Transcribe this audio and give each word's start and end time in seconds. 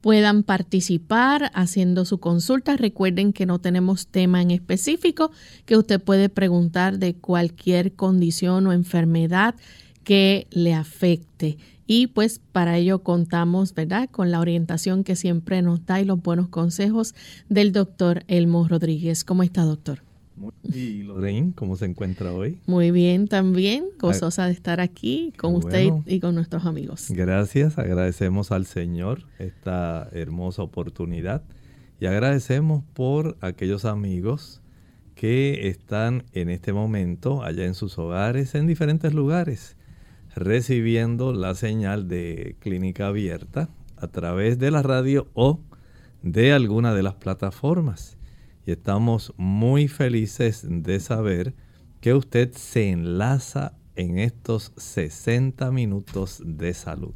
puedan 0.03 0.43
participar 0.43 1.51
haciendo 1.55 2.05
su 2.05 2.19
consulta. 2.19 2.77
Recuerden 2.77 3.33
que 3.33 3.47
no 3.47 3.59
tenemos 3.59 4.07
tema 4.09 4.43
en 4.43 4.51
específico, 4.51 5.31
que 5.65 5.79
usted 5.79 6.03
puede 6.03 6.29
preguntar 6.29 6.99
de 6.99 7.15
cualquier 7.15 7.95
condición 7.95 8.67
o 8.67 8.73
enfermedad 8.75 9.55
que 10.05 10.47
le 10.51 10.75
afecte. 10.75 11.57
Y 11.91 12.09
pues 12.09 12.39
para 12.53 12.77
ello 12.77 13.03
contamos, 13.03 13.75
¿verdad?, 13.75 14.11
con 14.11 14.31
la 14.31 14.41
orientación 14.41 15.05
que 15.05 15.17
siempre 15.17 15.63
nos 15.63 15.87
da 15.87 16.03
y 16.03 16.05
los 16.05 16.23
buenos 16.23 16.49
consejos 16.49 17.15
del 17.49 17.73
doctor 17.73 18.25
Elmo 18.29 18.69
Rodríguez. 18.69 19.25
¿Cómo 19.25 19.43
está, 19.43 19.63
doctor? 19.63 20.03
¿Y 20.63 21.03
Lorraine, 21.03 21.55
cómo 21.55 21.77
se 21.77 21.87
encuentra 21.87 22.31
hoy? 22.33 22.59
Muy 22.67 22.91
bien 22.91 23.27
también, 23.27 23.87
gozosa 23.99 24.45
de 24.45 24.53
estar 24.53 24.81
aquí 24.81 25.33
con 25.39 25.55
usted 25.55 25.91
y 26.05 26.21
con 26.21 26.35
nuestros 26.35 26.67
amigos. 26.67 27.07
Gracias, 27.09 27.79
agradecemos 27.79 28.53
al 28.53 28.67
Señor 28.67 29.23
esta 29.39 30.11
hermosa 30.13 30.63
oportunidad 30.63 31.43
y 32.01 32.07
agradecemos 32.07 32.85
por 32.93 33.39
aquellos 33.41 33.87
amigos 33.87 34.61
que 35.15 35.69
están 35.69 36.25
en 36.35 36.51
este 36.51 36.75
momento 36.75 37.43
allá 37.43 37.65
en 37.65 37.75
sus 37.75 37.99
hogares, 37.99 38.55
en 38.55 38.67
diferentes 38.67 39.15
lugares 39.15 39.79
recibiendo 40.35 41.33
la 41.33 41.55
señal 41.55 42.09
de 42.09 42.57
clínica 42.61 43.09
abierta 43.09 43.69
a 43.97 44.09
través 44.09 44.59
de 44.59 44.71
la 44.71 44.83
radio 44.83 45.29
o 45.35 45.61
de 46.23 46.53
alguna 46.53 46.95
de 46.95 47.03
las 47.03 47.15
plataformas. 47.15 48.17
Y 48.67 48.73
estamos 48.73 49.33
muy 49.37 49.89
felices 49.89 50.67
de 50.69 51.01
saber 51.01 51.55
que 52.01 52.15
usted 52.15 52.53
se 52.53 52.91
enlaza 52.91 53.75
en 53.97 54.19
estos 54.19 54.73
60 54.77 55.71
minutos 55.73 56.41
de 56.45 56.73
salud. 56.75 57.15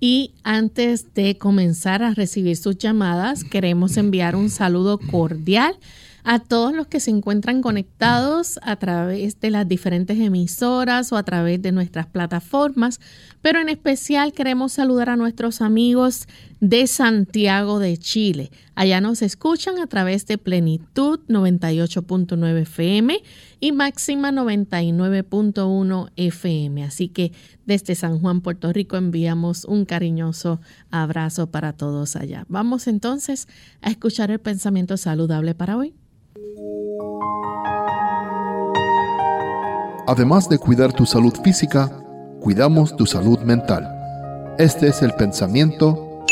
Y 0.00 0.34
antes 0.42 1.12
de 1.14 1.36
comenzar 1.36 2.02
a 2.02 2.14
recibir 2.14 2.56
sus 2.56 2.78
llamadas, 2.78 3.44
queremos 3.44 3.98
enviar 3.98 4.34
un 4.34 4.48
saludo 4.48 4.98
cordial 4.98 5.76
a 6.24 6.38
todos 6.38 6.74
los 6.74 6.86
que 6.86 7.00
se 7.00 7.10
encuentran 7.10 7.62
conectados 7.62 8.58
a 8.62 8.76
través 8.76 9.40
de 9.40 9.50
las 9.50 9.68
diferentes 9.68 10.18
emisoras 10.18 11.12
o 11.12 11.16
a 11.16 11.22
través 11.22 11.62
de 11.62 11.72
nuestras 11.72 12.06
plataformas, 12.06 13.00
pero 13.42 13.60
en 13.60 13.68
especial 13.68 14.32
queremos 14.32 14.72
saludar 14.72 15.10
a 15.10 15.16
nuestros 15.16 15.60
amigos 15.60 16.26
de 16.60 16.86
Santiago 16.86 17.78
de 17.78 17.96
Chile. 17.96 18.50
Allá 18.74 19.00
nos 19.00 19.22
escuchan 19.22 19.78
a 19.78 19.86
través 19.86 20.26
de 20.26 20.36
Plenitud 20.36 21.20
98.9 21.28 22.62
FM 22.62 23.18
y 23.60 23.72
Máxima 23.72 24.30
99.1 24.30 26.10
FM. 26.16 26.84
Así 26.84 27.08
que 27.08 27.32
desde 27.64 27.94
San 27.94 28.20
Juan, 28.20 28.42
Puerto 28.42 28.72
Rico, 28.72 28.96
enviamos 28.96 29.64
un 29.64 29.84
cariñoso 29.86 30.60
abrazo 30.90 31.50
para 31.50 31.72
todos 31.72 32.16
allá. 32.16 32.44
Vamos 32.48 32.86
entonces 32.86 33.48
a 33.80 33.90
escuchar 33.90 34.30
el 34.30 34.38
pensamiento 34.40 34.96
saludable 34.96 35.54
para 35.54 35.76
hoy. 35.76 35.94
Además 40.10 40.48
de 40.48 40.58
cuidar 40.58 40.92
tu 40.92 41.06
salud 41.06 41.32
física, 41.44 41.88
cuidamos 42.40 42.96
tu 42.96 43.06
salud 43.06 43.38
mental. 43.42 43.86
Este 44.58 44.88
es 44.88 45.02
el 45.02 45.12
pensamiento 45.12 46.24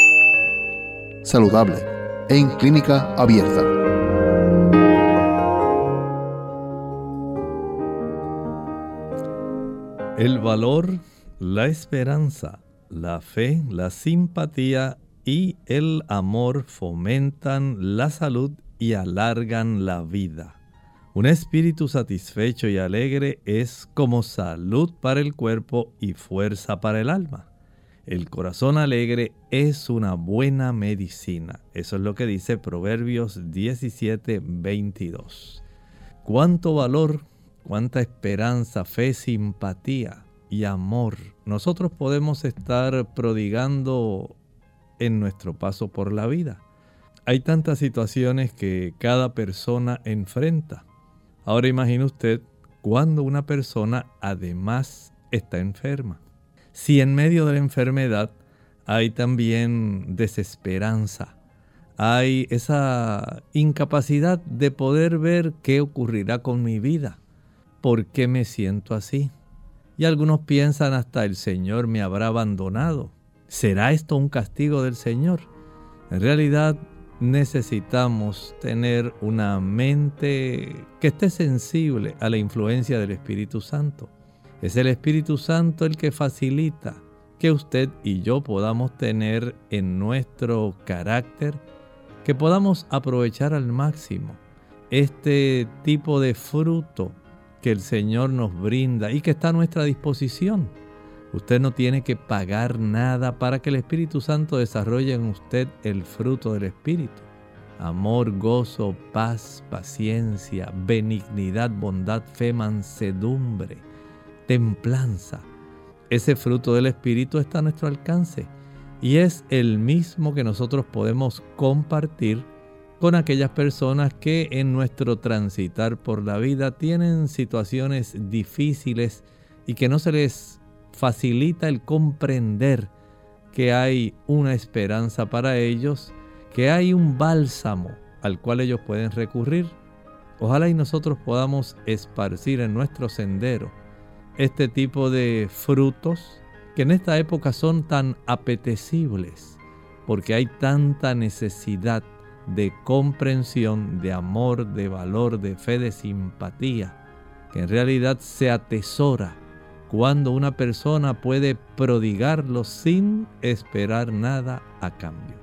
saludable 1.23 1.77
en 2.29 2.49
clínica 2.57 3.15
abierta. 3.15 3.61
El 10.19 10.41
valor, 10.41 10.99
la 11.39 11.69
esperanza, 11.69 12.59
la 12.89 13.21
fe, 13.21 13.63
la 13.71 13.91
simpatía 13.91 14.99
y 15.25 15.55
el 15.67 16.03
amor 16.09 16.65
fomentan 16.65 17.77
la 17.97 18.11
salud 18.11 18.51
y 18.81 18.95
alargan 18.95 19.87
la 19.87 20.03
vida. 20.03 20.58
Un 21.15 21.27
espíritu 21.27 21.89
satisfecho 21.89 22.69
y 22.69 22.79
alegre 22.79 23.41
es 23.45 23.89
como 23.95 24.23
salud 24.23 24.93
para 25.01 25.21
el 25.21 25.35
cuerpo 25.35 25.93
y 26.01 26.13
fuerza 26.13 26.81
para 26.81 27.01
el 27.01 27.11
alma. 27.11 27.51
El 28.07 28.31
corazón 28.31 28.79
alegre 28.79 29.33
es 29.51 29.91
una 29.91 30.15
buena 30.15 30.73
medicina. 30.73 31.61
Eso 31.75 31.97
es 31.97 32.03
lo 32.03 32.15
que 32.15 32.27
dice 32.27 32.57
Proverbios 32.57 33.51
17, 33.51 34.41
22. 34.43 35.63
Cuánto 36.25 36.75
valor, 36.75 37.25
cuánta 37.65 38.01
esperanza, 38.01 38.85
fe, 38.85 39.13
simpatía 39.15 40.25
y 40.51 40.65
amor 40.65 41.17
nosotros 41.49 41.91
podemos 41.91 42.45
estar 42.45 43.15
prodigando 43.15 44.37
en 44.99 45.19
nuestro 45.19 45.55
paso 45.55 45.89
por 45.89 46.13
la 46.13 46.27
vida. 46.27 46.61
Hay 47.25 47.41
tantas 47.41 47.79
situaciones 47.79 48.53
que 48.53 48.93
cada 48.99 49.35
persona 49.35 50.03
enfrenta. 50.05 50.85
Ahora 51.49 51.67
imagine 51.67 52.05
usted 52.05 52.43
cuando 52.83 53.23
una 53.23 53.47
persona 53.47 54.05
además 54.21 55.15
está 55.31 55.56
enferma. 55.56 56.21
Si 56.73 57.00
en 57.00 57.15
medio 57.15 57.47
de 57.47 57.55
la 57.55 57.59
enfermedad 57.59 58.33
hay 58.85 59.09
también 59.09 60.15
desesperanza, 60.15 61.39
hay 61.97 62.47
esa 62.50 63.43
incapacidad 63.55 64.39
de 64.41 64.71
poder 64.71 65.17
ver 65.17 65.55
qué 65.62 65.81
ocurrirá 65.81 66.43
con 66.43 66.62
mi 66.62 66.81
vida, 66.81 67.19
por 67.81 68.05
qué 68.05 68.29
me 68.29 68.45
siento 68.45 68.95
así. 68.95 69.31
Y 69.97 70.05
algunos 70.05 70.41
piensan 70.41 70.93
hasta 70.93 71.25
el 71.25 71.35
Señor 71.35 71.87
me 71.87 72.03
habrá 72.03 72.27
abandonado. 72.27 73.11
¿Será 73.47 73.93
esto 73.93 74.17
un 74.17 74.29
castigo 74.29 74.83
del 74.83 74.97
Señor? 74.97 75.41
En 76.11 76.21
realidad 76.21 76.77
necesitamos 77.20 78.55
tener 78.61 79.12
una 79.20 79.61
mente 79.61 80.87
que 81.00 81.09
esté 81.09 81.31
sensible 81.31 82.17
a 82.20 82.31
la 82.31 82.37
influencia 82.37 82.99
del 82.99 83.11
Espíritu 83.11 83.61
Santo. 83.61 84.09
Es 84.62 84.76
el 84.76 84.87
Espíritu 84.87 85.37
Santo 85.37 85.85
el 85.85 85.97
que 85.97 86.12
facilita 86.12 86.97
que 87.38 87.53
usted 87.53 87.88
y 88.03 88.23
yo 88.23 88.43
podamos 88.43 88.97
tener 88.97 89.55
en 89.70 89.99
nuestro 89.99 90.75
carácter, 90.85 91.55
que 92.25 92.35
podamos 92.35 92.87
aprovechar 92.91 93.55
al 93.55 93.67
máximo 93.67 94.37
este 94.91 95.69
tipo 95.85 96.21
de 96.21 96.35
fruto 96.35 97.12
que 97.62 97.71
el 97.71 97.81
Señor 97.81 98.31
nos 98.31 98.59
brinda 98.61 99.12
y 99.12 99.21
que 99.21 99.32
está 99.32 99.49
a 99.49 99.53
nuestra 99.53 99.85
disposición. 99.85 100.69
Usted 101.33 101.61
no 101.61 101.73
tiene 101.73 102.03
que 102.03 102.17
pagar 102.17 102.79
nada 102.79 103.39
para 103.39 103.61
que 103.61 103.71
el 103.71 103.77
Espíritu 103.77 104.21
Santo 104.21 104.57
desarrolle 104.57 105.13
en 105.15 105.27
usted 105.27 105.69
el 105.83 106.05
fruto 106.05 106.55
del 106.55 106.65
Espíritu. 106.65 107.23
Amor, 107.79 108.37
gozo, 108.39 108.97
paz, 109.13 109.63
paciencia, 109.71 110.73
benignidad, 110.75 111.71
bondad, 111.71 112.23
fe, 112.35 112.53
mansedumbre 112.53 113.89
templanza. 114.49 115.41
Ese 116.11 116.35
fruto 116.35 116.75
del 116.75 116.87
Espíritu 116.87 117.39
está 117.39 117.59
a 117.59 117.63
nuestro 117.63 117.87
alcance 117.87 118.49
y 119.01 119.19
es 119.19 119.45
el 119.51 119.79
mismo 119.79 120.35
que 120.35 120.43
nosotros 120.43 120.87
podemos 120.87 121.43
compartir 121.55 122.43
con 122.99 123.15
aquellas 123.15 123.51
personas 123.51 124.15
que 124.15 124.49
en 124.51 124.73
nuestro 124.73 125.19
transitar 125.19 125.99
por 125.99 126.25
la 126.25 126.39
vida 126.39 126.79
tienen 126.79 127.29
situaciones 127.29 128.17
difíciles 128.19 129.23
y 129.67 129.75
que 129.75 129.89
no 129.89 129.99
se 129.99 130.13
les 130.13 130.58
facilita 130.99 131.69
el 131.69 131.81
comprender 131.81 132.89
que 133.53 133.73
hay 133.73 134.15
una 134.27 134.53
esperanza 134.53 135.27
para 135.31 135.56
ellos, 135.56 136.12
que 136.53 136.71
hay 136.71 136.93
un 136.93 137.17
bálsamo 137.17 137.91
al 138.21 138.41
cual 138.41 138.61
ellos 138.61 138.81
pueden 138.85 139.12
recurrir. 139.12 139.67
Ojalá 140.41 140.69
y 140.69 140.75
nosotros 140.75 141.17
podamos 141.25 141.77
esparcir 141.87 142.61
en 142.61 142.75
nuestro 142.75 143.09
sendero 143.09 143.71
este 144.37 144.67
tipo 144.67 145.09
de 145.09 145.49
frutos 145.49 146.43
que 146.75 146.83
en 146.83 146.91
esta 146.91 147.17
época 147.17 147.53
son 147.53 147.85
tan 147.85 148.17
apetecibles 148.27 149.59
porque 150.05 150.35
hay 150.35 150.47
tanta 150.47 151.15
necesidad 151.15 152.03
de 152.47 152.73
comprensión, 152.85 154.00
de 154.00 154.12
amor, 154.12 154.67
de 154.73 154.89
valor, 154.89 155.39
de 155.39 155.55
fe, 155.55 155.79
de 155.79 155.93
simpatía, 155.93 157.06
que 157.53 157.61
en 157.61 157.69
realidad 157.69 158.19
se 158.19 158.50
atesora 158.50 159.37
cuando 159.90 160.32
una 160.32 160.56
persona 160.56 161.20
puede 161.20 161.56
prodigarlo 161.76 162.64
sin 162.64 163.26
esperar 163.43 164.12
nada 164.12 164.62
a 164.81 164.90
cambio. 164.96 165.38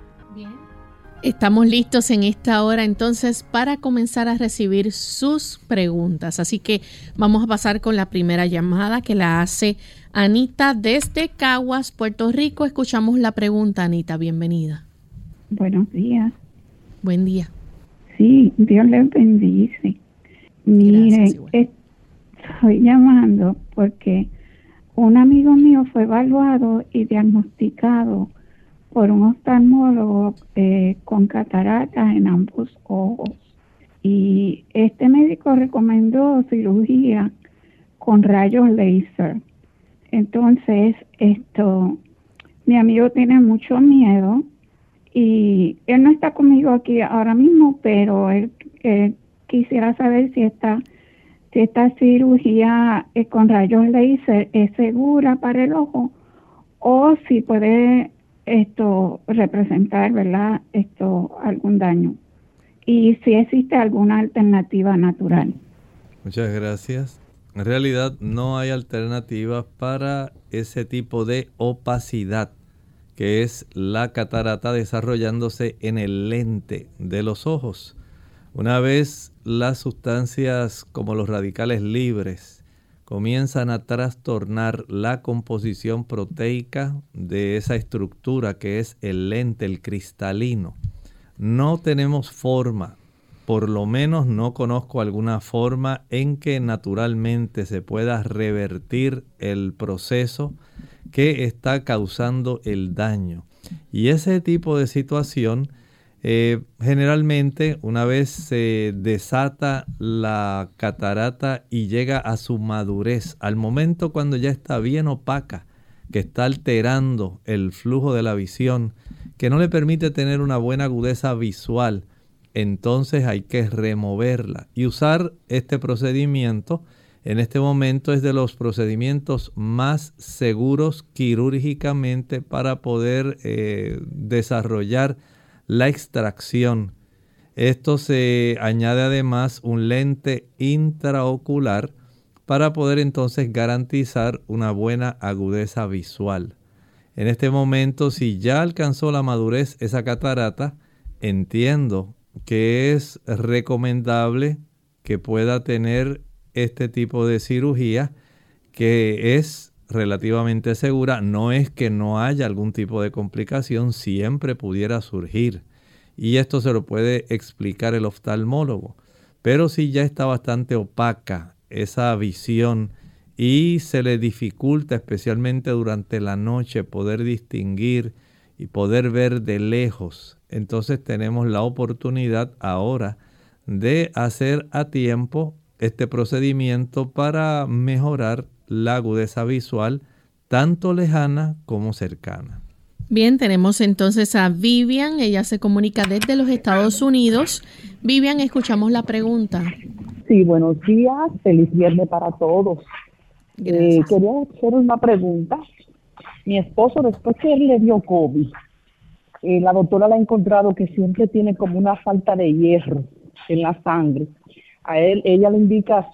Estamos 1.23 1.65
listos 1.65 2.11
en 2.11 2.21
esta 2.21 2.63
hora 2.63 2.83
entonces 2.83 3.41
para 3.41 3.77
comenzar 3.77 4.27
a 4.27 4.37
recibir 4.37 4.91
sus 4.91 5.59
preguntas. 5.67 6.39
Así 6.39 6.59
que 6.59 6.81
vamos 7.17 7.43
a 7.43 7.47
pasar 7.47 7.81
con 7.81 7.95
la 7.95 8.11
primera 8.11 8.45
llamada 8.45 9.01
que 9.01 9.15
la 9.15 9.41
hace 9.41 9.77
Anita 10.13 10.75
desde 10.75 11.29
Caguas, 11.29 11.91
Puerto 11.91 12.31
Rico. 12.31 12.63
Escuchamos 12.63 13.17
la 13.17 13.31
pregunta, 13.31 13.85
Anita. 13.85 14.17
Bienvenida. 14.17 14.85
Buenos 15.49 15.91
días. 15.91 16.31
Buen 17.01 17.25
día. 17.25 17.49
Sí, 18.17 18.53
Dios 18.57 18.85
les 18.85 19.09
bendice. 19.09 19.97
Mire, 20.65 21.39
estoy 21.53 22.81
llamando 22.81 23.55
porque 23.73 24.27
un 24.95 25.17
amigo 25.17 25.55
mío 25.55 25.85
fue 25.91 26.03
evaluado 26.03 26.83
y 26.91 27.05
diagnosticado 27.05 28.29
por 28.93 29.11
un 29.11 29.23
oftalmólogo 29.23 30.35
eh, 30.55 30.95
con 31.03 31.27
cataratas 31.27 32.15
en 32.15 32.27
ambos 32.27 32.69
ojos. 32.85 33.29
Y 34.01 34.63
este 34.73 35.09
médico 35.09 35.55
recomendó 35.55 36.43
cirugía 36.49 37.31
con 37.97 38.23
rayos 38.23 38.69
láser. 38.69 39.41
Entonces, 40.11 40.95
esto, 41.17 41.97
mi 42.65 42.77
amigo 42.77 43.09
tiene 43.09 43.39
mucho 43.39 43.81
miedo 43.81 44.43
y 45.13 45.77
él 45.87 46.03
no 46.03 46.11
está 46.11 46.33
conmigo 46.33 46.69
aquí 46.71 47.01
ahora 47.01 47.33
mismo, 47.33 47.79
pero 47.81 48.29
él, 48.29 48.51
quisiera 49.47 49.95
saber 49.95 50.31
si 50.33 50.43
esta, 50.43 50.81
si 51.55 51.61
esta 51.61 51.89
cirugía 51.91 53.07
con 53.29 53.47
rayos 53.47 53.87
láser 53.87 54.49
es 54.51 54.75
segura 54.75 55.37
para 55.37 55.63
el 55.63 55.71
ojo 55.71 56.11
o 56.79 57.15
si 57.29 57.41
puede 57.41 58.11
esto 58.45 59.21
representar, 59.25 60.11
¿verdad? 60.11 60.61
Esto 60.73 61.37
algún 61.41 61.79
daño. 61.79 62.15
Y 62.85 63.15
si 63.23 63.35
existe 63.35 63.73
alguna 63.77 64.19
alternativa 64.19 64.97
natural. 64.97 65.53
Muchas 66.25 66.53
gracias. 66.53 67.21
En 67.55 67.63
realidad 67.63 68.17
no 68.19 68.59
hay 68.59 68.71
alternativas 68.71 69.63
para 69.79 70.33
ese 70.51 70.83
tipo 70.83 71.23
de 71.23 71.47
opacidad 71.55 72.51
que 73.15 73.43
es 73.43 73.65
la 73.71 74.11
catarata 74.11 74.73
desarrollándose 74.73 75.77
en 75.79 75.97
el 75.99 76.27
lente 76.27 76.89
de 76.99 77.23
los 77.23 77.47
ojos. 77.47 77.95
Una 78.53 78.81
vez 78.81 79.31
las 79.45 79.77
sustancias 79.77 80.85
como 80.91 81.13
los 81.13 81.29
radicales 81.29 81.79
libres 81.83 82.63
comienzan 83.05 83.69
a 83.69 83.85
trastornar 83.85 84.85
la 84.89 85.21
composición 85.21 86.03
proteica 86.03 86.99
de 87.13 87.55
esa 87.55 87.75
estructura 87.75 88.57
que 88.57 88.79
es 88.79 88.97
el 89.01 89.29
lente, 89.29 89.65
el 89.65 89.83
cristalino. 89.83 90.75
No 91.37 91.77
tenemos 91.77 92.31
forma, 92.31 92.97
por 93.45 93.69
lo 93.69 93.85
menos 93.85 94.25
no 94.25 94.55
conozco 94.55 94.99
alguna 94.99 95.39
forma 95.41 96.05
en 96.09 96.37
que 96.37 96.59
naturalmente 96.59 97.67
se 97.67 97.83
pueda 97.83 98.23
revertir 98.23 99.25
el 99.37 99.73
proceso 99.73 100.55
que 101.11 101.43
está 101.43 101.83
causando 101.83 102.61
el 102.63 102.95
daño. 102.95 103.45
Y 103.91 104.07
ese 104.07 104.41
tipo 104.41 104.75
de 104.75 104.87
situación 104.87 105.69
eh, 106.27 106.63
generalmente 106.81 107.77
una 107.83 108.03
vez 108.03 108.31
se 108.31 108.95
desata 108.97 109.85
la 109.99 110.71
catarata 110.75 111.65
y 111.69 111.85
llega 111.85 112.17
a 112.17 112.35
su 112.37 112.57
madurez, 112.57 113.37
al 113.39 113.55
momento 113.55 114.11
cuando 114.11 114.35
ya 114.35 114.49
está 114.49 114.79
bien 114.79 115.07
opaca, 115.07 115.67
que 116.11 116.17
está 116.17 116.45
alterando 116.45 117.41
el 117.45 117.71
flujo 117.71 118.11
de 118.15 118.23
la 118.23 118.33
visión, 118.33 118.95
que 119.37 119.51
no 119.51 119.59
le 119.59 119.69
permite 119.69 120.09
tener 120.09 120.41
una 120.41 120.57
buena 120.57 120.85
agudeza 120.85 121.35
visual, 121.35 122.05
entonces 122.55 123.25
hay 123.25 123.43
que 123.43 123.69
removerla 123.69 124.67
y 124.73 124.87
usar 124.87 125.31
este 125.47 125.77
procedimiento. 125.77 126.81
En 127.23 127.37
este 127.37 127.59
momento 127.59 128.13
es 128.13 128.23
de 128.23 128.33
los 128.33 128.55
procedimientos 128.55 129.51
más 129.53 130.15
seguros 130.17 131.05
quirúrgicamente 131.13 132.41
para 132.41 132.81
poder 132.81 133.37
eh, 133.43 133.99
desarrollar 134.07 135.17
la 135.67 135.87
extracción. 135.87 136.93
Esto 137.55 137.97
se 137.97 138.57
añade 138.59 139.01
además 139.01 139.61
un 139.63 139.87
lente 139.87 140.49
intraocular 140.57 141.93
para 142.45 142.73
poder 142.73 142.99
entonces 142.99 143.51
garantizar 143.51 144.41
una 144.47 144.71
buena 144.71 145.17
agudeza 145.21 145.87
visual. 145.87 146.55
En 147.15 147.27
este 147.27 147.49
momento, 147.49 148.11
si 148.11 148.39
ya 148.39 148.61
alcanzó 148.61 149.11
la 149.11 149.23
madurez 149.23 149.77
esa 149.79 150.03
catarata, 150.03 150.77
entiendo 151.21 152.13
que 152.43 152.93
es 152.93 153.21
recomendable 153.25 154.57
que 155.01 155.17
pueda 155.17 155.63
tener 155.63 156.21
este 156.53 156.89
tipo 156.89 157.25
de 157.25 157.39
cirugía, 157.39 158.11
que 158.71 159.37
es 159.37 159.73
relativamente 159.89 160.75
segura. 160.75 161.21
No 161.21 161.51
es 161.51 161.69
que 161.69 161.89
no 161.89 162.21
haya 162.21 162.45
algún 162.45 162.73
tipo 162.73 163.01
de 163.01 163.11
complicación, 163.11 163.93
siempre 163.93 164.55
pudiera 164.55 165.01
surgir. 165.01 165.63
Y 166.17 166.37
esto 166.37 166.61
se 166.61 166.73
lo 166.73 166.85
puede 166.85 167.25
explicar 167.29 167.93
el 167.93 168.05
oftalmólogo. 168.05 168.95
Pero 169.41 169.69
si 169.69 169.91
ya 169.91 170.03
está 170.03 170.25
bastante 170.25 170.75
opaca 170.75 171.55
esa 171.69 172.15
visión 172.15 172.91
y 173.37 173.79
se 173.79 174.01
le 174.01 174.17
dificulta 174.17 174.95
especialmente 174.95 175.71
durante 175.71 176.19
la 176.19 176.35
noche 176.35 176.83
poder 176.83 177.23
distinguir 177.23 178.13
y 178.57 178.67
poder 178.67 179.11
ver 179.11 179.41
de 179.41 179.59
lejos, 179.59 180.37
entonces 180.49 181.03
tenemos 181.03 181.47
la 181.47 181.61
oportunidad 181.61 182.53
ahora 182.59 183.17
de 183.65 184.11
hacer 184.15 184.67
a 184.71 184.85
tiempo 184.85 185.55
este 185.79 186.07
procedimiento 186.07 187.11
para 187.11 187.67
mejorar 187.67 188.47
la 188.67 188.95
agudeza 188.95 189.43
visual 189.43 190.01
tanto 190.47 190.93
lejana 190.93 191.55
como 191.65 191.93
cercana. 191.93 192.61
Bien, 193.09 193.37
tenemos 193.37 193.81
entonces 193.81 194.35
a 194.35 194.49
Vivian, 194.49 195.19
ella 195.19 195.43
se 195.43 195.59
comunica 195.59 196.03
desde 196.09 196.35
los 196.35 196.49
Estados 196.49 197.01
Unidos. 197.01 197.63
Vivian, 198.01 198.39
escuchamos 198.39 198.91
la 198.91 199.03
pregunta. 199.03 199.61
Sí, 200.27 200.43
buenos 200.43 200.79
días, 200.81 201.15
feliz 201.43 201.69
viernes 201.71 202.07
para 202.07 202.31
todos. 202.31 202.79
Eh, 203.63 204.01
quería 204.09 204.31
hacer 204.41 204.73
una 204.73 204.97
pregunta. 204.97 205.59
Mi 206.45 206.57
esposo, 206.57 207.01
después 207.03 207.35
que 207.39 207.53
él 207.53 207.67
le 207.67 207.79
dio 207.79 207.99
COVID, 208.01 208.47
eh, 209.43 209.61
la 209.61 209.73
doctora 209.73 210.07
le 210.07 210.15
ha 210.15 210.17
encontrado 210.17 210.73
que 210.73 210.87
siempre 210.87 211.27
tiene 211.27 211.55
como 211.55 211.77
una 211.77 211.95
falta 211.97 212.35
de 212.35 212.51
hierro 212.53 213.03
en 213.49 213.61
la 213.61 213.79
sangre. 213.83 214.27
A 214.83 214.99
él, 214.99 215.21
ella 215.25 215.51
le 215.51 215.57
indica 215.57 216.07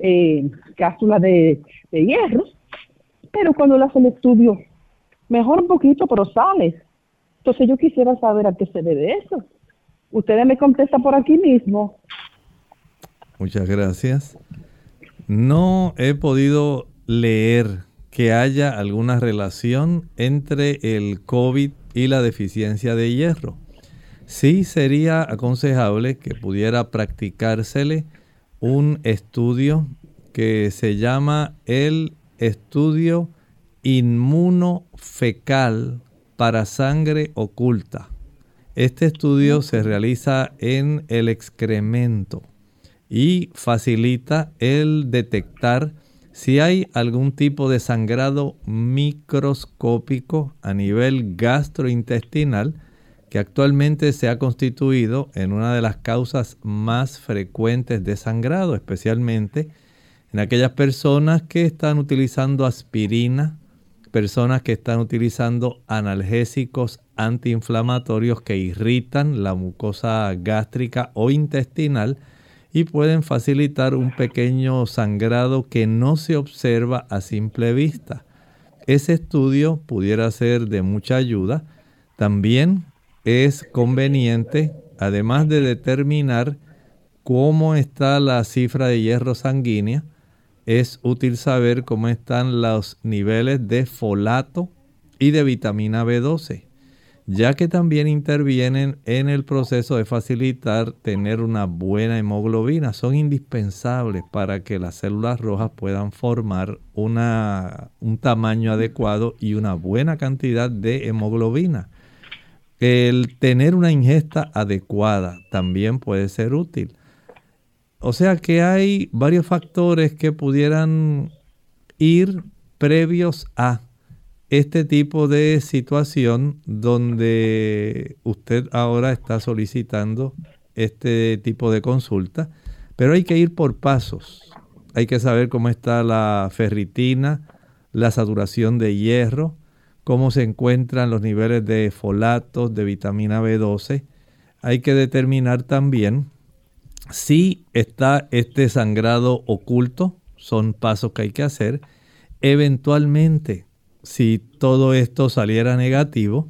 eh, 0.00 0.48
cápsulas 0.76 1.20
de, 1.20 1.60
hierro, 1.92 2.44
pero 3.30 3.52
cuando 3.52 3.76
le 3.76 3.84
hace 3.84 3.98
el 3.98 4.06
estudio, 4.06 4.58
mejor 5.28 5.60
un 5.60 5.68
poquito, 5.68 6.06
pero 6.06 6.24
sale. 6.26 6.82
Entonces 7.38 7.68
yo 7.68 7.76
quisiera 7.76 8.16
saber 8.16 8.46
a 8.46 8.54
qué 8.54 8.66
se 8.66 8.82
debe 8.82 9.12
eso. 9.18 9.44
Ustedes 10.10 10.44
me 10.46 10.58
contestan 10.58 11.02
por 11.02 11.14
aquí 11.14 11.38
mismo. 11.38 11.98
Muchas 13.38 13.68
gracias. 13.68 14.38
No 15.28 15.94
he 15.96 16.14
podido 16.14 16.86
leer 17.06 17.84
que 18.10 18.32
haya 18.32 18.76
alguna 18.78 19.20
relación 19.20 20.10
entre 20.16 20.78
el 20.82 21.22
COVID 21.24 21.70
y 21.94 22.08
la 22.08 22.22
deficiencia 22.22 22.94
de 22.94 23.14
hierro. 23.14 23.56
Sí 24.26 24.64
sería 24.64 25.22
aconsejable 25.22 26.18
que 26.18 26.34
pudiera 26.34 26.90
practicársele 26.90 28.04
un 28.60 29.00
estudio 29.02 29.88
que 30.32 30.70
se 30.70 30.96
llama 30.96 31.56
el 31.64 32.14
estudio 32.38 33.28
inmunofecal 33.82 36.02
para 36.36 36.66
sangre 36.66 37.32
oculta. 37.34 38.10
Este 38.74 39.06
estudio 39.06 39.62
se 39.62 39.82
realiza 39.82 40.52
en 40.58 41.04
el 41.08 41.28
excremento 41.28 42.42
y 43.08 43.50
facilita 43.54 44.52
el 44.58 45.10
detectar 45.10 45.94
si 46.32 46.60
hay 46.60 46.86
algún 46.92 47.32
tipo 47.32 47.68
de 47.68 47.80
sangrado 47.80 48.56
microscópico 48.64 50.54
a 50.62 50.72
nivel 50.74 51.34
gastrointestinal 51.36 52.80
que 53.30 53.38
actualmente 53.38 54.12
se 54.12 54.28
ha 54.28 54.38
constituido 54.38 55.30
en 55.34 55.52
una 55.52 55.72
de 55.72 55.80
las 55.80 55.96
causas 55.96 56.58
más 56.62 57.20
frecuentes 57.20 58.02
de 58.04 58.16
sangrado, 58.16 58.74
especialmente 58.74 59.68
en 60.32 60.40
aquellas 60.40 60.72
personas 60.72 61.42
que 61.42 61.64
están 61.64 61.98
utilizando 61.98 62.66
aspirina, 62.66 63.58
personas 64.10 64.62
que 64.62 64.72
están 64.72 64.98
utilizando 64.98 65.80
analgésicos 65.86 67.00
antiinflamatorios 67.14 68.42
que 68.42 68.56
irritan 68.56 69.44
la 69.44 69.54
mucosa 69.54 70.34
gástrica 70.36 71.12
o 71.14 71.30
intestinal, 71.30 72.18
y 72.72 72.84
pueden 72.84 73.22
facilitar 73.22 73.94
un 73.96 74.14
pequeño 74.14 74.86
sangrado 74.86 75.68
que 75.68 75.86
no 75.88 76.16
se 76.16 76.36
observa 76.36 77.06
a 77.10 77.20
simple 77.20 77.74
vista. 77.74 78.24
Ese 78.86 79.14
estudio 79.14 79.80
pudiera 79.86 80.30
ser 80.30 80.68
de 80.68 80.82
mucha 80.82 81.16
ayuda. 81.16 81.64
También 82.16 82.84
es 83.24 83.64
conveniente, 83.72 84.72
además 84.98 85.48
de 85.48 85.60
determinar 85.60 86.58
cómo 87.22 87.74
está 87.74 88.20
la 88.20 88.42
cifra 88.44 88.88
de 88.88 89.02
hierro 89.02 89.34
sanguínea, 89.34 90.04
es 90.66 91.00
útil 91.02 91.36
saber 91.36 91.84
cómo 91.84 92.08
están 92.08 92.60
los 92.60 92.98
niveles 93.02 93.66
de 93.66 93.86
folato 93.86 94.70
y 95.18 95.30
de 95.30 95.44
vitamina 95.44 96.04
B12 96.04 96.70
ya 97.32 97.54
que 97.54 97.68
también 97.68 98.08
intervienen 98.08 98.98
en 99.04 99.28
el 99.28 99.44
proceso 99.44 99.96
de 99.96 100.04
facilitar 100.04 100.90
tener 100.90 101.40
una 101.40 101.66
buena 101.66 102.18
hemoglobina. 102.18 102.92
Son 102.92 103.14
indispensables 103.14 104.24
para 104.32 104.64
que 104.64 104.80
las 104.80 104.96
células 104.96 105.40
rojas 105.40 105.70
puedan 105.76 106.10
formar 106.10 106.80
una, 106.92 107.92
un 108.00 108.18
tamaño 108.18 108.72
adecuado 108.72 109.36
y 109.38 109.54
una 109.54 109.74
buena 109.74 110.16
cantidad 110.16 110.68
de 110.68 111.06
hemoglobina. 111.06 111.88
El 112.80 113.36
tener 113.38 113.74
una 113.74 113.92
ingesta 113.92 114.50
adecuada 114.54 115.38
también 115.50 115.98
puede 115.98 116.28
ser 116.30 116.54
útil. 116.54 116.96
O 117.98 118.14
sea 118.14 118.36
que 118.36 118.62
hay 118.62 119.10
varios 119.12 119.46
factores 119.46 120.14
que 120.14 120.32
pudieran 120.32 121.30
ir 121.98 122.42
previos 122.78 123.46
a 123.56 123.82
este 124.48 124.84
tipo 124.84 125.28
de 125.28 125.60
situación 125.60 126.62
donde 126.64 128.16
usted 128.24 128.68
ahora 128.72 129.12
está 129.12 129.38
solicitando 129.38 130.34
este 130.74 131.36
tipo 131.36 131.70
de 131.70 131.82
consulta, 131.82 132.48
pero 132.96 133.12
hay 133.12 133.24
que 133.24 133.36
ir 133.36 133.54
por 133.54 133.76
pasos. 133.76 134.50
Hay 134.94 135.06
que 135.06 135.20
saber 135.20 135.50
cómo 135.50 135.68
está 135.68 136.02
la 136.02 136.48
ferritina, 136.50 137.46
la 137.92 138.10
saturación 138.10 138.78
de 138.78 138.96
hierro, 138.96 139.56
cómo 140.04 140.30
se 140.30 140.42
encuentran 140.42 141.10
los 141.10 141.20
niveles 141.20 141.64
de 141.64 141.90
folatos, 141.90 142.74
de 142.74 142.84
vitamina 142.84 143.40
B12. 143.40 144.04
Hay 144.62 144.80
que 144.80 144.94
determinar 144.94 145.62
también 145.62 146.26
si 147.10 147.64
está 147.72 148.28
este 148.30 148.68
sangrado 148.68 149.42
oculto, 149.46 150.16
son 150.36 150.74
pasos 150.74 151.12
que 151.12 151.22
hay 151.22 151.30
que 151.30 151.42
hacer. 151.42 151.80
Eventualmente, 152.40 153.66
si 154.02 154.38
todo 154.38 154.94
esto 154.94 155.28
saliera 155.28 155.76
negativo, 155.76 156.48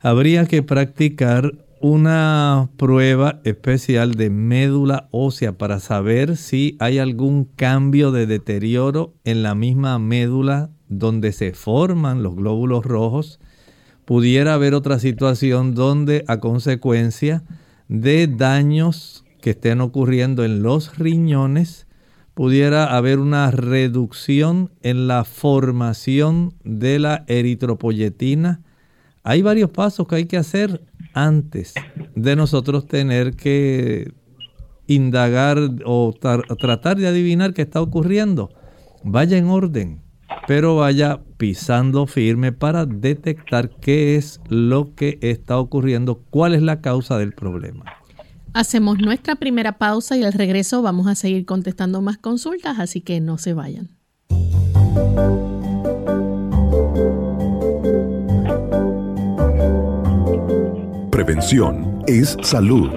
habría 0.00 0.46
que 0.46 0.62
practicar 0.62 1.52
una 1.80 2.70
prueba 2.76 3.40
especial 3.44 4.14
de 4.14 4.30
médula 4.30 5.08
ósea 5.10 5.56
para 5.56 5.80
saber 5.80 6.36
si 6.36 6.76
hay 6.80 6.98
algún 6.98 7.44
cambio 7.44 8.10
de 8.10 8.26
deterioro 8.26 9.14
en 9.24 9.42
la 9.42 9.54
misma 9.54 9.98
médula 9.98 10.70
donde 10.88 11.32
se 11.32 11.52
forman 11.52 12.22
los 12.22 12.36
glóbulos 12.36 12.84
rojos. 12.84 13.40
Pudiera 14.04 14.54
haber 14.54 14.74
otra 14.74 14.98
situación 14.98 15.74
donde 15.74 16.24
a 16.28 16.40
consecuencia 16.40 17.42
de 17.88 18.26
daños 18.26 19.24
que 19.40 19.50
estén 19.50 19.80
ocurriendo 19.80 20.44
en 20.44 20.62
los 20.62 20.98
riñones, 20.98 21.86
pudiera 22.34 22.96
haber 22.96 23.18
una 23.18 23.50
reducción 23.50 24.70
en 24.82 25.08
la 25.08 25.24
formación 25.24 26.54
de 26.64 26.98
la 26.98 27.24
eritropoyetina. 27.26 28.60
Hay 29.24 29.42
varios 29.42 29.70
pasos 29.70 30.06
que 30.06 30.14
hay 30.14 30.26
que 30.26 30.36
hacer 30.36 30.82
antes 31.14 31.74
de 32.14 32.36
nosotros 32.36 32.86
tener 32.86 33.34
que 33.34 34.12
indagar 34.86 35.58
o 35.84 36.14
tratar 36.14 36.96
de 36.96 37.08
adivinar 37.08 37.54
qué 37.54 37.62
está 37.62 37.82
ocurriendo. 37.82 38.50
Vaya 39.02 39.36
en 39.36 39.46
orden, 39.46 40.00
pero 40.46 40.76
vaya 40.76 41.20
pisando 41.36 42.06
firme 42.06 42.52
para 42.52 42.86
detectar 42.86 43.70
qué 43.80 44.16
es 44.16 44.40
lo 44.48 44.94
que 44.94 45.18
está 45.20 45.58
ocurriendo, 45.58 46.22
cuál 46.30 46.54
es 46.54 46.62
la 46.62 46.80
causa 46.80 47.18
del 47.18 47.32
problema. 47.32 47.84
Hacemos 48.54 48.98
nuestra 48.98 49.36
primera 49.36 49.78
pausa 49.78 50.16
y 50.16 50.24
al 50.24 50.32
regreso 50.32 50.82
vamos 50.82 51.06
a 51.06 51.14
seguir 51.14 51.44
contestando 51.44 52.00
más 52.00 52.18
consultas, 52.18 52.78
así 52.78 53.00
que 53.00 53.20
no 53.20 53.38
se 53.38 53.54
vayan. 53.54 53.90
Prevención 61.10 62.02
es 62.06 62.36
salud. 62.42 62.90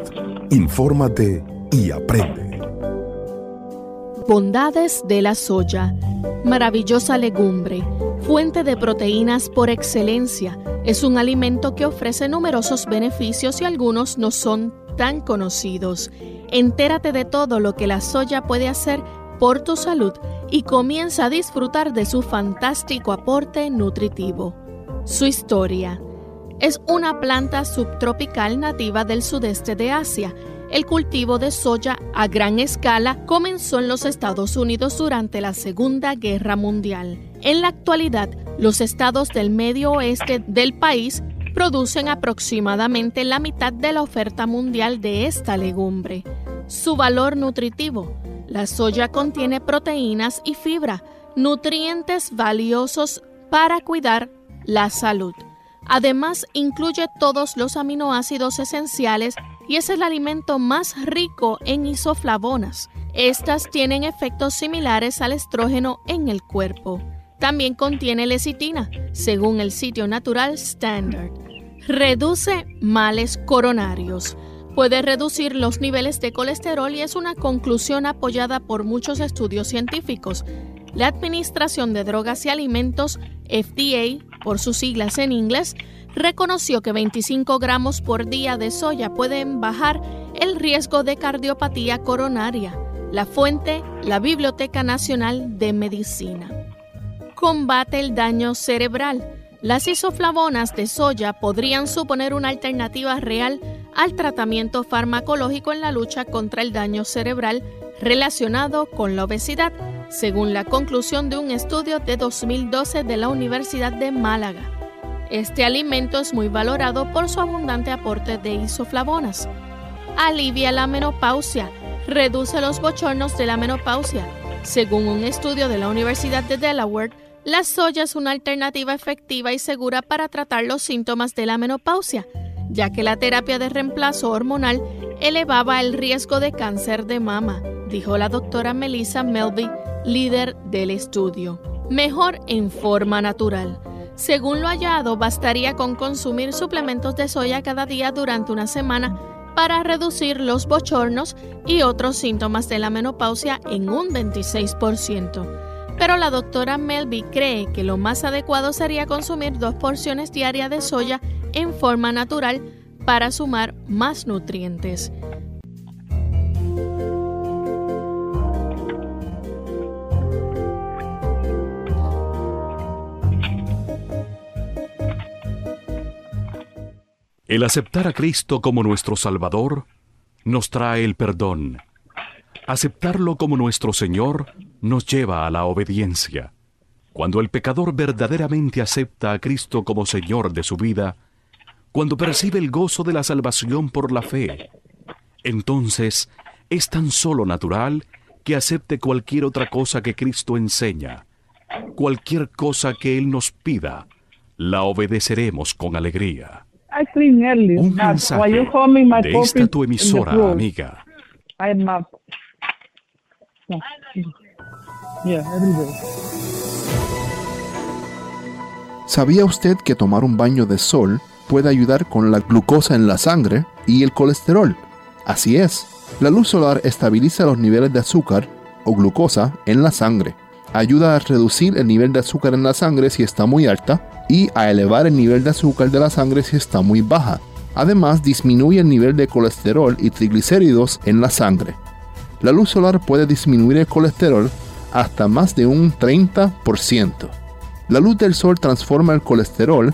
Infórmate 0.51 1.43
y 1.71 1.91
aprende. 1.91 2.40
Bondades 4.31 5.03
de 5.09 5.21
la 5.21 5.35
soya. 5.35 5.93
Maravillosa 6.45 7.17
legumbre, 7.17 7.85
fuente 8.21 8.63
de 8.63 8.77
proteínas 8.77 9.49
por 9.49 9.69
excelencia. 9.69 10.57
Es 10.85 11.03
un 11.03 11.17
alimento 11.17 11.75
que 11.75 11.85
ofrece 11.85 12.29
numerosos 12.29 12.85
beneficios 12.85 13.59
y 13.59 13.65
algunos 13.65 14.17
no 14.17 14.31
son 14.31 14.73
tan 14.95 15.19
conocidos. 15.19 16.11
Entérate 16.49 17.11
de 17.11 17.25
todo 17.25 17.59
lo 17.59 17.75
que 17.75 17.87
la 17.87 17.99
soya 17.99 18.43
puede 18.43 18.69
hacer 18.69 19.03
por 19.37 19.65
tu 19.65 19.75
salud 19.75 20.13
y 20.49 20.63
comienza 20.63 21.25
a 21.25 21.29
disfrutar 21.29 21.91
de 21.91 22.05
su 22.05 22.21
fantástico 22.21 23.11
aporte 23.11 23.69
nutritivo. 23.69 24.55
Su 25.03 25.25
historia. 25.25 26.01
Es 26.61 26.79
una 26.87 27.19
planta 27.19 27.65
subtropical 27.65 28.61
nativa 28.61 29.03
del 29.03 29.23
sudeste 29.23 29.75
de 29.75 29.91
Asia. 29.91 30.33
El 30.71 30.85
cultivo 30.85 31.37
de 31.37 31.51
soya 31.51 31.97
a 32.13 32.27
gran 32.27 32.57
escala 32.57 33.25
comenzó 33.25 33.79
en 33.79 33.89
los 33.89 34.05
Estados 34.05 34.55
Unidos 34.55 34.97
durante 34.97 35.41
la 35.41 35.53
Segunda 35.53 36.15
Guerra 36.15 36.55
Mundial. 36.55 37.19
En 37.41 37.61
la 37.61 37.67
actualidad, 37.67 38.29
los 38.57 38.79
estados 38.79 39.27
del 39.29 39.49
medio 39.49 39.91
oeste 39.91 40.41
del 40.47 40.73
país 40.73 41.23
producen 41.53 42.07
aproximadamente 42.07 43.25
la 43.25 43.39
mitad 43.39 43.73
de 43.73 43.91
la 43.91 44.01
oferta 44.01 44.47
mundial 44.47 45.01
de 45.01 45.25
esta 45.25 45.57
legumbre. 45.57 46.23
Su 46.67 46.95
valor 46.95 47.35
nutritivo. 47.35 48.15
La 48.47 48.65
soya 48.65 49.09
contiene 49.09 49.59
proteínas 49.59 50.41
y 50.45 50.53
fibra, 50.53 51.03
nutrientes 51.35 52.33
valiosos 52.33 53.21
para 53.49 53.81
cuidar 53.81 54.29
la 54.63 54.89
salud. 54.89 55.33
Además, 55.85 56.45
incluye 56.53 57.07
todos 57.19 57.57
los 57.57 57.75
aminoácidos 57.75 58.59
esenciales 58.59 59.35
y 59.71 59.77
es 59.77 59.89
el 59.89 60.03
alimento 60.03 60.59
más 60.59 61.01
rico 61.05 61.57
en 61.63 61.85
isoflavonas. 61.85 62.89
Estas 63.13 63.69
tienen 63.71 64.03
efectos 64.03 64.53
similares 64.53 65.21
al 65.21 65.31
estrógeno 65.31 66.01
en 66.07 66.27
el 66.27 66.43
cuerpo. 66.43 67.01
También 67.39 67.75
contiene 67.75 68.27
lecitina, 68.27 68.91
según 69.13 69.61
el 69.61 69.71
sitio 69.71 70.09
natural 70.09 70.55
Standard. 70.55 71.31
Reduce 71.87 72.65
males 72.81 73.39
coronarios. 73.45 74.35
Puede 74.75 75.01
reducir 75.01 75.55
los 75.55 75.79
niveles 75.79 76.19
de 76.19 76.33
colesterol 76.33 76.93
y 76.93 76.99
es 76.99 77.15
una 77.15 77.33
conclusión 77.33 78.05
apoyada 78.05 78.59
por 78.59 78.83
muchos 78.83 79.21
estudios 79.21 79.69
científicos. 79.69 80.43
La 80.93 81.07
Administración 81.07 81.93
de 81.93 82.03
Drogas 82.03 82.45
y 82.45 82.49
Alimentos, 82.49 83.21
FDA, 83.45 84.21
por 84.43 84.59
sus 84.59 84.75
siglas 84.75 85.17
en 85.17 85.31
inglés, 85.31 85.77
reconoció 86.15 86.81
que 86.81 86.91
25 86.91 87.59
gramos 87.59 88.01
por 88.01 88.27
día 88.27 88.57
de 88.57 88.71
soya 88.71 89.13
pueden 89.13 89.61
bajar 89.61 90.01
el 90.39 90.55
riesgo 90.55 91.03
de 91.03 91.17
cardiopatía 91.17 91.99
coronaria. 91.99 92.77
La 93.11 93.25
fuente, 93.25 93.83
la 94.03 94.19
Biblioteca 94.19 94.83
Nacional 94.83 95.57
de 95.57 95.73
Medicina. 95.73 96.49
Combate 97.35 97.99
el 97.99 98.15
daño 98.15 98.55
cerebral. 98.55 99.37
Las 99.61 99.87
isoflavonas 99.87 100.75
de 100.75 100.87
soya 100.87 101.33
podrían 101.33 101.87
suponer 101.87 102.33
una 102.33 102.49
alternativa 102.49 103.19
real 103.19 103.59
al 103.95 104.15
tratamiento 104.15 104.83
farmacológico 104.83 105.71
en 105.71 105.81
la 105.81 105.91
lucha 105.91 106.25
contra 106.25 106.61
el 106.61 106.71
daño 106.71 107.03
cerebral 107.03 107.63
relacionado 107.99 108.87
con 108.87 109.15
la 109.15 109.25
obesidad, 109.25 109.71
según 110.09 110.53
la 110.53 110.65
conclusión 110.65 111.29
de 111.29 111.37
un 111.37 111.51
estudio 111.51 111.99
de 111.99 112.17
2012 112.17 113.03
de 113.03 113.17
la 113.17 113.27
Universidad 113.27 113.91
de 113.91 114.11
Málaga. 114.11 114.70
Este 115.31 115.63
alimento 115.63 116.19
es 116.19 116.33
muy 116.33 116.49
valorado 116.49 117.09
por 117.13 117.29
su 117.29 117.39
abundante 117.39 117.89
aporte 117.89 118.37
de 118.37 118.55
isoflavonas. 118.55 119.47
Alivia 120.17 120.73
la 120.73 120.87
menopausia, 120.87 121.71
reduce 122.05 122.59
los 122.59 122.81
bochornos 122.81 123.37
de 123.37 123.45
la 123.45 123.55
menopausia. 123.55 124.27
Según 124.63 125.07
un 125.07 125.23
estudio 125.23 125.69
de 125.69 125.77
la 125.77 125.87
Universidad 125.87 126.43
de 126.43 126.57
Delaware, 126.57 127.13
la 127.45 127.63
soya 127.63 128.03
es 128.03 128.17
una 128.17 128.31
alternativa 128.31 128.93
efectiva 128.93 129.53
y 129.53 129.59
segura 129.59 130.01
para 130.01 130.27
tratar 130.27 130.65
los 130.65 130.81
síntomas 130.81 131.33
de 131.33 131.45
la 131.45 131.57
menopausia, 131.57 132.27
ya 132.69 132.91
que 132.91 133.01
la 133.01 133.15
terapia 133.15 133.57
de 133.57 133.69
reemplazo 133.69 134.31
hormonal 134.31 134.81
elevaba 135.21 135.79
el 135.79 135.93
riesgo 135.93 136.41
de 136.41 136.51
cáncer 136.51 137.05
de 137.05 137.21
mama, 137.21 137.63
dijo 137.87 138.17
la 138.17 138.27
doctora 138.27 138.73
Melissa 138.73 139.23
Melby, 139.23 139.69
líder 140.03 140.57
del 140.65 140.91
estudio. 140.91 141.61
Mejor 141.89 142.37
en 142.47 142.69
forma 142.69 143.21
natural. 143.21 143.79
Según 144.21 144.61
lo 144.61 144.67
hallado, 144.67 145.17
bastaría 145.17 145.75
con 145.75 145.95
consumir 145.95 146.53
suplementos 146.53 147.15
de 147.15 147.27
soya 147.27 147.63
cada 147.63 147.87
día 147.87 148.11
durante 148.11 148.51
una 148.51 148.67
semana 148.67 149.19
para 149.55 149.81
reducir 149.81 150.39
los 150.39 150.67
bochornos 150.67 151.35
y 151.65 151.81
otros 151.81 152.17
síntomas 152.17 152.69
de 152.69 152.77
la 152.77 152.91
menopausia 152.91 153.59
en 153.71 153.89
un 153.89 154.09
26% 154.09 155.71
pero 155.97 156.17
la 156.17 156.29
doctora 156.29 156.77
Melby 156.77 157.23
cree 157.31 157.65
que 157.73 157.83
lo 157.83 157.97
más 157.97 158.23
adecuado 158.23 158.73
sería 158.73 159.07
consumir 159.07 159.57
dos 159.57 159.75
porciones 159.75 160.31
diarias 160.31 160.69
de 160.69 160.81
soya 160.81 161.19
en 161.53 161.73
forma 161.73 162.11
natural 162.11 162.61
para 163.05 163.29
sumar 163.29 163.75
más 163.87 164.25
nutrientes. 164.25 165.11
El 177.51 177.63
aceptar 177.63 178.07
a 178.07 178.13
Cristo 178.13 178.61
como 178.61 178.81
nuestro 178.81 179.17
Salvador 179.17 179.85
nos 180.45 180.69
trae 180.69 181.03
el 181.03 181.15
perdón. 181.15 181.79
Aceptarlo 182.65 183.35
como 183.35 183.57
nuestro 183.57 183.91
Señor 183.91 184.53
nos 184.79 185.05
lleva 185.05 185.45
a 185.45 185.51
la 185.51 185.65
obediencia. 185.65 186.53
Cuando 187.11 187.41
el 187.41 187.49
pecador 187.49 187.93
verdaderamente 187.93 188.81
acepta 188.81 189.33
a 189.33 189.39
Cristo 189.39 189.83
como 189.83 190.05
Señor 190.05 190.53
de 190.53 190.63
su 190.63 190.77
vida, 190.77 191.17
cuando 191.91 192.15
percibe 192.15 192.57
el 192.57 192.71
gozo 192.71 193.03
de 193.03 193.11
la 193.11 193.21
salvación 193.21 193.89
por 193.89 194.13
la 194.13 194.21
fe, 194.21 194.69
entonces 195.43 196.29
es 196.69 196.87
tan 196.87 197.11
solo 197.11 197.45
natural 197.45 198.05
que 198.45 198.55
acepte 198.55 198.97
cualquier 198.97 199.43
otra 199.43 199.69
cosa 199.69 200.01
que 200.01 200.15
Cristo 200.15 200.55
enseña. 200.55 201.25
Cualquier 201.95 202.49
cosa 202.49 202.93
que 202.93 203.17
Él 203.17 203.29
nos 203.29 203.51
pida, 203.51 204.07
la 204.55 204.83
obedeceremos 204.83 205.73
con 205.73 205.97
alegría. 205.97 206.65
Un 207.79 207.95
mensaje 207.95 208.51
de 208.51 209.31
esta 209.41 209.67
tu 209.67 209.83
emisora, 209.83 210.31
amiga. 210.31 211.03
¿Sabía 219.07 219.45
usted 219.45 219.75
que 219.83 219.95
tomar 219.95 220.23
un 220.23 220.37
baño 220.37 220.65
de 220.65 220.77
sol 220.77 221.19
puede 221.47 221.69
ayudar 221.69 222.07
con 222.07 222.31
la 222.31 222.39
glucosa 222.39 222.95
en 222.95 223.07
la 223.07 223.17
sangre 223.17 223.65
y 223.85 224.03
el 224.03 224.11
colesterol? 224.13 224.75
Así 225.25 225.57
es, 225.57 225.85
la 226.19 226.29
luz 226.29 226.47
solar 226.49 226.81
estabiliza 226.83 227.45
los 227.45 227.57
niveles 227.57 227.91
de 227.93 227.99
azúcar 227.99 228.47
o 228.85 228.95
glucosa 228.95 229.53
en 229.65 229.83
la 229.83 229.91
sangre, 229.91 230.33
ayuda 230.73 231.15
a 231.15 231.19
reducir 231.19 231.77
el 231.77 231.87
nivel 231.87 232.13
de 232.13 232.19
azúcar 232.19 232.53
en 232.53 232.63
la 232.63 232.73
sangre 232.73 233.09
si 233.09 233.23
está 233.23 233.45
muy 233.45 233.67
alta 233.67 234.25
y 234.29 234.49
a 234.55 234.69
elevar 234.71 235.07
el 235.07 235.15
nivel 235.15 235.43
de 235.43 235.49
azúcar 235.49 235.91
de 235.91 235.99
la 235.99 236.09
sangre 236.09 236.43
si 236.43 236.55
está 236.55 236.81
muy 236.81 237.01
baja. 237.01 237.39
Además, 237.75 238.21
disminuye 238.21 238.79
el 238.79 238.89
nivel 238.89 239.15
de 239.15 239.27
colesterol 239.27 239.95
y 239.99 240.09
triglicéridos 240.09 240.99
en 241.05 241.21
la 241.21 241.29
sangre 241.29 241.75
la 242.41 242.51
luz 242.51 242.69
solar 242.69 242.99
puede 242.99 243.25
disminuir 243.25 243.77
el 243.77 243.87
colesterol 243.87 244.49
hasta 244.91 245.27
más 245.27 245.55
de 245.55 245.65
un 245.65 245.93
30%. 245.93 247.29
La 247.89 247.99
luz 247.99 248.17
del 248.17 248.33
sol 248.33 248.59
transforma 248.59 249.13
el 249.13 249.21
colesterol 249.21 249.93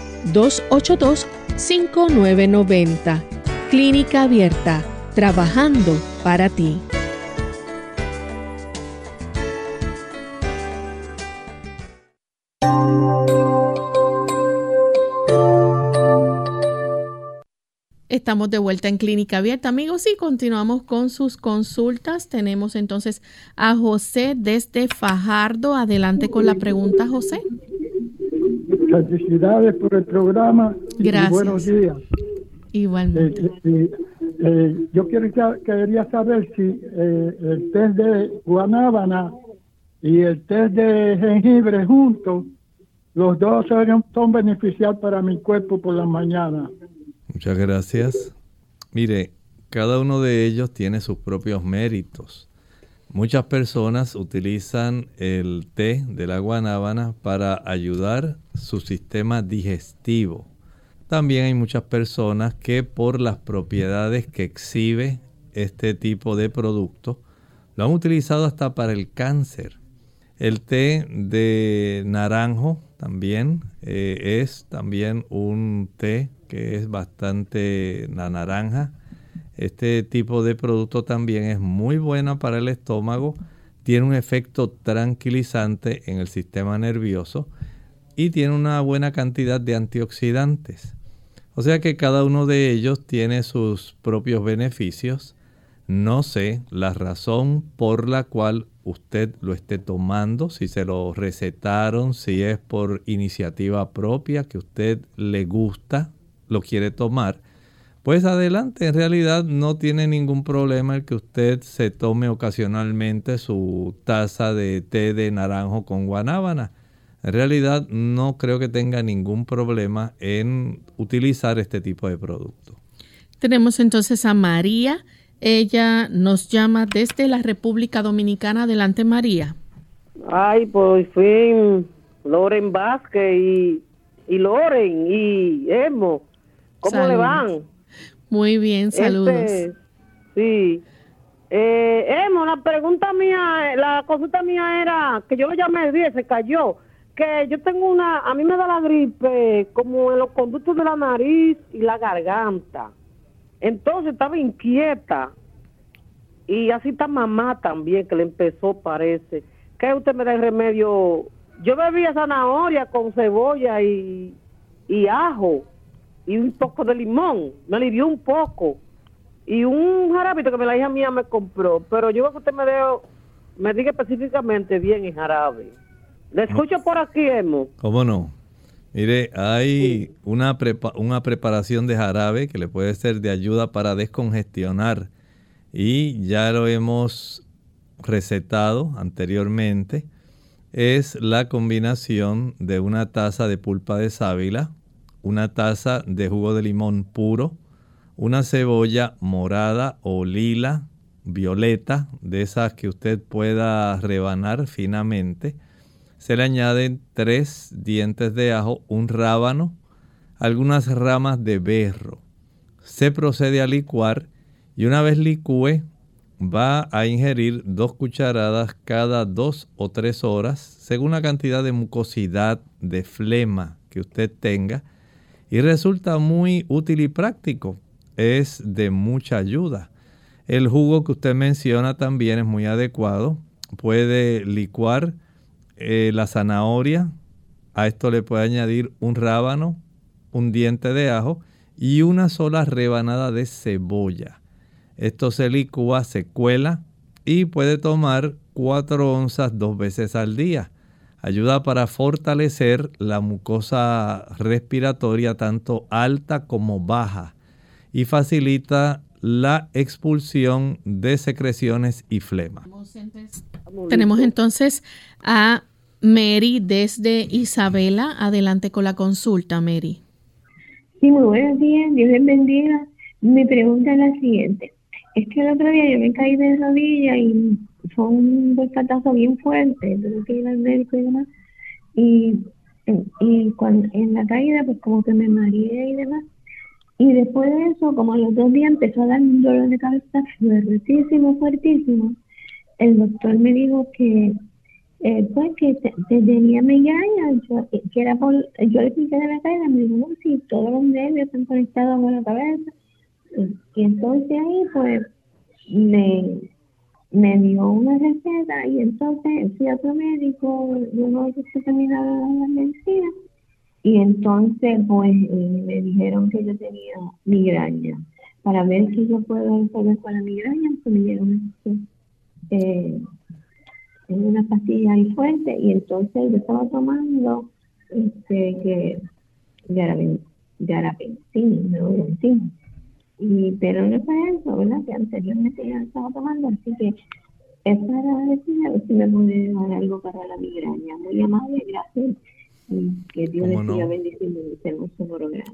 282-5990. 0.33 3.23
Clínica 3.69 4.23
Abierta, 4.23 4.83
trabajando 5.15 5.97
para 6.23 6.49
ti. 6.49 6.77
Estamos 18.09 18.49
de 18.49 18.57
vuelta 18.57 18.89
en 18.89 18.97
Clínica 18.97 19.37
Abierta, 19.37 19.69
amigos, 19.69 20.05
y 20.05 20.17
continuamos 20.17 20.83
con 20.83 21.09
sus 21.09 21.37
consultas. 21.37 22.27
Tenemos 22.27 22.75
entonces 22.75 23.21
a 23.55 23.73
José 23.75 24.33
desde 24.35 24.89
Fajardo. 24.89 25.75
Adelante 25.75 26.29
con 26.29 26.45
la 26.45 26.55
pregunta, 26.55 27.07
José. 27.07 27.41
Felicidades 28.91 29.75
por 29.75 29.93
el 29.93 30.03
programa. 30.03 30.75
Gracias. 30.99 31.31
buenos 31.31 31.65
días. 31.65 31.97
Igualmente. 32.73 33.41
Eh, 33.41 33.51
eh, 33.63 33.91
eh, 34.39 34.87
yo 34.93 35.07
quería 35.07 36.09
saber 36.11 36.49
si 36.55 36.61
el 36.61 37.69
test 37.71 37.95
de 37.95 38.31
guanábana 38.45 39.31
y 40.01 40.19
el 40.19 40.41
test 40.43 40.73
de 40.73 41.17
jengibre 41.19 41.85
juntos, 41.85 42.45
los 43.13 43.39
dos 43.39 43.65
son, 43.67 44.03
son 44.13 44.31
beneficiales 44.31 44.99
para 44.99 45.21
mi 45.21 45.39
cuerpo 45.41 45.79
por 45.79 45.95
la 45.95 46.05
mañana. 46.05 46.69
Muchas 47.33 47.57
gracias. 47.57 48.35
Mire, 48.91 49.31
cada 49.69 49.99
uno 49.99 50.21
de 50.21 50.45
ellos 50.45 50.71
tiene 50.71 50.99
sus 50.99 51.17
propios 51.17 51.63
méritos. 51.63 52.50
Muchas 53.13 53.45
personas 53.45 54.15
utilizan 54.15 55.09
el 55.17 55.67
té 55.73 56.05
de 56.07 56.27
la 56.27 56.39
guanábana 56.39 57.13
para 57.21 57.61
ayudar 57.65 58.37
su 58.53 58.79
sistema 58.79 59.41
digestivo. 59.41 60.47
También 61.07 61.43
hay 61.43 61.53
muchas 61.53 61.83
personas 61.83 62.53
que 62.53 62.83
por 62.83 63.19
las 63.19 63.35
propiedades 63.37 64.27
que 64.27 64.45
exhibe 64.45 65.19
este 65.53 65.93
tipo 65.93 66.37
de 66.37 66.49
producto, 66.49 67.21
lo 67.75 67.83
han 67.83 67.91
utilizado 67.91 68.45
hasta 68.45 68.75
para 68.75 68.93
el 68.93 69.11
cáncer. 69.11 69.79
El 70.37 70.61
té 70.61 71.05
de 71.09 72.03
naranjo 72.05 72.81
también 72.97 73.61
eh, 73.81 74.41
es 74.41 74.67
también 74.69 75.25
un 75.29 75.89
té 75.97 76.29
que 76.47 76.77
es 76.77 76.89
bastante 76.89 78.09
la 78.13 78.29
naranja. 78.29 78.93
Este 79.61 80.01
tipo 80.01 80.43
de 80.43 80.55
producto 80.55 81.03
también 81.03 81.43
es 81.43 81.59
muy 81.59 81.99
bueno 81.99 82.39
para 82.39 82.57
el 82.57 82.67
estómago, 82.67 83.35
tiene 83.83 84.07
un 84.07 84.15
efecto 84.15 84.71
tranquilizante 84.71 86.11
en 86.11 86.17
el 86.17 86.27
sistema 86.27 86.79
nervioso 86.79 87.47
y 88.15 88.31
tiene 88.31 88.55
una 88.55 88.81
buena 88.81 89.11
cantidad 89.11 89.61
de 89.61 89.75
antioxidantes. 89.75 90.95
O 91.53 91.61
sea 91.61 91.79
que 91.79 91.95
cada 91.95 92.23
uno 92.23 92.47
de 92.47 92.71
ellos 92.71 93.05
tiene 93.05 93.43
sus 93.43 93.95
propios 94.01 94.43
beneficios. 94.43 95.35
No 95.87 96.23
sé 96.23 96.63
la 96.71 96.93
razón 96.93 97.63
por 97.75 98.09
la 98.09 98.23
cual 98.23 98.65
usted 98.83 99.35
lo 99.41 99.53
esté 99.53 99.77
tomando, 99.77 100.49
si 100.49 100.67
se 100.67 100.85
lo 100.85 101.13
recetaron, 101.13 102.15
si 102.15 102.41
es 102.41 102.57
por 102.57 103.03
iniciativa 103.05 103.91
propia, 103.91 104.43
que 104.45 104.57
usted 104.57 105.05
le 105.17 105.45
gusta 105.45 106.11
lo 106.47 106.61
quiere 106.61 106.91
tomar, 106.91 107.41
pues 108.03 108.25
adelante, 108.25 108.87
en 108.87 108.95
realidad 108.95 109.43
no 109.43 109.77
tiene 109.77 110.07
ningún 110.07 110.43
problema 110.43 110.95
el 110.95 111.05
que 111.05 111.15
usted 111.15 111.61
se 111.61 111.91
tome 111.91 112.29
ocasionalmente 112.29 113.37
su 113.37 113.95
taza 114.05 114.53
de 114.53 114.81
té 114.81 115.13
de 115.13 115.29
naranjo 115.29 115.85
con 115.85 116.07
guanábana. 116.07 116.71
En 117.23 117.33
realidad 117.33 117.87
no 117.89 118.37
creo 118.39 118.57
que 118.57 118.69
tenga 118.69 119.03
ningún 119.03 119.45
problema 119.45 120.13
en 120.19 120.81
utilizar 120.97 121.59
este 121.59 121.79
tipo 121.79 122.09
de 122.09 122.17
producto. 122.17 122.75
Tenemos 123.37 123.79
entonces 123.79 124.25
a 124.25 124.33
María. 124.33 125.05
Ella 125.39 126.07
nos 126.09 126.49
llama 126.49 126.87
desde 126.87 127.27
la 127.27 127.43
República 127.43 128.01
Dominicana. 128.01 128.63
Adelante, 128.63 129.03
María. 129.03 129.55
Ay, 130.31 130.65
pues 130.65 131.07
fin, 131.13 131.87
Loren 132.23 132.71
Vázquez 132.71 133.35
y, 133.35 133.83
y 134.27 134.37
Loren 134.39 135.07
y 135.07 135.71
Emo. 135.71 136.23
¿Cómo 136.79 137.07
le 137.07 137.15
van? 137.15 137.61
Muy 138.31 138.57
bien, 138.57 138.87
este, 138.87 139.03
saludos. 139.03 139.51
sí. 140.33 140.83
Eh, 141.53 142.25
Emo, 142.27 142.45
la 142.45 142.55
pregunta 142.63 143.11
mía, 143.11 143.75
la 143.75 144.05
consulta 144.07 144.41
mía 144.41 144.81
era 144.81 145.21
que 145.27 145.35
yo 145.35 145.49
lo 145.49 145.53
llamé 145.53 145.87
el 145.87 145.93
día, 145.93 146.11
se 146.13 146.23
cayó. 146.23 146.77
Que 147.13 147.45
yo 147.49 147.61
tengo 147.61 147.91
una, 147.91 148.19
a 148.19 148.33
mí 148.33 148.45
me 148.45 148.55
da 148.55 148.67
la 148.67 148.79
gripe 148.79 149.67
como 149.73 150.13
en 150.13 150.19
los 150.19 150.31
conductos 150.31 150.77
de 150.77 150.83
la 150.85 150.95
nariz 150.95 151.57
y 151.73 151.79
la 151.79 151.97
garganta. 151.97 152.91
Entonces 153.59 154.13
estaba 154.13 154.37
inquieta. 154.37 155.31
Y 156.47 156.71
así 156.71 156.89
está 156.89 157.09
mamá 157.09 157.59
también, 157.59 158.07
que 158.07 158.15
le 158.15 158.23
empezó, 158.23 158.79
parece. 158.81 159.43
¿Qué 159.77 159.93
usted 159.93 160.15
me 160.15 160.23
da 160.23 160.35
el 160.35 160.41
remedio? 160.41 161.25
Yo 161.63 161.75
bebía 161.75 162.13
zanahoria 162.13 162.85
con 162.85 163.11
cebolla 163.11 163.81
y, 163.81 164.33
y 164.87 165.07
ajo 165.07 165.65
y 166.25 166.37
un 166.37 166.51
poco 166.51 166.83
de 166.83 166.95
limón. 166.95 167.51
Me 167.67 167.77
alivió 167.77 168.07
un 168.07 168.19
poco. 168.19 168.77
Y 169.45 169.63
un 169.63 170.13
jarabito 170.13 170.51
que 170.51 170.57
me 170.57 170.65
la 170.65 170.77
hija 170.77 170.89
mía 170.89 171.11
me 171.11 171.23
compró. 171.23 171.83
Pero 171.89 172.09
yo 172.11 172.23
creo 172.23 172.31
que 172.31 172.37
usted 172.39 172.53
me, 172.53 172.65
deo, 172.65 173.03
me 173.57 173.73
diga 173.73 173.91
específicamente 173.91 174.79
bien 174.79 175.05
el 175.05 175.13
jarabe. 175.13 175.73
Le 176.31 176.43
escucho 176.43 176.77
por 176.83 176.97
aquí, 176.97 177.21
Emo. 177.21 177.67
¿Cómo 177.77 178.03
no? 178.03 178.31
Mire, 178.93 179.29
hay 179.33 180.11
una, 180.23 180.57
una 180.95 181.23
preparación 181.23 181.87
de 181.87 181.95
jarabe 181.95 182.47
que 182.47 182.57
le 182.57 182.67
puede 182.67 182.93
ser 182.95 183.21
de 183.21 183.29
ayuda 183.29 183.71
para 183.71 183.95
descongestionar. 183.95 185.09
Y 185.73 186.25
ya 186.27 186.51
lo 186.51 186.67
hemos 186.67 187.47
recetado 187.99 188.93
anteriormente. 188.97 190.05
Es 190.73 191.15
la 191.21 191.49
combinación 191.49 192.55
de 192.59 192.79
una 192.79 193.11
taza 193.11 193.47
de 193.47 193.57
pulpa 193.57 193.97
de 193.97 194.09
sábila, 194.09 194.71
una 195.21 195.53
taza 195.53 196.03
de 196.07 196.29
jugo 196.29 196.53
de 196.53 196.63
limón 196.63 197.03
puro, 197.03 197.57
una 198.15 198.43
cebolla 198.43 199.15
morada 199.19 199.97
o 200.01 200.25
lila, 200.25 200.87
violeta, 201.23 202.09
de 202.21 202.41
esas 202.41 202.73
que 202.73 202.87
usted 202.87 203.21
pueda 203.21 203.97
rebanar 203.97 204.67
finamente. 204.67 205.55
Se 206.17 206.35
le 206.35 206.43
añaden 206.43 207.01
tres 207.13 207.73
dientes 207.75 208.33
de 208.33 208.53
ajo, 208.53 208.83
un 208.87 209.07
rábano, 209.07 209.75
algunas 210.37 210.87
ramas 210.87 211.43
de 211.43 211.59
berro. 211.59 212.21
Se 212.83 213.11
procede 213.11 213.61
a 213.61 213.67
licuar 213.67 214.27
y 214.75 214.85
una 214.85 215.01
vez 215.01 215.17
licúe 215.17 215.83
va 216.41 216.89
a 216.91 217.05
ingerir 217.05 217.61
dos 217.65 217.93
cucharadas 217.93 218.75
cada 218.83 219.25
dos 219.25 219.69
o 219.75 219.91
tres 219.91 220.23
horas 220.23 220.59
según 220.59 221.11
la 221.11 221.21
cantidad 221.21 221.63
de 221.63 221.71
mucosidad, 221.71 222.61
de 222.79 223.03
flema 223.03 223.77
que 223.89 223.99
usted 223.99 224.31
tenga 224.39 224.83
y 225.51 225.59
resulta 225.59 226.17
muy 226.17 226.65
útil 226.69 227.01
y 227.01 227.09
práctico. 227.09 227.77
Es 228.15 228.63
de 228.65 228.89
mucha 228.89 229.37
ayuda. 229.37 229.91
El 230.47 230.69
jugo 230.69 231.03
que 231.03 231.11
usted 231.11 231.35
menciona 231.35 231.97
también 231.97 232.39
es 232.39 232.45
muy 232.45 232.65
adecuado. 232.65 233.37
Puede 233.77 234.45
licuar 234.45 235.13
eh, 235.75 236.11
la 236.13 236.25
zanahoria. 236.25 237.11
A 237.73 237.87
esto 237.87 238.11
le 238.11 238.23
puede 238.23 238.45
añadir 238.45 238.93
un 239.01 239.15
rábano, 239.15 239.77
un 240.31 240.53
diente 240.53 240.93
de 240.93 241.09
ajo 241.09 241.41
y 241.77 242.01
una 242.01 242.29
sola 242.29 242.63
rebanada 242.63 243.31
de 243.31 243.45
cebolla. 243.45 244.41
Esto 244.95 245.31
se 245.31 245.49
licúa, 245.49 246.05
se 246.05 246.25
cuela 246.25 246.83
y 247.25 247.45
puede 247.45 247.77
tomar 247.77 248.35
4 248.53 249.13
onzas 249.13 249.57
dos 249.59 249.77
veces 249.77 250.15
al 250.15 250.37
día 250.37 250.71
ayuda 251.21 251.63
para 251.63 251.87
fortalecer 251.87 252.91
la 252.97 253.19
mucosa 253.19 254.25
respiratoria 254.37 255.35
tanto 255.35 255.87
alta 255.89 256.45
como 256.47 256.79
baja 256.79 257.35
y 257.93 258.05
facilita 258.05 259.03
la 259.21 259.69
expulsión 259.73 260.79
de 260.83 261.17
secreciones 261.17 262.05
y 262.09 262.19
flema. 262.19 262.67
Tenemos 263.89 264.19
entonces 264.19 264.83
a 265.23 265.63
Mary 266.01 266.59
desde 266.59 267.27
Isabela. 267.29 268.15
Adelante 268.17 268.71
con 268.71 268.83
la 268.83 268.95
consulta, 268.95 269.61
Mary. 269.61 270.01
Sí, 270.99 271.11
muy 271.11 271.23
buenos 271.23 271.59
días, 271.59 271.93
Dios 271.93 272.09
les 272.09 272.25
bendiga. 272.25 272.87
Mi 273.21 273.45
pregunta 273.45 273.91
es 273.91 273.99
la 273.99 274.11
siguiente. 274.13 274.73
Es 275.15 275.27
que 275.29 275.41
el 275.41 275.51
otro 275.51 275.69
día 275.69 275.91
yo 275.91 275.99
me 275.99 276.11
caí 276.13 276.35
de 276.35 276.57
rodilla 276.57 277.17
y 277.17 277.57
fue 277.95 278.07
un 278.07 278.55
descatazo 278.55 279.13
bien 279.13 279.37
fuerte, 279.37 279.97
tuve 279.97 280.23
que 280.25 280.33
ir 280.33 280.47
al 280.47 280.57
médico 280.57 280.97
y 280.97 281.01
demás. 281.01 281.27
Y, 281.95 282.39
y 283.19 283.51
cuando, 283.51 283.87
en 283.93 284.13
la 284.13 284.25
caída, 284.25 284.63
pues 284.63 284.79
como 284.79 285.03
que 285.03 285.13
me 285.13 285.27
mareé 285.27 285.89
y 285.89 285.95
demás. 285.95 286.23
Y 286.97 287.13
después 287.13 287.49
de 287.49 287.67
eso, 287.71 287.95
como 287.95 288.13
a 288.13 288.17
los 288.17 288.35
dos 288.35 288.53
días 288.53 288.71
empezó 288.71 289.01
a 289.01 289.07
dar 289.07 289.21
un 289.21 289.41
dolor 289.41 289.69
de 289.69 289.79
cabeza 289.79 290.23
fuertísimo, 290.39 291.35
fuertísimo. 291.39 292.13
El 292.77 292.97
doctor 292.97 293.39
me 293.39 293.53
dijo 293.53 293.87
que, 293.97 294.33
eh, 294.99 295.29
pues 295.33 295.51
que 295.57 295.75
tenía 296.09 296.61
migraña, 296.61 297.41
yo, 297.49 297.67
que 297.91 298.01
era 298.01 298.15
por, 298.15 298.35
yo 298.35 298.81
le 298.81 298.87
expliqué 298.87 299.17
de 299.17 299.27
la 299.27 299.39
caída, 299.41 299.67
me 299.67 299.81
dijo, 299.81 299.97
no, 299.97 300.07
si 300.21 300.37
todos 300.47 300.69
los 300.69 300.83
nervios 300.83 301.25
están 301.25 301.45
conectados 301.45 301.99
con 301.99 302.15
la 302.15 302.23
cabeza. 302.23 302.71
Y 303.75 303.83
entonces 303.83 304.31
ahí, 304.31 304.63
pues, 304.71 305.07
me, 305.71 306.50
me 307.11 307.37
dio 307.39 307.69
una 307.69 307.97
receta 307.97 308.65
y 308.67 308.79
entonces 308.79 309.51
fui 309.57 309.67
a 309.67 309.75
otro 309.75 309.93
médico, 309.93 310.79
luego 310.93 311.33
que 311.33 311.43
se 311.53 311.61
terminaba 311.61 312.05
la 312.05 312.47
medicina, 312.47 313.07
Y 313.83 313.97
entonces, 313.97 314.79
pues, 314.87 315.11
eh, 315.11 315.63
me 315.65 315.81
dijeron 315.81 316.29
que 316.29 316.43
yo 316.45 316.55
tenía 316.57 316.95
migraña. 317.25 317.97
Para 318.43 318.63
ver 318.63 318.89
si 318.91 319.07
yo 319.07 319.21
puedo 319.21 319.67
poder 319.67 319.97
con 319.99 320.13
la 320.13 320.21
migraña, 320.21 320.69
pues 320.83 320.95
me 320.95 321.01
dieron 321.01 321.53
eh, 322.51 323.01
una 324.07 324.43
pastilla 324.43 324.97
y 324.97 325.11
fuerte. 325.13 325.57
Y 325.59 325.71
entonces 325.71 326.31
yo 326.31 326.37
estaba 326.37 326.67
tomando 326.69 327.49
este, 327.89 328.57
que 328.63 329.01
garapentina, 330.59 331.79
no, 331.79 332.07
y 333.21 333.51
pero 333.59 333.87
no 333.87 334.01
fue 334.03 334.15
eso, 334.31 334.57
¿verdad? 334.57 334.77
Que 334.85 334.93
anteriormente 334.93 335.67
ya 335.67 335.81
estaba 335.81 336.09
tomando, 336.11 336.47
así 336.47 336.75
que 336.79 336.87
es 337.63 337.77
para 337.77 338.17
decir 338.25 338.67
a 338.67 338.71
ver 338.71 338.83
si 338.87 338.93
me 338.93 339.07
puede 339.07 339.53
dar 339.53 339.73
algo 339.73 340.01
para 340.01 340.27
la 340.27 340.37
migraña. 340.37 340.97
Muy 340.97 341.21
amable, 341.21 341.63
gracias. 341.67 342.17
Y 342.69 342.91
que 343.13 343.27
Dios 343.27 343.47
les 343.47 343.59
siga 343.59 343.85
bendiciendo 343.85 344.39
este 344.51 344.69
hermoso 344.69 345.07
programa. 345.07 345.53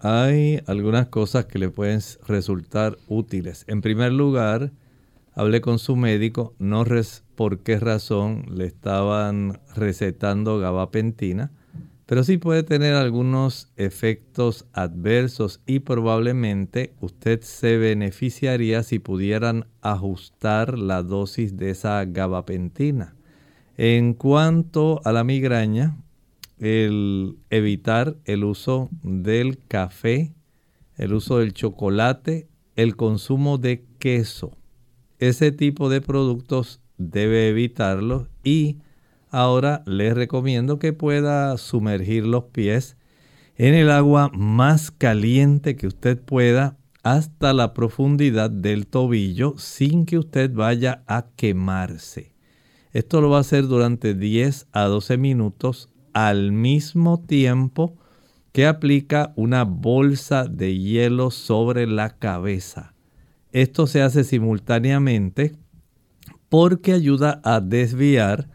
Hay 0.00 0.60
algunas 0.66 1.08
cosas 1.08 1.44
que 1.44 1.58
le 1.58 1.68
pueden 1.68 2.00
resultar 2.26 2.96
útiles. 3.06 3.64
En 3.68 3.82
primer 3.82 4.12
lugar, 4.12 4.72
hablé 5.34 5.60
con 5.60 5.78
su 5.78 5.94
médico, 5.94 6.54
no 6.58 6.84
res 6.84 7.24
por 7.34 7.58
qué 7.58 7.78
razón 7.78 8.46
le 8.50 8.64
estaban 8.64 9.60
recetando 9.76 10.58
gabapentina 10.58 11.52
pero 12.12 12.24
sí 12.24 12.36
puede 12.36 12.62
tener 12.62 12.92
algunos 12.94 13.72
efectos 13.78 14.66
adversos 14.74 15.62
y 15.64 15.78
probablemente 15.78 16.92
usted 17.00 17.40
se 17.40 17.78
beneficiaría 17.78 18.82
si 18.82 18.98
pudieran 18.98 19.64
ajustar 19.80 20.78
la 20.78 21.02
dosis 21.02 21.56
de 21.56 21.70
esa 21.70 22.04
gabapentina. 22.04 23.16
En 23.78 24.12
cuanto 24.12 25.00
a 25.06 25.12
la 25.12 25.24
migraña, 25.24 25.96
el 26.58 27.38
evitar 27.48 28.18
el 28.26 28.44
uso 28.44 28.90
del 29.02 29.56
café, 29.66 30.34
el 30.98 31.14
uso 31.14 31.38
del 31.38 31.54
chocolate, 31.54 32.46
el 32.76 32.94
consumo 32.94 33.56
de 33.56 33.86
queso. 33.98 34.54
Ese 35.18 35.50
tipo 35.50 35.88
de 35.88 36.02
productos 36.02 36.82
debe 36.98 37.48
evitarlo 37.48 38.28
y 38.44 38.76
Ahora 39.32 39.82
les 39.86 40.14
recomiendo 40.14 40.78
que 40.78 40.92
pueda 40.92 41.56
sumergir 41.56 42.26
los 42.26 42.44
pies 42.44 42.98
en 43.56 43.72
el 43.72 43.90
agua 43.90 44.30
más 44.34 44.90
caliente 44.90 45.74
que 45.74 45.86
usted 45.86 46.20
pueda 46.20 46.76
hasta 47.02 47.54
la 47.54 47.72
profundidad 47.72 48.50
del 48.50 48.86
tobillo 48.86 49.54
sin 49.56 50.04
que 50.04 50.18
usted 50.18 50.52
vaya 50.52 51.02
a 51.06 51.28
quemarse. 51.34 52.34
Esto 52.92 53.22
lo 53.22 53.30
va 53.30 53.38
a 53.38 53.40
hacer 53.40 53.68
durante 53.68 54.12
10 54.12 54.66
a 54.70 54.82
12 54.82 55.16
minutos 55.16 55.88
al 56.12 56.52
mismo 56.52 57.18
tiempo 57.18 57.96
que 58.52 58.66
aplica 58.66 59.32
una 59.34 59.64
bolsa 59.64 60.44
de 60.44 60.76
hielo 60.76 61.30
sobre 61.30 61.86
la 61.86 62.18
cabeza. 62.18 62.92
Esto 63.50 63.86
se 63.86 64.02
hace 64.02 64.24
simultáneamente 64.24 65.56
porque 66.50 66.92
ayuda 66.92 67.40
a 67.44 67.60
desviar 67.60 68.51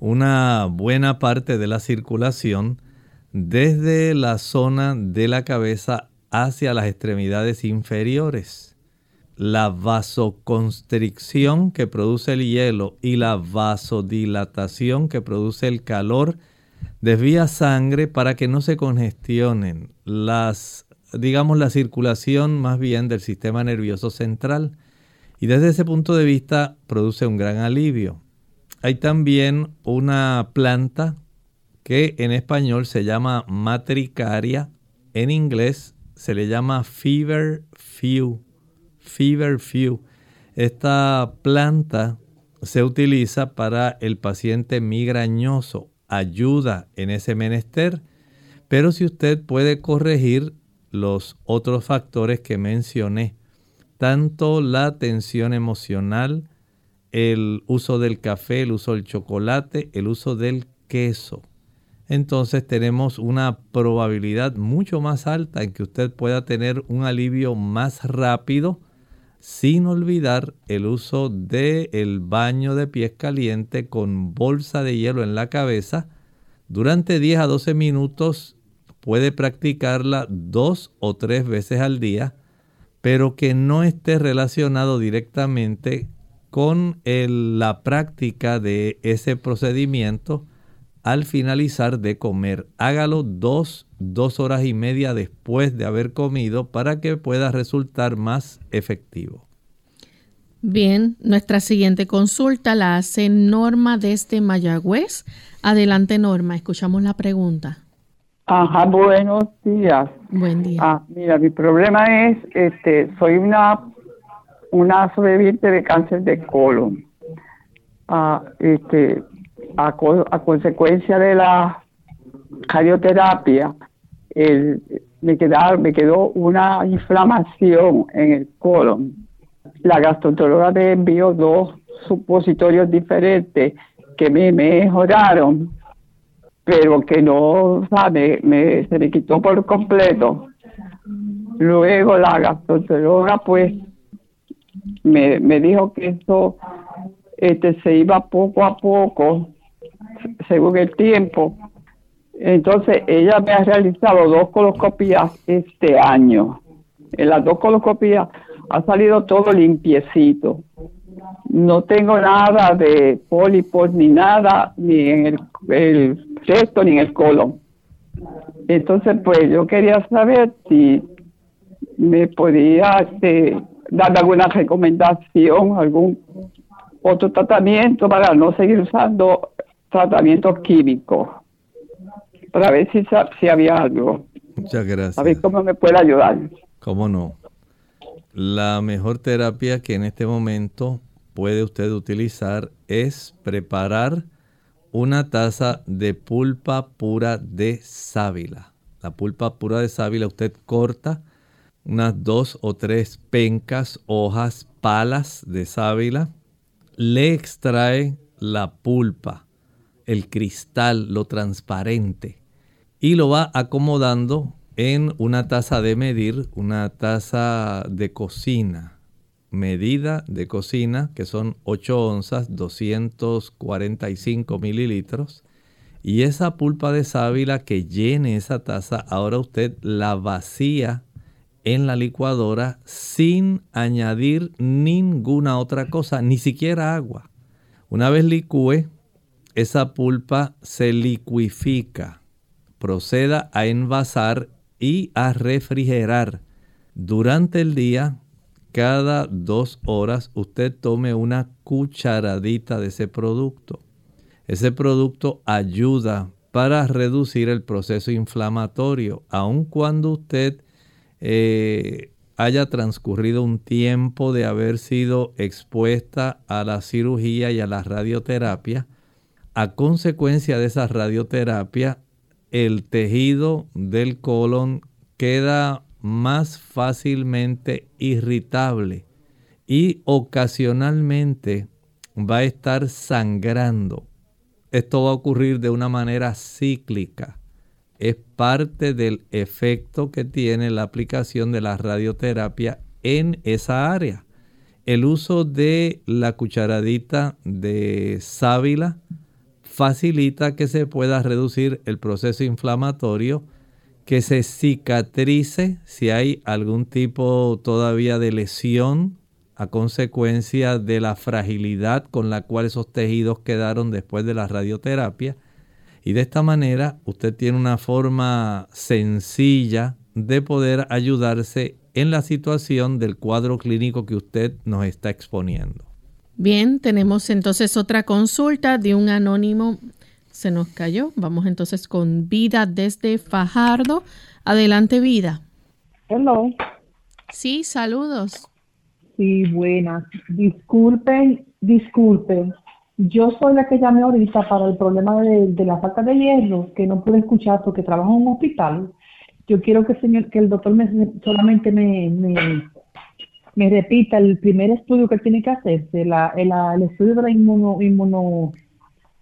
una 0.00 0.64
buena 0.64 1.18
parte 1.18 1.58
de 1.58 1.66
la 1.66 1.78
circulación 1.78 2.80
desde 3.32 4.14
la 4.14 4.38
zona 4.38 4.94
de 4.96 5.28
la 5.28 5.44
cabeza 5.44 6.08
hacia 6.30 6.72
las 6.74 6.86
extremidades 6.86 7.64
inferiores. 7.64 8.76
La 9.36 9.68
vasoconstricción 9.68 11.70
que 11.70 11.86
produce 11.86 12.32
el 12.32 12.44
hielo 12.44 12.98
y 13.00 13.14
la 13.16 13.36
vasodilatación 13.36 15.08
que 15.08 15.22
produce 15.22 15.68
el 15.68 15.84
calor 15.84 16.38
desvía 17.00 17.46
sangre 17.46 18.08
para 18.08 18.34
que 18.36 18.48
no 18.48 18.62
se 18.62 18.76
congestionen 18.76 19.92
las 20.04 20.86
digamos 21.12 21.58
la 21.58 21.70
circulación 21.70 22.60
más 22.60 22.78
bien 22.78 23.08
del 23.08 23.20
sistema 23.20 23.64
nervioso 23.64 24.10
central 24.10 24.76
y 25.40 25.46
desde 25.46 25.68
ese 25.68 25.84
punto 25.84 26.14
de 26.14 26.24
vista 26.24 26.76
produce 26.86 27.26
un 27.26 27.36
gran 27.36 27.56
alivio. 27.56 28.20
Hay 28.82 28.94
también 28.94 29.76
una 29.82 30.50
planta 30.54 31.16
que 31.82 32.14
en 32.18 32.32
español 32.32 32.86
se 32.86 33.04
llama 33.04 33.44
matricaria, 33.46 34.70
en 35.12 35.30
inglés 35.30 35.94
se 36.14 36.34
le 36.34 36.48
llama 36.48 36.84
fever 36.84 37.62
few. 37.72 38.42
Esta 40.54 41.34
planta 41.42 42.18
se 42.62 42.82
utiliza 42.82 43.54
para 43.54 43.98
el 44.00 44.18
paciente 44.18 44.80
migrañoso, 44.80 45.90
ayuda 46.08 46.88
en 46.96 47.10
ese 47.10 47.34
menester, 47.34 48.02
pero 48.68 48.92
si 48.92 49.04
usted 49.04 49.42
puede 49.44 49.80
corregir 49.80 50.54
los 50.90 51.36
otros 51.44 51.84
factores 51.84 52.40
que 52.40 52.56
mencioné, 52.58 53.36
tanto 53.98 54.60
la 54.60 54.98
tensión 54.98 55.52
emocional, 55.54 56.49
el 57.12 57.62
uso 57.66 57.98
del 57.98 58.20
café, 58.20 58.62
el 58.62 58.72
uso 58.72 58.94
del 58.94 59.04
chocolate, 59.04 59.90
el 59.92 60.08
uso 60.08 60.36
del 60.36 60.66
queso. 60.88 61.42
Entonces 62.08 62.66
tenemos 62.66 63.18
una 63.18 63.60
probabilidad 63.72 64.56
mucho 64.56 65.00
más 65.00 65.26
alta 65.26 65.62
en 65.62 65.72
que 65.72 65.84
usted 65.84 66.12
pueda 66.12 66.44
tener 66.44 66.82
un 66.88 67.04
alivio 67.04 67.54
más 67.54 68.04
rápido 68.04 68.80
sin 69.38 69.86
olvidar 69.86 70.54
el 70.68 70.86
uso 70.86 71.30
del 71.30 71.88
el 71.92 72.20
baño 72.20 72.74
de 72.74 72.86
pies 72.86 73.12
caliente 73.16 73.88
con 73.88 74.34
bolsa 74.34 74.82
de 74.82 74.98
hielo 74.98 75.22
en 75.22 75.34
la 75.34 75.48
cabeza. 75.48 76.08
Durante 76.68 77.20
10 77.20 77.38
a 77.40 77.46
12 77.46 77.74
minutos 77.74 78.56
puede 79.00 79.32
practicarla 79.32 80.26
dos 80.28 80.92
o 80.98 81.16
tres 81.16 81.46
veces 81.46 81.80
al 81.80 82.00
día, 82.00 82.34
pero 83.00 83.34
que 83.34 83.54
no 83.54 83.82
esté 83.82 84.18
relacionado 84.18 84.98
directamente 84.98 86.08
con 86.50 87.00
la 87.04 87.82
práctica 87.82 88.60
de 88.60 88.98
ese 89.02 89.36
procedimiento 89.36 90.44
al 91.02 91.24
finalizar 91.24 92.00
de 92.00 92.18
comer. 92.18 92.66
Hágalo 92.76 93.22
dos, 93.22 93.86
dos 93.98 94.40
horas 94.40 94.64
y 94.64 94.74
media 94.74 95.14
después 95.14 95.76
de 95.78 95.86
haber 95.86 96.12
comido 96.12 96.70
para 96.70 97.00
que 97.00 97.16
pueda 97.16 97.50
resultar 97.50 98.16
más 98.16 98.60
efectivo. 98.70 99.46
Bien, 100.62 101.16
nuestra 101.20 101.60
siguiente 101.60 102.06
consulta 102.06 102.74
la 102.74 102.96
hace 102.96 103.30
Norma 103.30 103.96
desde 103.96 104.42
Mayagüez. 104.42 105.24
Adelante 105.62 106.18
Norma, 106.18 106.54
escuchamos 106.54 107.02
la 107.02 107.14
pregunta. 107.14 107.78
Ajá, 108.44 108.84
buenos 108.84 109.44
días. 109.64 110.10
Buen 110.28 110.62
día. 110.62 110.80
Ah, 110.82 111.02
mira, 111.08 111.38
mi 111.38 111.50
problema 111.50 112.28
es, 112.28 112.36
este, 112.52 113.08
soy 113.18 113.38
una 113.38 113.78
una 114.72 115.14
sobreviviente 115.14 115.70
de 115.70 115.82
cáncer 115.82 116.22
de 116.22 116.44
colon. 116.46 117.04
a 118.08 118.42
este, 118.58 119.22
a, 119.76 119.92
consecuencia 120.44 121.18
de 121.18 121.34
la 121.34 121.82
radioterapia, 122.68 123.74
me, 124.34 125.38
me 125.78 125.92
quedó 125.92 126.28
una 126.30 126.86
inflamación 126.86 128.06
en 128.14 128.32
el 128.32 128.48
colon. 128.58 129.12
La 129.82 130.00
gastroenteróloga 130.00 130.72
me 130.72 130.92
envió 130.92 131.32
dos 131.32 131.74
supositorios 132.06 132.90
diferentes 132.90 133.74
que 134.16 134.30
me 134.30 134.52
mejoraron, 134.52 135.70
pero 136.64 137.00
que 137.02 137.22
no, 137.22 137.86
sabe, 137.90 138.40
me, 138.42 138.86
se 138.86 138.98
me 138.98 139.10
quitó 139.10 139.40
por 139.40 139.64
completo. 139.66 140.46
Luego 141.58 142.18
la 142.18 142.38
gastroenteróloga 142.38 143.38
pues 143.38 143.72
me, 145.02 145.40
me 145.40 145.60
dijo 145.60 145.92
que 145.92 146.08
esto 146.08 146.56
este, 147.40 147.80
se 147.82 147.96
iba 147.96 148.26
poco 148.26 148.64
a 148.64 148.76
poco, 148.76 149.48
según 150.48 150.76
el 150.76 150.94
tiempo. 150.94 151.56
Entonces, 152.34 153.02
ella 153.06 153.40
me 153.40 153.52
ha 153.52 153.64
realizado 153.64 154.28
dos 154.28 154.50
coloscopías 154.50 155.32
este 155.46 155.98
año. 155.98 156.60
En 157.12 157.28
las 157.28 157.44
dos 157.44 157.58
coloscopías 157.58 158.28
ha 158.68 158.82
salido 158.82 159.24
todo 159.24 159.52
limpiecito. 159.52 160.60
No 161.48 161.82
tengo 161.82 162.18
nada 162.18 162.74
de 162.74 163.20
pólipos 163.28 163.92
ni 163.92 164.08
nada, 164.08 164.72
ni 164.76 165.08
en 165.08 165.26
el, 165.26 165.38
el 165.68 166.26
ni 166.84 166.92
en 166.92 166.98
el 166.98 167.12
colon. 167.12 167.60
Entonces, 168.68 169.16
pues 169.24 169.50
yo 169.50 169.66
quería 169.66 170.06
saber 170.08 170.52
si 170.68 171.02
me 171.96 172.28
podía 172.28 173.06
este, 173.10 173.56
dar 173.90 174.16
alguna 174.16 174.46
recomendación, 174.46 175.78
algún 175.78 176.18
otro 177.02 177.30
tratamiento 177.32 178.08
para 178.08 178.34
no 178.34 178.54
seguir 178.56 178.80
usando 178.80 179.52
tratamientos 179.90 180.60
químicos, 180.60 181.28
para 182.52 182.70
ver 182.70 182.90
si, 182.92 183.04
si 183.40 183.48
había 183.48 183.76
algo. 183.76 184.26
Muchas 184.56 184.84
gracias. 184.86 185.18
A 185.18 185.22
ver 185.22 185.40
cómo 185.40 185.62
me 185.62 185.74
puede 185.74 185.98
ayudar. 185.98 186.38
¿Cómo 186.78 187.08
no? 187.08 187.34
La 188.32 188.80
mejor 188.82 189.18
terapia 189.18 189.82
que 189.82 189.94
en 189.94 190.04
este 190.04 190.26
momento 190.26 191.00
puede 191.34 191.64
usted 191.64 191.90
utilizar 191.90 192.70
es 192.86 193.34
preparar 193.42 194.24
una 194.92 195.30
taza 195.30 195.82
de 195.86 196.14
pulpa 196.14 196.88
pura 196.96 197.38
de 197.38 197.78
sábila. 197.82 198.72
La 199.02 199.10
pulpa 199.12 199.54
pura 199.54 199.78
de 199.78 199.88
sábila 199.88 200.26
usted 200.26 200.52
corta 200.66 201.22
unas 201.84 202.22
dos 202.22 202.58
o 202.60 202.74
tres 202.74 203.18
pencas, 203.30 204.00
hojas, 204.06 204.68
palas 204.80 205.44
de 205.46 205.66
sábila, 205.66 206.30
le 206.96 207.34
extrae 207.34 208.18
la 208.38 208.74
pulpa, 208.74 209.46
el 210.06 210.28
cristal, 210.28 211.12
lo 211.12 211.26
transparente, 211.26 212.42
y 212.98 213.14
lo 213.14 213.28
va 213.28 213.50
acomodando 213.54 214.56
en 214.76 215.14
una 215.18 215.46
taza 215.48 215.82
de 215.82 215.96
medir, 215.96 216.48
una 216.54 216.88
taza 216.90 217.84
de 217.88 218.12
cocina, 218.12 219.00
medida 219.50 220.24
de 220.28 220.46
cocina, 220.48 221.10
que 221.14 221.26
son 221.26 221.56
8 221.64 222.08
onzas, 222.08 222.54
245 222.54 224.58
mililitros. 224.58 225.44
Y 226.02 226.22
esa 226.22 226.56
pulpa 226.56 226.92
de 226.92 227.04
sábila 227.04 227.58
que 227.58 227.84
llene 227.84 228.36
esa 228.36 228.64
taza, 228.64 228.96
ahora 228.96 229.38
usted 229.38 229.76
la 229.82 230.14
vacía 230.14 231.04
en 231.64 231.86
la 231.86 231.96
licuadora 231.96 232.78
sin 232.84 233.62
añadir 233.72 234.52
ninguna 234.58 235.58
otra 235.58 235.90
cosa, 235.90 236.22
ni 236.22 236.38
siquiera 236.38 236.94
agua. 236.94 237.30
Una 237.88 238.10
vez 238.10 238.24
licúe, 238.24 238.88
esa 239.54 239.94
pulpa 239.94 240.54
se 240.62 240.92
liquifica. 240.92 242.22
Proceda 242.78 243.50
a 243.52 243.66
envasar 243.66 244.48
y 244.78 245.10
a 245.14 245.32
refrigerar. 245.32 246.40
Durante 246.94 247.60
el 247.60 247.74
día, 247.74 248.20
cada 248.72 249.26
dos 249.26 249.80
horas, 249.84 250.30
usted 250.34 250.74
tome 250.74 251.14
una 251.14 251.50
cucharadita 251.64 252.78
de 252.78 252.88
ese 252.88 253.08
producto. 253.08 253.80
Ese 254.46 254.72
producto 254.72 255.42
ayuda 255.44 256.30
para 256.50 256.86
reducir 256.86 257.48
el 257.48 257.62
proceso 257.62 258.10
inflamatorio, 258.10 259.22
aun 259.28 259.64
cuando 259.64 260.10
usted 260.10 260.62
eh, 261.20 262.12
haya 262.36 262.66
transcurrido 262.66 263.42
un 263.42 263.58
tiempo 263.58 264.32
de 264.32 264.44
haber 264.44 264.78
sido 264.78 265.34
expuesta 265.36 266.40
a 266.48 266.64
la 266.64 266.80
cirugía 266.80 267.50
y 267.50 267.60
a 267.60 267.66
la 267.66 267.82
radioterapia. 267.82 268.86
A 269.54 269.74
consecuencia 269.74 270.58
de 270.58 270.66
esa 270.66 270.86
radioterapia, 270.86 271.98
el 272.50 272.84
tejido 272.84 273.68
del 273.74 274.20
colon 274.20 274.80
queda 275.16 275.84
más 276.00 276.58
fácilmente 276.58 277.88
irritable 277.98 279.04
y 279.66 280.02
ocasionalmente 280.04 281.68
va 282.16 282.38
a 282.38 282.44
estar 282.44 282.88
sangrando. 282.88 284.06
Esto 284.70 285.02
va 285.04 285.10
a 285.10 285.14
ocurrir 285.14 285.60
de 285.60 285.70
una 285.70 285.88
manera 285.88 286.34
cíclica. 286.34 287.39
Parte 288.40 288.94
del 288.94 289.26
efecto 289.32 290.10
que 290.10 290.24
tiene 290.24 290.70
la 290.70 290.80
aplicación 290.80 291.52
de 291.52 291.60
la 291.60 291.76
radioterapia 291.76 292.80
en 293.02 293.38
esa 293.44 293.92
área. 293.92 294.24
El 294.86 295.04
uso 295.04 295.44
de 295.44 296.00
la 296.06 296.38
cucharadita 296.38 297.36
de 297.44 298.16
sábila 298.22 298.96
facilita 299.62 300.56
que 300.56 300.68
se 300.68 300.86
pueda 300.86 301.22
reducir 301.22 301.82
el 301.84 301.98
proceso 301.98 302.42
inflamatorio, 302.42 303.44
que 304.06 304.22
se 304.22 304.42
cicatrice 304.42 305.78
si 305.84 306.08
hay 306.08 306.40
algún 306.46 306.86
tipo 306.86 307.60
todavía 307.62 308.18
de 308.18 308.32
lesión 308.32 309.18
a 309.54 309.66
consecuencia 309.66 310.78
de 310.78 311.00
la 311.00 311.14
fragilidad 311.14 312.06
con 312.10 312.30
la 312.30 312.40
cual 312.40 312.64
esos 312.64 312.90
tejidos 312.90 313.40
quedaron 313.40 313.90
después 313.90 314.24
de 314.24 314.32
la 314.32 314.48
radioterapia. 314.48 315.36
Y 316.02 316.12
de 316.12 316.22
esta 316.22 316.42
manera 316.42 316.98
usted 317.04 317.34
tiene 317.34 317.58
una 317.58 317.78
forma 317.78 318.68
sencilla 318.72 319.96
de 320.14 320.42
poder 320.42 320.86
ayudarse 320.90 321.76
en 321.94 322.10
la 322.10 322.22
situación 322.22 322.98
del 322.98 323.16
cuadro 323.16 323.58
clínico 323.58 324.06
que 324.06 324.16
usted 324.16 324.54
nos 324.64 324.86
está 324.86 325.10
exponiendo. 325.10 325.84
Bien, 326.36 326.80
tenemos 326.80 327.28
entonces 327.28 327.76
otra 327.76 328.04
consulta 328.04 328.78
de 328.78 328.94
un 328.94 329.08
anónimo. 329.08 329.78
Se 330.30 330.50
nos 330.50 330.68
cayó. 330.68 331.12
Vamos 331.16 331.46
entonces 331.46 331.86
con 331.86 332.28
Vida 332.28 332.64
desde 332.64 333.18
Fajardo. 333.18 334.02
Adelante, 334.44 335.00
Vida. 335.00 335.42
Hello. 336.08 336.50
Sí, 337.30 337.62
saludos. 337.62 338.48
Sí, 339.16 339.44
buenas. 339.52 340.04
Disculpen, 340.28 341.44
disculpen. 341.60 342.54
Yo 343.08 343.30
soy 343.38 343.54
la 343.54 343.68
que 343.68 343.78
llamé 343.78 344.02
ahorita 344.02 344.48
para 344.48 344.66
el 344.66 344.76
problema 344.76 345.20
de, 345.22 345.64
la 345.64 345.78
falta 345.78 346.02
de 346.02 346.14
hierro, 346.14 346.70
que 346.74 346.86
no 346.86 347.02
pude 347.02 347.18
escuchar 347.18 347.62
porque 347.64 347.82
trabajo 347.82 348.10
en 348.10 348.22
un 348.22 348.32
hospital. 348.34 348.92
Yo 349.48 349.60
quiero 349.60 349.84
que 349.84 349.92
el 349.92 350.00
señor, 350.00 350.30
que 350.30 350.38
el 350.38 350.48
doctor 350.48 350.74
me, 350.74 350.88
solamente 351.22 351.72
me 351.72 352.10
me 353.54 353.68
repita 353.68 354.18
el 354.18 354.38
primer 354.38 354.70
estudio 354.70 355.08
que 355.08 355.18
tiene 355.18 355.42
que 355.42 355.50
hacerse, 355.50 356.04
la, 356.04 356.32
el, 356.36 356.82
estudio 356.82 357.14
de 357.14 357.22
la 357.22 357.30
inmuno, 357.30 357.80
inmuno, 357.80 358.52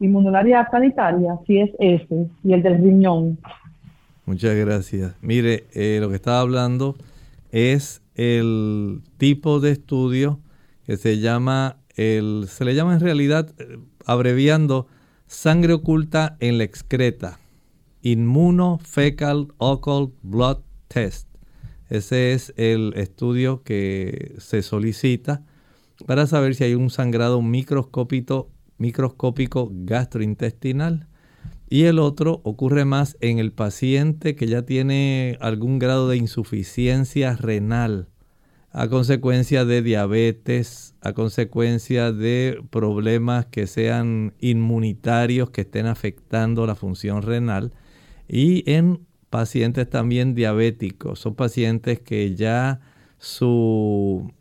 inmunolaria 0.00 0.68
sanitaria, 0.70 1.38
si 1.46 1.58
es 1.58 1.70
ese, 1.78 2.28
y 2.44 2.52
el 2.52 2.62
del 2.62 2.82
riñón. 2.82 3.38
Muchas 4.26 4.54
gracias. 4.54 5.16
Mire, 5.22 5.64
eh, 5.74 5.98
lo 6.00 6.10
que 6.10 6.16
estaba 6.16 6.40
hablando 6.40 6.96
es 7.50 8.02
el 8.14 9.00
tipo 9.16 9.60
de 9.60 9.72
estudio 9.72 10.38
que 10.86 10.96
se 10.96 11.18
llama, 11.18 11.76
el, 11.98 12.46
se 12.48 12.64
le 12.64 12.74
llama 12.74 12.94
en 12.94 13.00
realidad, 13.00 13.52
eh, 13.58 13.78
abreviando, 14.06 14.86
sangre 15.26 15.74
oculta 15.74 16.38
en 16.40 16.56
la 16.56 16.64
excreta, 16.64 17.38
Fecal 18.80 19.48
Occult 19.58 20.14
Blood 20.22 20.60
Test. 20.86 21.28
Ese 21.90 22.32
es 22.32 22.54
el 22.56 22.94
estudio 22.96 23.62
que 23.64 24.36
se 24.38 24.62
solicita 24.62 25.42
para 26.06 26.26
saber 26.26 26.54
si 26.54 26.64
hay 26.64 26.74
un 26.74 26.90
sangrado 26.90 27.42
microscópico 27.42 28.50
gastrointestinal. 29.72 31.08
Y 31.68 31.84
el 31.84 31.98
otro 31.98 32.40
ocurre 32.44 32.84
más 32.84 33.16
en 33.20 33.38
el 33.38 33.52
paciente 33.52 34.36
que 34.36 34.46
ya 34.46 34.62
tiene 34.62 35.36
algún 35.40 35.78
grado 35.78 36.08
de 36.08 36.16
insuficiencia 36.16 37.36
renal 37.36 38.08
a 38.70 38.88
consecuencia 38.88 39.64
de 39.64 39.82
diabetes, 39.82 40.94
a 41.00 41.12
consecuencia 41.12 42.12
de 42.12 42.62
problemas 42.70 43.46
que 43.46 43.66
sean 43.66 44.34
inmunitarios 44.40 45.50
que 45.50 45.62
estén 45.62 45.86
afectando 45.86 46.66
la 46.66 46.74
función 46.74 47.22
renal 47.22 47.72
y 48.28 48.70
en 48.70 49.06
pacientes 49.30 49.88
también 49.88 50.34
diabéticos. 50.34 51.20
Son 51.20 51.34
pacientes 51.34 52.00
que 52.00 52.34
ya 52.34 52.80
su 53.18 54.32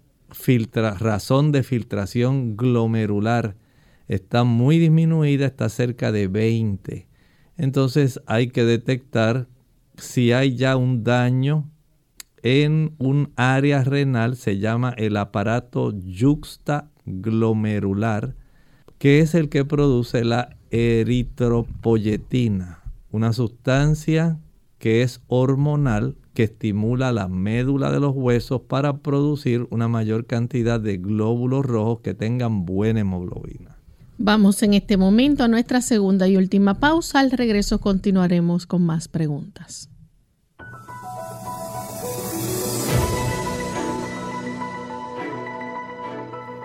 razón 0.99 1.51
de 1.51 1.63
filtración 1.63 2.57
glomerular 2.57 3.55
está 4.07 4.43
muy 4.43 4.77
disminuida, 4.77 5.45
está 5.45 5.69
cerca 5.69 6.11
de 6.11 6.27
20. 6.27 7.07
Entonces 7.57 8.21
hay 8.25 8.49
que 8.49 8.63
detectar 8.63 9.47
si 9.97 10.31
hay 10.31 10.55
ya 10.55 10.77
un 10.77 11.03
daño 11.03 11.69
en 12.43 12.93
un 12.97 13.31
área 13.35 13.83
renal, 13.83 14.35
se 14.35 14.59
llama 14.59 14.93
el 14.97 15.17
aparato 15.17 15.93
glomerular, 17.05 18.35
que 18.97 19.19
es 19.19 19.35
el 19.35 19.49
que 19.49 19.65
produce 19.65 20.23
la 20.23 20.57
eritropoyetina, 20.71 22.79
una 23.11 23.33
sustancia 23.33 24.39
que 24.79 25.01
es 25.01 25.21
hormonal 25.27 26.15
que 26.33 26.43
estimula 26.43 27.11
la 27.11 27.27
médula 27.27 27.91
de 27.91 27.99
los 27.99 28.15
huesos 28.15 28.61
para 28.61 28.97
producir 28.97 29.67
una 29.71 29.87
mayor 29.87 30.27
cantidad 30.27 30.79
de 30.79 30.97
glóbulos 30.97 31.65
rojos 31.65 32.01
que 32.01 32.13
tengan 32.13 32.65
buena 32.65 32.99
hemoglobina. 32.99 33.75
Vamos 34.19 34.61
en 34.61 34.75
este 34.75 34.97
momento 34.97 35.43
a 35.43 35.47
nuestra 35.47 35.81
segunda 35.81 36.27
y 36.27 36.37
última 36.37 36.75
pausa. 36.75 37.19
Al 37.19 37.31
regreso 37.31 37.79
continuaremos 37.79 38.67
con 38.67 38.83
más 38.83 39.07
preguntas. 39.07 39.89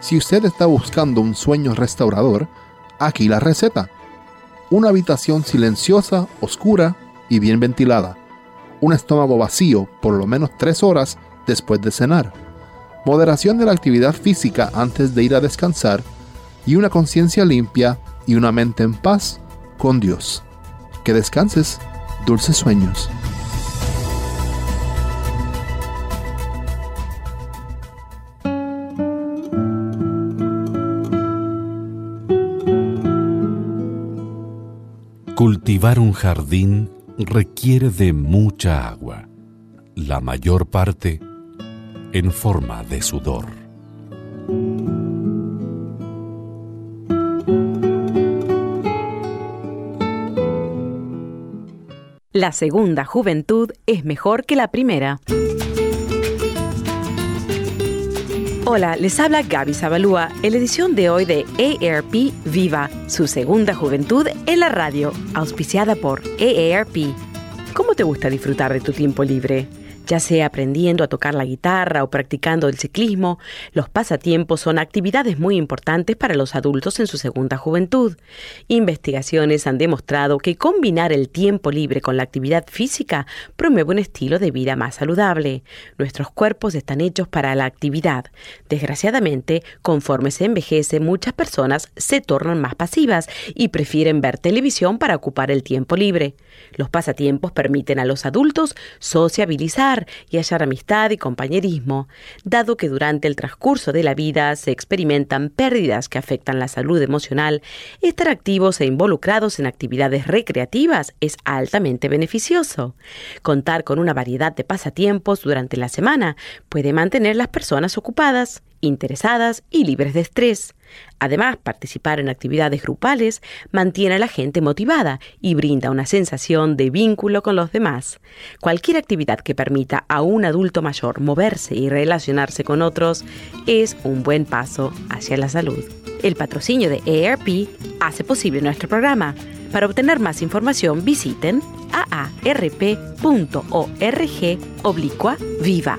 Si 0.03 0.17
usted 0.17 0.45
está 0.45 0.67
buscando 0.67 1.21
un 1.21 1.37
sueño 1.37 1.75
restaurador, 1.75 2.49
aquí 2.99 3.29
la 3.29 3.39
receta. 3.39 3.89
Una 4.69 4.89
habitación 4.89 5.45
silenciosa, 5.45 6.27
oscura 6.41 6.97
y 7.29 7.39
bien 7.39 7.61
ventilada, 7.61 8.19
un 8.81 8.93
estómago 8.93 9.39
vacío 9.39 9.89
por 10.01 10.15
lo 10.15 10.27
menos 10.27 10.51
tres 10.59 10.83
horas 10.83 11.19
después 11.47 11.81
de 11.81 11.93
cenar, 11.93 12.33
moderación 13.07 13.59
de 13.59 13.65
la 13.65 13.73
actividad 13.73 14.13
física 14.13 14.73
antes 14.75 15.15
de 15.15 15.23
ir 15.23 15.37
a 15.37 15.41
descansar 15.41 16.03
y 16.67 16.75
una 16.75 16.91
conciencia 16.91 17.45
limpia 17.45 17.99
y 18.27 18.35
una 18.35 18.51
mente 18.51 18.83
en 18.83 18.95
paz 18.95 19.39
con 19.79 20.01
Dios. 20.01 20.43
Que 21.05 21.13
descanses, 21.13 21.79
dulces 22.27 22.57
sueños. 22.57 23.09
Cultivar 35.43 35.99
un 35.99 36.13
jardín 36.13 36.89
requiere 37.19 37.91
de 37.91 38.13
mucha 38.13 38.87
agua, 38.87 39.29
la 39.97 40.21
mayor 40.21 40.71
parte 40.71 41.19
en 42.13 42.31
forma 42.31 42.85
de 42.85 43.03
sudor. 43.03 43.47
La 52.31 52.53
segunda 52.53 53.05
juventud 53.05 53.73
es 53.87 54.05
mejor 54.05 54.45
que 54.45 54.55
la 54.55 54.71
primera. 54.71 55.19
Hola, 58.65 58.95
les 58.95 59.19
habla 59.19 59.43
Gaby 59.43 59.75
Zabalúa 59.75 60.29
en 60.45 60.53
la 60.53 60.59
edición 60.59 60.95
de 60.95 61.11
hoy 61.11 61.25
de 61.25 61.45
AARP 61.59 62.33
Viva, 62.45 62.89
su 63.09 63.27
segunda 63.27 63.75
juventud 63.75 64.29
en 64.47 64.61
la 64.61 64.69
radio, 64.69 65.13
auspiciada 65.35 65.97
por 65.97 66.23
AARP. 66.39 67.13
¿Cómo 67.75 67.97
te 67.97 68.05
gusta 68.05 68.31
disfrutar 68.31 68.73
de 68.73 68.81
tu 68.81 68.93
tiempo 68.93 69.25
libre? 69.25 69.67
Ya 70.13 70.21
sea 70.21 70.45
aprendiendo 70.45 71.05
a 71.05 71.09
tocar 71.09 71.35
la 71.35 71.47
guitarra 71.47 72.05
o 72.05 72.11
practicando 72.11 72.69
el 72.69 72.77
ciclismo, 72.77 73.39
los 73.73 73.89
pasatiempos 73.89 74.61
son 74.61 74.79
actividades 74.79 75.39
muy 75.39 75.57
importantes 75.57 76.17
para 76.17 76.35
los 76.35 76.55
adultos 76.55 77.01
en 77.01 77.07
su 77.07 77.17
segunda 77.17 77.57
juventud. 77.57 78.19
Investigaciones 78.69 79.67
han 79.67 79.79
demostrado 79.79 80.37
que 80.37 80.57
combinar 80.57 81.15
el 81.15 81.31
tiempo 81.31 81.71
libre 81.71 82.03
con 82.03 82.19
la 82.19 82.25
actividad 82.25 82.67
física 82.69 83.27
promueve 83.57 83.93
un 83.93 83.99
estilo 84.01 84.39
de 84.39 84.51
vida 84.51 84.77
más 84.77 84.97
saludable. 84.97 85.63
Nuestros 85.97 86.31
cuerpos 86.31 86.75
están 86.75 87.01
hechos 87.01 87.27
para 87.27 87.55
la 87.55 87.65
actividad. 87.65 88.27
Desgraciadamente, 88.69 89.63
conforme 89.81 90.31
se 90.31 90.45
envejece, 90.45 91.01
muchas 91.01 91.33
personas 91.33 91.89
se 91.97 92.21
tornan 92.21 92.61
más 92.61 92.75
pasivas 92.75 93.31
y 93.55 93.69
prefieren 93.69 94.21
ver 94.21 94.37
televisión 94.37 94.99
para 94.99 95.17
ocupar 95.17 95.51
el 95.51 95.63
tiempo 95.63 95.97
libre. 95.97 96.35
Los 96.75 96.91
pasatiempos 96.91 97.51
permiten 97.53 97.99
a 97.99 98.05
los 98.05 98.27
adultos 98.27 98.75
sociabilizar 98.99 100.02
y 100.31 100.37
hallar 100.37 100.63
amistad 100.63 101.11
y 101.11 101.17
compañerismo, 101.17 102.09
dado 102.45 102.77
que 102.77 102.89
durante 102.89 103.29
el 103.29 103.37
transcurso 103.37 103.93
de 103.93 104.03
la 104.03 104.15
vida 104.15 104.55
se 104.57 104.71
experimentan 104.71 105.51
pérdidas 105.51 106.09
que 106.09 106.19
afectan 106.19 106.59
la 106.59 106.69
salud 106.69 107.01
emocional, 107.01 107.63
estar 108.01 108.29
activos 108.29 108.81
e 108.81 108.87
involucrados 108.87 109.59
en 109.59 109.67
actividades 109.67 110.27
recreativas 110.27 111.15
es 111.21 111.37
altamente 111.45 112.09
beneficioso. 112.09 112.95
Contar 113.43 113.85
con 113.85 113.99
una 113.99 114.15
variedad 114.15 114.55
de 114.55 114.65
pasatiempos 114.65 115.43
durante 115.43 115.77
la 115.77 115.89
semana 115.89 116.37
puede 116.69 116.93
mantener 116.93 117.37
las 117.37 117.49
personas 117.49 117.99
ocupadas 117.99 118.63
interesadas 118.83 119.63
y 119.71 119.85
libres 119.85 120.13
de 120.13 120.21
estrés. 120.21 120.75
Además, 121.19 121.57
participar 121.63 122.21
en 122.21 122.29
actividades 122.29 122.83
grupales 122.83 123.43
mantiene 123.71 124.17
a 124.17 124.19
la 124.19 124.29
gente 124.29 124.61
motivada 124.61 125.21
y 125.41 125.55
brinda 125.55 125.91
una 125.91 126.07
sensación 126.07 126.77
de 126.77 126.91
vínculo 126.91 127.43
con 127.43 127.57
los 127.57 127.73
demás. 127.73 128.21
Cualquier 128.61 128.97
actividad 128.97 129.39
que 129.39 129.55
permita 129.55 130.05
a 130.09 130.23
un 130.23 130.45
adulto 130.45 130.83
mayor 130.83 131.21
moverse 131.21 131.75
y 131.75 131.89
relacionarse 131.89 132.65
con 132.65 132.83
otros 132.83 133.25
es 133.67 133.97
un 134.05 134.23
buen 134.23 134.45
paso 134.45 134.93
hacia 135.11 135.37
la 135.37 135.49
salud. 135.49 135.85
El 136.23 136.37
patrocinio 136.37 136.89
de 136.89 137.03
AARP 137.27 137.69
hace 138.01 138.25
posible 138.25 138.61
nuestro 138.61 138.89
programa. 138.89 139.35
Para 139.73 139.87
obtener 139.87 140.21
más 140.21 140.43
información 140.43 141.05
visiten 141.05 141.63
aarp.org 141.93 143.23
oblicua 144.83 145.37
viva. 145.63 145.99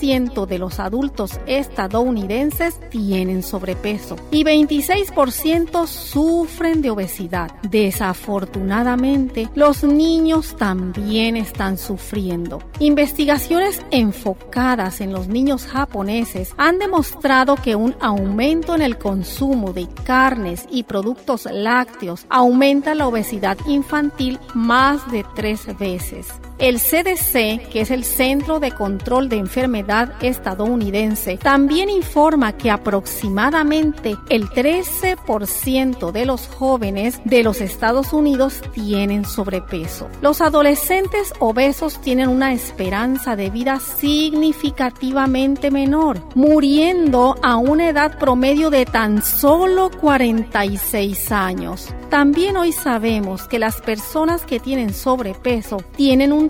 de 0.00 0.58
los 0.58 0.80
adultos 0.80 1.38
estadounidenses 1.46 2.80
tienen 2.90 3.42
sobrepeso 3.42 4.16
y 4.30 4.44
26% 4.44 5.86
sufren 5.86 6.80
de 6.80 6.90
obesidad. 6.90 7.50
Desafortunadamente, 7.68 9.50
los 9.54 9.84
niños 9.84 10.56
también 10.56 11.36
están 11.36 11.76
sufriendo. 11.76 12.62
Investigaciones 12.78 13.82
enfocadas 13.90 15.02
en 15.02 15.12
los 15.12 15.28
niños 15.28 15.66
japoneses 15.66 16.54
han 16.56 16.78
demostrado 16.78 17.56
que 17.56 17.74
un 17.74 17.94
aumento 18.00 18.74
en 18.74 18.82
el 18.82 18.96
consumo 18.96 19.72
de 19.72 19.86
carnes 20.04 20.66
y 20.70 20.84
productos 20.84 21.46
lácteos 21.50 22.24
aumenta 22.30 22.94
la 22.94 23.06
obesidad 23.06 23.58
infantil 23.66 24.38
más 24.54 25.10
de 25.10 25.26
tres 25.34 25.66
veces. 25.78 26.28
El 26.60 26.78
CDC, 26.78 27.70
que 27.70 27.80
es 27.80 27.90
el 27.90 28.04
Centro 28.04 28.60
de 28.60 28.70
Control 28.70 29.30
de 29.30 29.38
Enfermedad 29.38 30.12
estadounidense, 30.20 31.38
también 31.38 31.88
informa 31.88 32.52
que 32.52 32.70
aproximadamente 32.70 34.18
el 34.28 34.46
13% 34.50 36.12
de 36.12 36.26
los 36.26 36.48
jóvenes 36.48 37.22
de 37.24 37.42
los 37.44 37.62
Estados 37.62 38.12
Unidos 38.12 38.60
tienen 38.74 39.24
sobrepeso. 39.24 40.10
Los 40.20 40.42
adolescentes 40.42 41.32
obesos 41.38 41.98
tienen 42.02 42.28
una 42.28 42.52
esperanza 42.52 43.36
de 43.36 43.48
vida 43.48 43.80
significativamente 43.80 45.70
menor, 45.70 46.22
muriendo 46.34 47.36
a 47.42 47.56
una 47.56 47.88
edad 47.88 48.18
promedio 48.18 48.68
de 48.68 48.84
tan 48.84 49.22
solo 49.22 49.90
46 49.98 51.32
años. 51.32 51.88
También 52.10 52.56
hoy 52.56 52.72
sabemos 52.72 53.46
que 53.46 53.60
las 53.60 53.80
personas 53.80 54.44
que 54.44 54.58
tienen 54.58 54.92
sobrepeso 54.92 55.76
tienen 55.96 56.32
un 56.32 56.49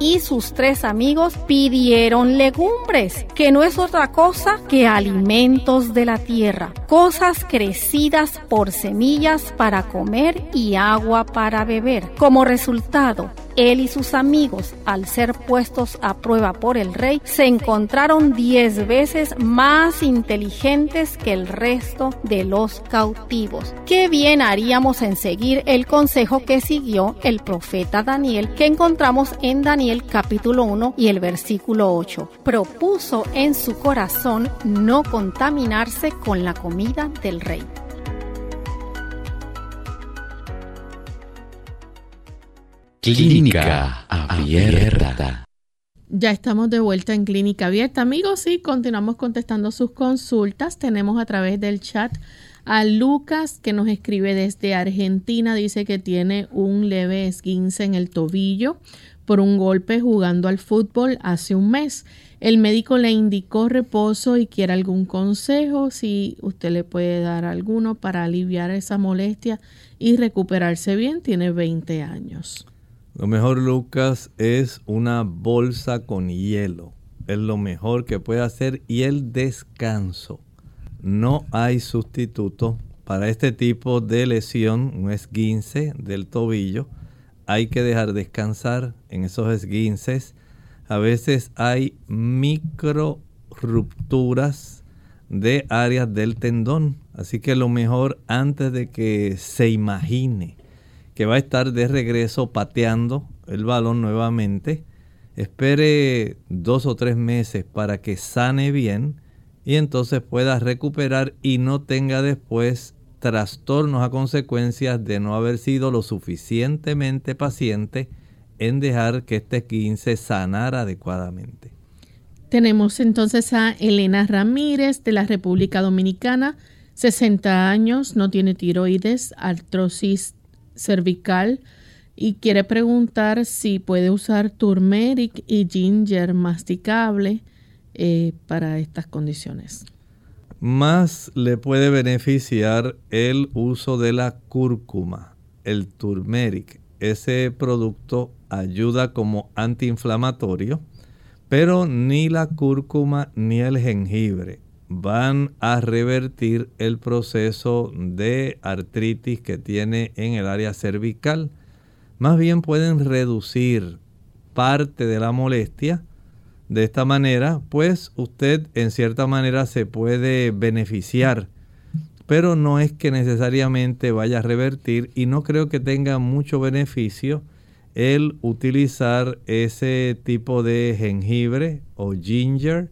y 0.00 0.18
sus 0.18 0.52
tres 0.54 0.82
amigos 0.82 1.34
pidieron 1.46 2.38
legumbres, 2.38 3.26
que 3.34 3.52
no 3.52 3.62
es 3.62 3.78
otra 3.78 4.10
cosa 4.10 4.58
que 4.68 4.88
alimentos 4.88 5.94
de 5.94 6.06
la 6.06 6.18
tierra, 6.18 6.72
cosas 6.88 7.44
crecidas 7.44 8.40
por 8.48 8.72
semillas 8.72 9.54
para 9.56 9.84
comer 9.84 10.42
y 10.52 10.74
agua 10.74 11.24
para 11.24 11.64
beber. 11.64 12.10
Como 12.18 12.44
resultado, 12.44 13.30
él 13.60 13.80
y 13.80 13.88
sus 13.88 14.14
amigos, 14.14 14.74
al 14.86 15.06
ser 15.06 15.34
puestos 15.34 15.98
a 16.00 16.14
prueba 16.14 16.52
por 16.54 16.78
el 16.78 16.94
rey, 16.94 17.20
se 17.24 17.44
encontraron 17.44 18.32
diez 18.32 18.86
veces 18.86 19.34
más 19.38 20.02
inteligentes 20.02 21.18
que 21.18 21.32
el 21.32 21.46
resto 21.46 22.10
de 22.22 22.44
los 22.44 22.80
cautivos. 22.88 23.74
Qué 23.84 24.08
bien 24.08 24.40
haríamos 24.40 25.02
en 25.02 25.16
seguir 25.16 25.62
el 25.66 25.86
consejo 25.86 26.44
que 26.44 26.60
siguió 26.60 27.16
el 27.22 27.40
profeta 27.40 28.02
Daniel, 28.02 28.54
que 28.54 28.66
encontramos 28.66 29.30
en 29.42 29.62
Daniel 29.62 30.04
capítulo 30.04 30.64
1 30.64 30.94
y 30.96 31.08
el 31.08 31.20
versículo 31.20 31.94
8. 31.94 32.30
Propuso 32.42 33.24
en 33.34 33.54
su 33.54 33.78
corazón 33.78 34.48
no 34.64 35.02
contaminarse 35.02 36.12
con 36.12 36.44
la 36.44 36.54
comida 36.54 37.10
del 37.22 37.40
rey. 37.40 37.62
Clínica 43.02 44.04
Abierta. 44.10 45.46
Ya 46.10 46.30
estamos 46.30 46.68
de 46.68 46.80
vuelta 46.80 47.14
en 47.14 47.24
Clínica 47.24 47.68
Abierta. 47.68 48.02
Amigos, 48.02 48.40
sí, 48.40 48.58
continuamos 48.58 49.16
contestando 49.16 49.70
sus 49.70 49.92
consultas. 49.92 50.78
Tenemos 50.78 51.18
a 51.18 51.24
través 51.24 51.58
del 51.58 51.80
chat 51.80 52.14
a 52.66 52.84
Lucas 52.84 53.58
que 53.58 53.72
nos 53.72 53.88
escribe 53.88 54.34
desde 54.34 54.74
Argentina. 54.74 55.54
Dice 55.54 55.86
que 55.86 55.98
tiene 55.98 56.46
un 56.50 56.90
leve 56.90 57.26
esguince 57.26 57.84
en 57.84 57.94
el 57.94 58.10
tobillo 58.10 58.76
por 59.24 59.40
un 59.40 59.56
golpe 59.56 60.00
jugando 60.00 60.48
al 60.48 60.58
fútbol 60.58 61.16
hace 61.22 61.54
un 61.54 61.70
mes. 61.70 62.04
El 62.38 62.58
médico 62.58 62.98
le 62.98 63.12
indicó 63.12 63.70
reposo 63.70 64.36
y 64.36 64.46
quiere 64.46 64.74
algún 64.74 65.06
consejo, 65.06 65.90
si 65.90 66.36
usted 66.42 66.70
le 66.70 66.84
puede 66.84 67.22
dar 67.22 67.46
alguno 67.46 67.94
para 67.94 68.24
aliviar 68.24 68.70
esa 68.70 68.98
molestia 68.98 69.58
y 69.98 70.18
recuperarse 70.18 70.96
bien. 70.96 71.22
Tiene 71.22 71.50
20 71.50 72.02
años. 72.02 72.66
Lo 73.14 73.26
mejor, 73.26 73.58
Lucas, 73.58 74.30
es 74.38 74.82
una 74.86 75.24
bolsa 75.24 76.06
con 76.06 76.28
hielo. 76.28 76.94
Es 77.26 77.38
lo 77.38 77.56
mejor 77.56 78.04
que 78.04 78.20
puede 78.20 78.40
hacer 78.40 78.82
y 78.86 79.02
el 79.02 79.32
descanso. 79.32 80.40
No 81.02 81.44
hay 81.50 81.80
sustituto 81.80 82.78
para 83.04 83.28
este 83.28 83.50
tipo 83.50 84.00
de 84.00 84.26
lesión, 84.26 84.92
un 84.94 85.10
esguince 85.10 85.92
del 85.98 86.28
tobillo. 86.28 86.88
Hay 87.46 87.66
que 87.66 87.82
dejar 87.82 88.12
descansar 88.12 88.94
en 89.08 89.24
esos 89.24 89.52
esguinces. 89.52 90.36
A 90.86 90.98
veces 90.98 91.50
hay 91.56 91.96
micro 92.06 93.18
rupturas 93.50 94.84
de 95.28 95.66
áreas 95.68 96.14
del 96.14 96.36
tendón. 96.36 96.98
Así 97.12 97.40
que 97.40 97.56
lo 97.56 97.68
mejor 97.68 98.20
antes 98.28 98.72
de 98.72 98.88
que 98.88 99.36
se 99.36 99.68
imagine 99.68 100.59
que 101.20 101.26
va 101.26 101.34
a 101.34 101.38
estar 101.38 101.74
de 101.74 101.86
regreso 101.86 102.50
pateando 102.50 103.28
el 103.46 103.66
balón 103.66 104.00
nuevamente. 104.00 104.86
Espere 105.36 106.38
dos 106.48 106.86
o 106.86 106.96
tres 106.96 107.14
meses 107.14 107.62
para 107.62 108.00
que 108.00 108.16
sane 108.16 108.72
bien 108.72 109.20
y 109.62 109.74
entonces 109.74 110.22
pueda 110.22 110.58
recuperar 110.58 111.34
y 111.42 111.58
no 111.58 111.82
tenga 111.82 112.22
después 112.22 112.94
trastornos 113.18 114.02
a 114.02 114.08
consecuencias 114.08 115.04
de 115.04 115.20
no 115.20 115.34
haber 115.34 115.58
sido 115.58 115.90
lo 115.90 116.00
suficientemente 116.00 117.34
paciente 117.34 118.08
en 118.58 118.80
dejar 118.80 119.26
que 119.26 119.36
este 119.36 119.66
15 119.66 120.16
sanara 120.16 120.80
adecuadamente. 120.80 121.70
Tenemos 122.48 122.98
entonces 122.98 123.52
a 123.52 123.72
Elena 123.72 124.26
Ramírez 124.26 125.04
de 125.04 125.12
la 125.12 125.24
República 125.24 125.82
Dominicana, 125.82 126.56
60 126.94 127.68
años, 127.68 128.16
no 128.16 128.30
tiene 128.30 128.54
tiroides, 128.54 129.34
artrosis 129.36 130.34
cervical 130.80 131.60
y 132.16 132.34
quiere 132.34 132.64
preguntar 132.64 133.44
si 133.44 133.78
puede 133.78 134.10
usar 134.10 134.50
turmeric 134.50 135.44
y 135.46 135.66
ginger 135.70 136.34
masticable 136.34 137.42
eh, 137.94 138.32
para 138.46 138.78
estas 138.78 139.06
condiciones. 139.06 139.84
Más 140.60 141.30
le 141.34 141.56
puede 141.56 141.88
beneficiar 141.90 142.96
el 143.10 143.48
uso 143.54 143.96
de 143.96 144.12
la 144.12 144.38
cúrcuma, 144.48 145.34
el 145.64 145.86
turmeric. 145.86 146.80
Ese 146.98 147.50
producto 147.50 148.32
ayuda 148.50 149.14
como 149.14 149.50
antiinflamatorio, 149.54 150.80
pero 151.48 151.86
ni 151.86 152.28
la 152.28 152.46
cúrcuma 152.46 153.32
ni 153.34 153.60
el 153.60 153.78
jengibre 153.78 154.60
van 154.90 155.52
a 155.60 155.80
revertir 155.80 156.68
el 156.78 156.98
proceso 156.98 157.92
de 157.96 158.58
artritis 158.60 159.40
que 159.40 159.56
tiene 159.56 160.10
en 160.16 160.34
el 160.34 160.48
área 160.48 160.74
cervical. 160.74 161.48
Más 162.18 162.36
bien 162.36 162.60
pueden 162.60 163.04
reducir 163.04 163.98
parte 164.52 165.06
de 165.06 165.20
la 165.20 165.30
molestia. 165.30 166.02
De 166.68 166.82
esta 166.82 167.04
manera, 167.04 167.60
pues 167.68 168.12
usted 168.16 168.66
en 168.74 168.90
cierta 168.90 169.28
manera 169.28 169.64
se 169.66 169.86
puede 169.86 170.50
beneficiar, 170.50 171.48
pero 172.26 172.56
no 172.56 172.80
es 172.80 172.92
que 172.92 173.12
necesariamente 173.12 174.10
vaya 174.10 174.40
a 174.40 174.42
revertir 174.42 175.12
y 175.14 175.26
no 175.26 175.44
creo 175.44 175.68
que 175.68 175.78
tenga 175.78 176.18
mucho 176.18 176.58
beneficio 176.58 177.42
el 177.94 178.38
utilizar 178.40 179.38
ese 179.46 180.18
tipo 180.24 180.64
de 180.64 180.96
jengibre 180.98 181.82
o 181.94 182.12
ginger 182.12 182.90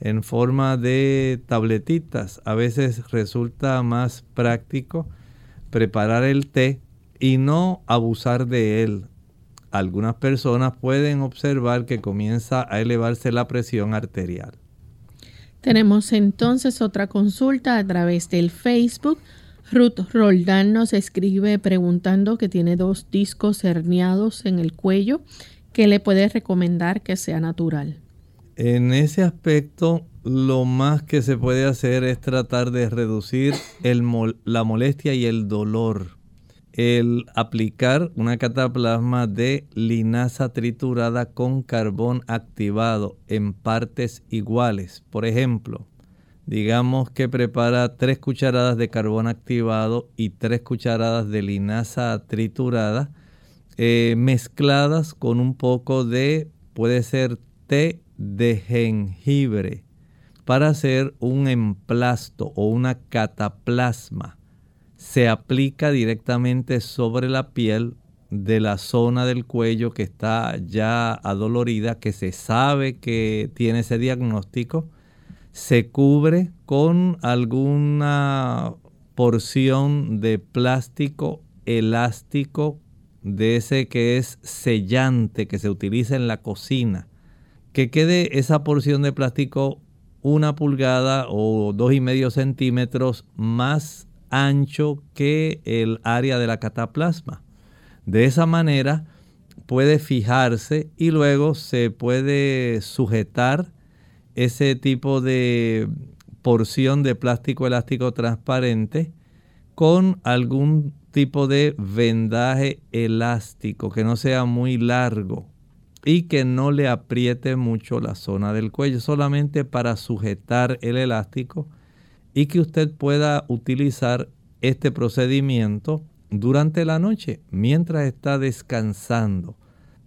en 0.00 0.22
forma 0.22 0.76
de 0.76 1.40
tabletitas. 1.46 2.40
A 2.44 2.54
veces 2.54 3.10
resulta 3.10 3.82
más 3.82 4.24
práctico 4.34 5.08
preparar 5.70 6.24
el 6.24 6.48
té 6.48 6.80
y 7.18 7.38
no 7.38 7.82
abusar 7.86 8.46
de 8.46 8.82
él. 8.82 9.06
Algunas 9.70 10.16
personas 10.16 10.72
pueden 10.80 11.20
observar 11.20 11.86
que 11.86 12.00
comienza 12.00 12.66
a 12.68 12.80
elevarse 12.80 13.30
la 13.30 13.46
presión 13.46 13.94
arterial. 13.94 14.52
Tenemos 15.60 16.12
entonces 16.12 16.80
otra 16.80 17.06
consulta 17.06 17.76
a 17.76 17.86
través 17.86 18.30
del 18.30 18.50
Facebook. 18.50 19.18
Ruth 19.70 20.00
Roldán 20.12 20.72
nos 20.72 20.92
escribe 20.92 21.58
preguntando 21.58 22.38
que 22.38 22.48
tiene 22.48 22.76
dos 22.76 23.06
discos 23.12 23.62
herniados 23.62 24.46
en 24.46 24.58
el 24.58 24.72
cuello. 24.72 25.20
¿Qué 25.72 25.86
le 25.86 26.00
puede 26.00 26.28
recomendar 26.28 27.02
que 27.02 27.16
sea 27.16 27.38
natural? 27.38 28.00
En 28.62 28.92
ese 28.92 29.22
aspecto, 29.22 30.06
lo 30.22 30.66
más 30.66 31.02
que 31.02 31.22
se 31.22 31.38
puede 31.38 31.64
hacer 31.64 32.04
es 32.04 32.20
tratar 32.20 32.72
de 32.72 32.90
reducir 32.90 33.54
la 34.44 34.64
molestia 34.64 35.14
y 35.14 35.24
el 35.24 35.48
dolor. 35.48 36.18
El 36.74 37.24
aplicar 37.34 38.12
una 38.16 38.36
cataplasma 38.36 39.26
de 39.26 39.66
linaza 39.72 40.52
triturada 40.52 41.32
con 41.32 41.62
carbón 41.62 42.20
activado 42.26 43.16
en 43.28 43.54
partes 43.54 44.24
iguales. 44.28 45.04
Por 45.08 45.24
ejemplo, 45.24 45.86
digamos 46.44 47.10
que 47.10 47.30
prepara 47.30 47.96
tres 47.96 48.18
cucharadas 48.18 48.76
de 48.76 48.90
carbón 48.90 49.26
activado 49.26 50.10
y 50.18 50.28
tres 50.28 50.60
cucharadas 50.60 51.30
de 51.30 51.40
linaza 51.40 52.26
triturada 52.26 53.10
eh, 53.78 54.16
mezcladas 54.18 55.14
con 55.14 55.40
un 55.40 55.54
poco 55.54 56.04
de, 56.04 56.50
puede 56.74 57.02
ser 57.02 57.38
té 57.66 58.02
de 58.20 58.58
jengibre 58.58 59.82
para 60.44 60.68
hacer 60.68 61.14
un 61.20 61.48
emplasto 61.48 62.52
o 62.54 62.66
una 62.66 62.98
cataplasma. 63.08 64.36
Se 64.96 65.28
aplica 65.28 65.90
directamente 65.90 66.80
sobre 66.80 67.30
la 67.30 67.50
piel 67.52 67.96
de 68.30 68.60
la 68.60 68.76
zona 68.76 69.24
del 69.24 69.46
cuello 69.46 69.92
que 69.92 70.02
está 70.02 70.58
ya 70.58 71.14
adolorida, 71.14 71.98
que 71.98 72.12
se 72.12 72.32
sabe 72.32 72.98
que 72.98 73.50
tiene 73.54 73.80
ese 73.80 73.96
diagnóstico. 73.96 74.90
Se 75.52 75.88
cubre 75.88 76.52
con 76.66 77.16
alguna 77.22 78.74
porción 79.14 80.20
de 80.20 80.38
plástico 80.38 81.42
elástico 81.64 82.78
de 83.22 83.56
ese 83.56 83.88
que 83.88 84.18
es 84.18 84.38
sellante 84.42 85.48
que 85.48 85.58
se 85.58 85.70
utiliza 85.70 86.16
en 86.16 86.28
la 86.28 86.42
cocina 86.42 87.09
que 87.72 87.90
quede 87.90 88.38
esa 88.38 88.64
porción 88.64 89.02
de 89.02 89.12
plástico 89.12 89.80
una 90.22 90.54
pulgada 90.54 91.26
o 91.28 91.72
dos 91.72 91.92
y 91.92 92.00
medio 92.00 92.30
centímetros 92.30 93.24
más 93.36 94.06
ancho 94.28 95.02
que 95.14 95.60
el 95.64 96.00
área 96.04 96.38
de 96.38 96.46
la 96.46 96.58
cataplasma. 96.58 97.42
De 98.06 98.24
esa 98.24 98.46
manera 98.46 99.04
puede 99.66 99.98
fijarse 99.98 100.90
y 100.96 101.10
luego 101.10 101.54
se 101.54 101.90
puede 101.90 102.80
sujetar 102.80 103.72
ese 104.34 104.74
tipo 104.74 105.20
de 105.20 105.88
porción 106.42 107.02
de 107.02 107.14
plástico 107.14 107.66
elástico 107.66 108.12
transparente 108.12 109.12
con 109.74 110.20
algún 110.24 110.92
tipo 111.12 111.46
de 111.46 111.74
vendaje 111.78 112.80
elástico 112.92 113.90
que 113.90 114.04
no 114.04 114.16
sea 114.16 114.44
muy 114.44 114.76
largo 114.76 115.49
y 116.04 116.22
que 116.22 116.44
no 116.44 116.70
le 116.70 116.88
apriete 116.88 117.56
mucho 117.56 118.00
la 118.00 118.14
zona 118.14 118.52
del 118.52 118.72
cuello, 118.72 119.00
solamente 119.00 119.64
para 119.64 119.96
sujetar 119.96 120.78
el 120.82 120.96
elástico 120.96 121.68
y 122.34 122.46
que 122.46 122.60
usted 122.60 122.92
pueda 122.92 123.44
utilizar 123.48 124.28
este 124.60 124.90
procedimiento 124.92 126.04
durante 126.30 126.84
la 126.84 126.98
noche 126.98 127.40
mientras 127.50 128.06
está 128.06 128.38
descansando. 128.38 129.56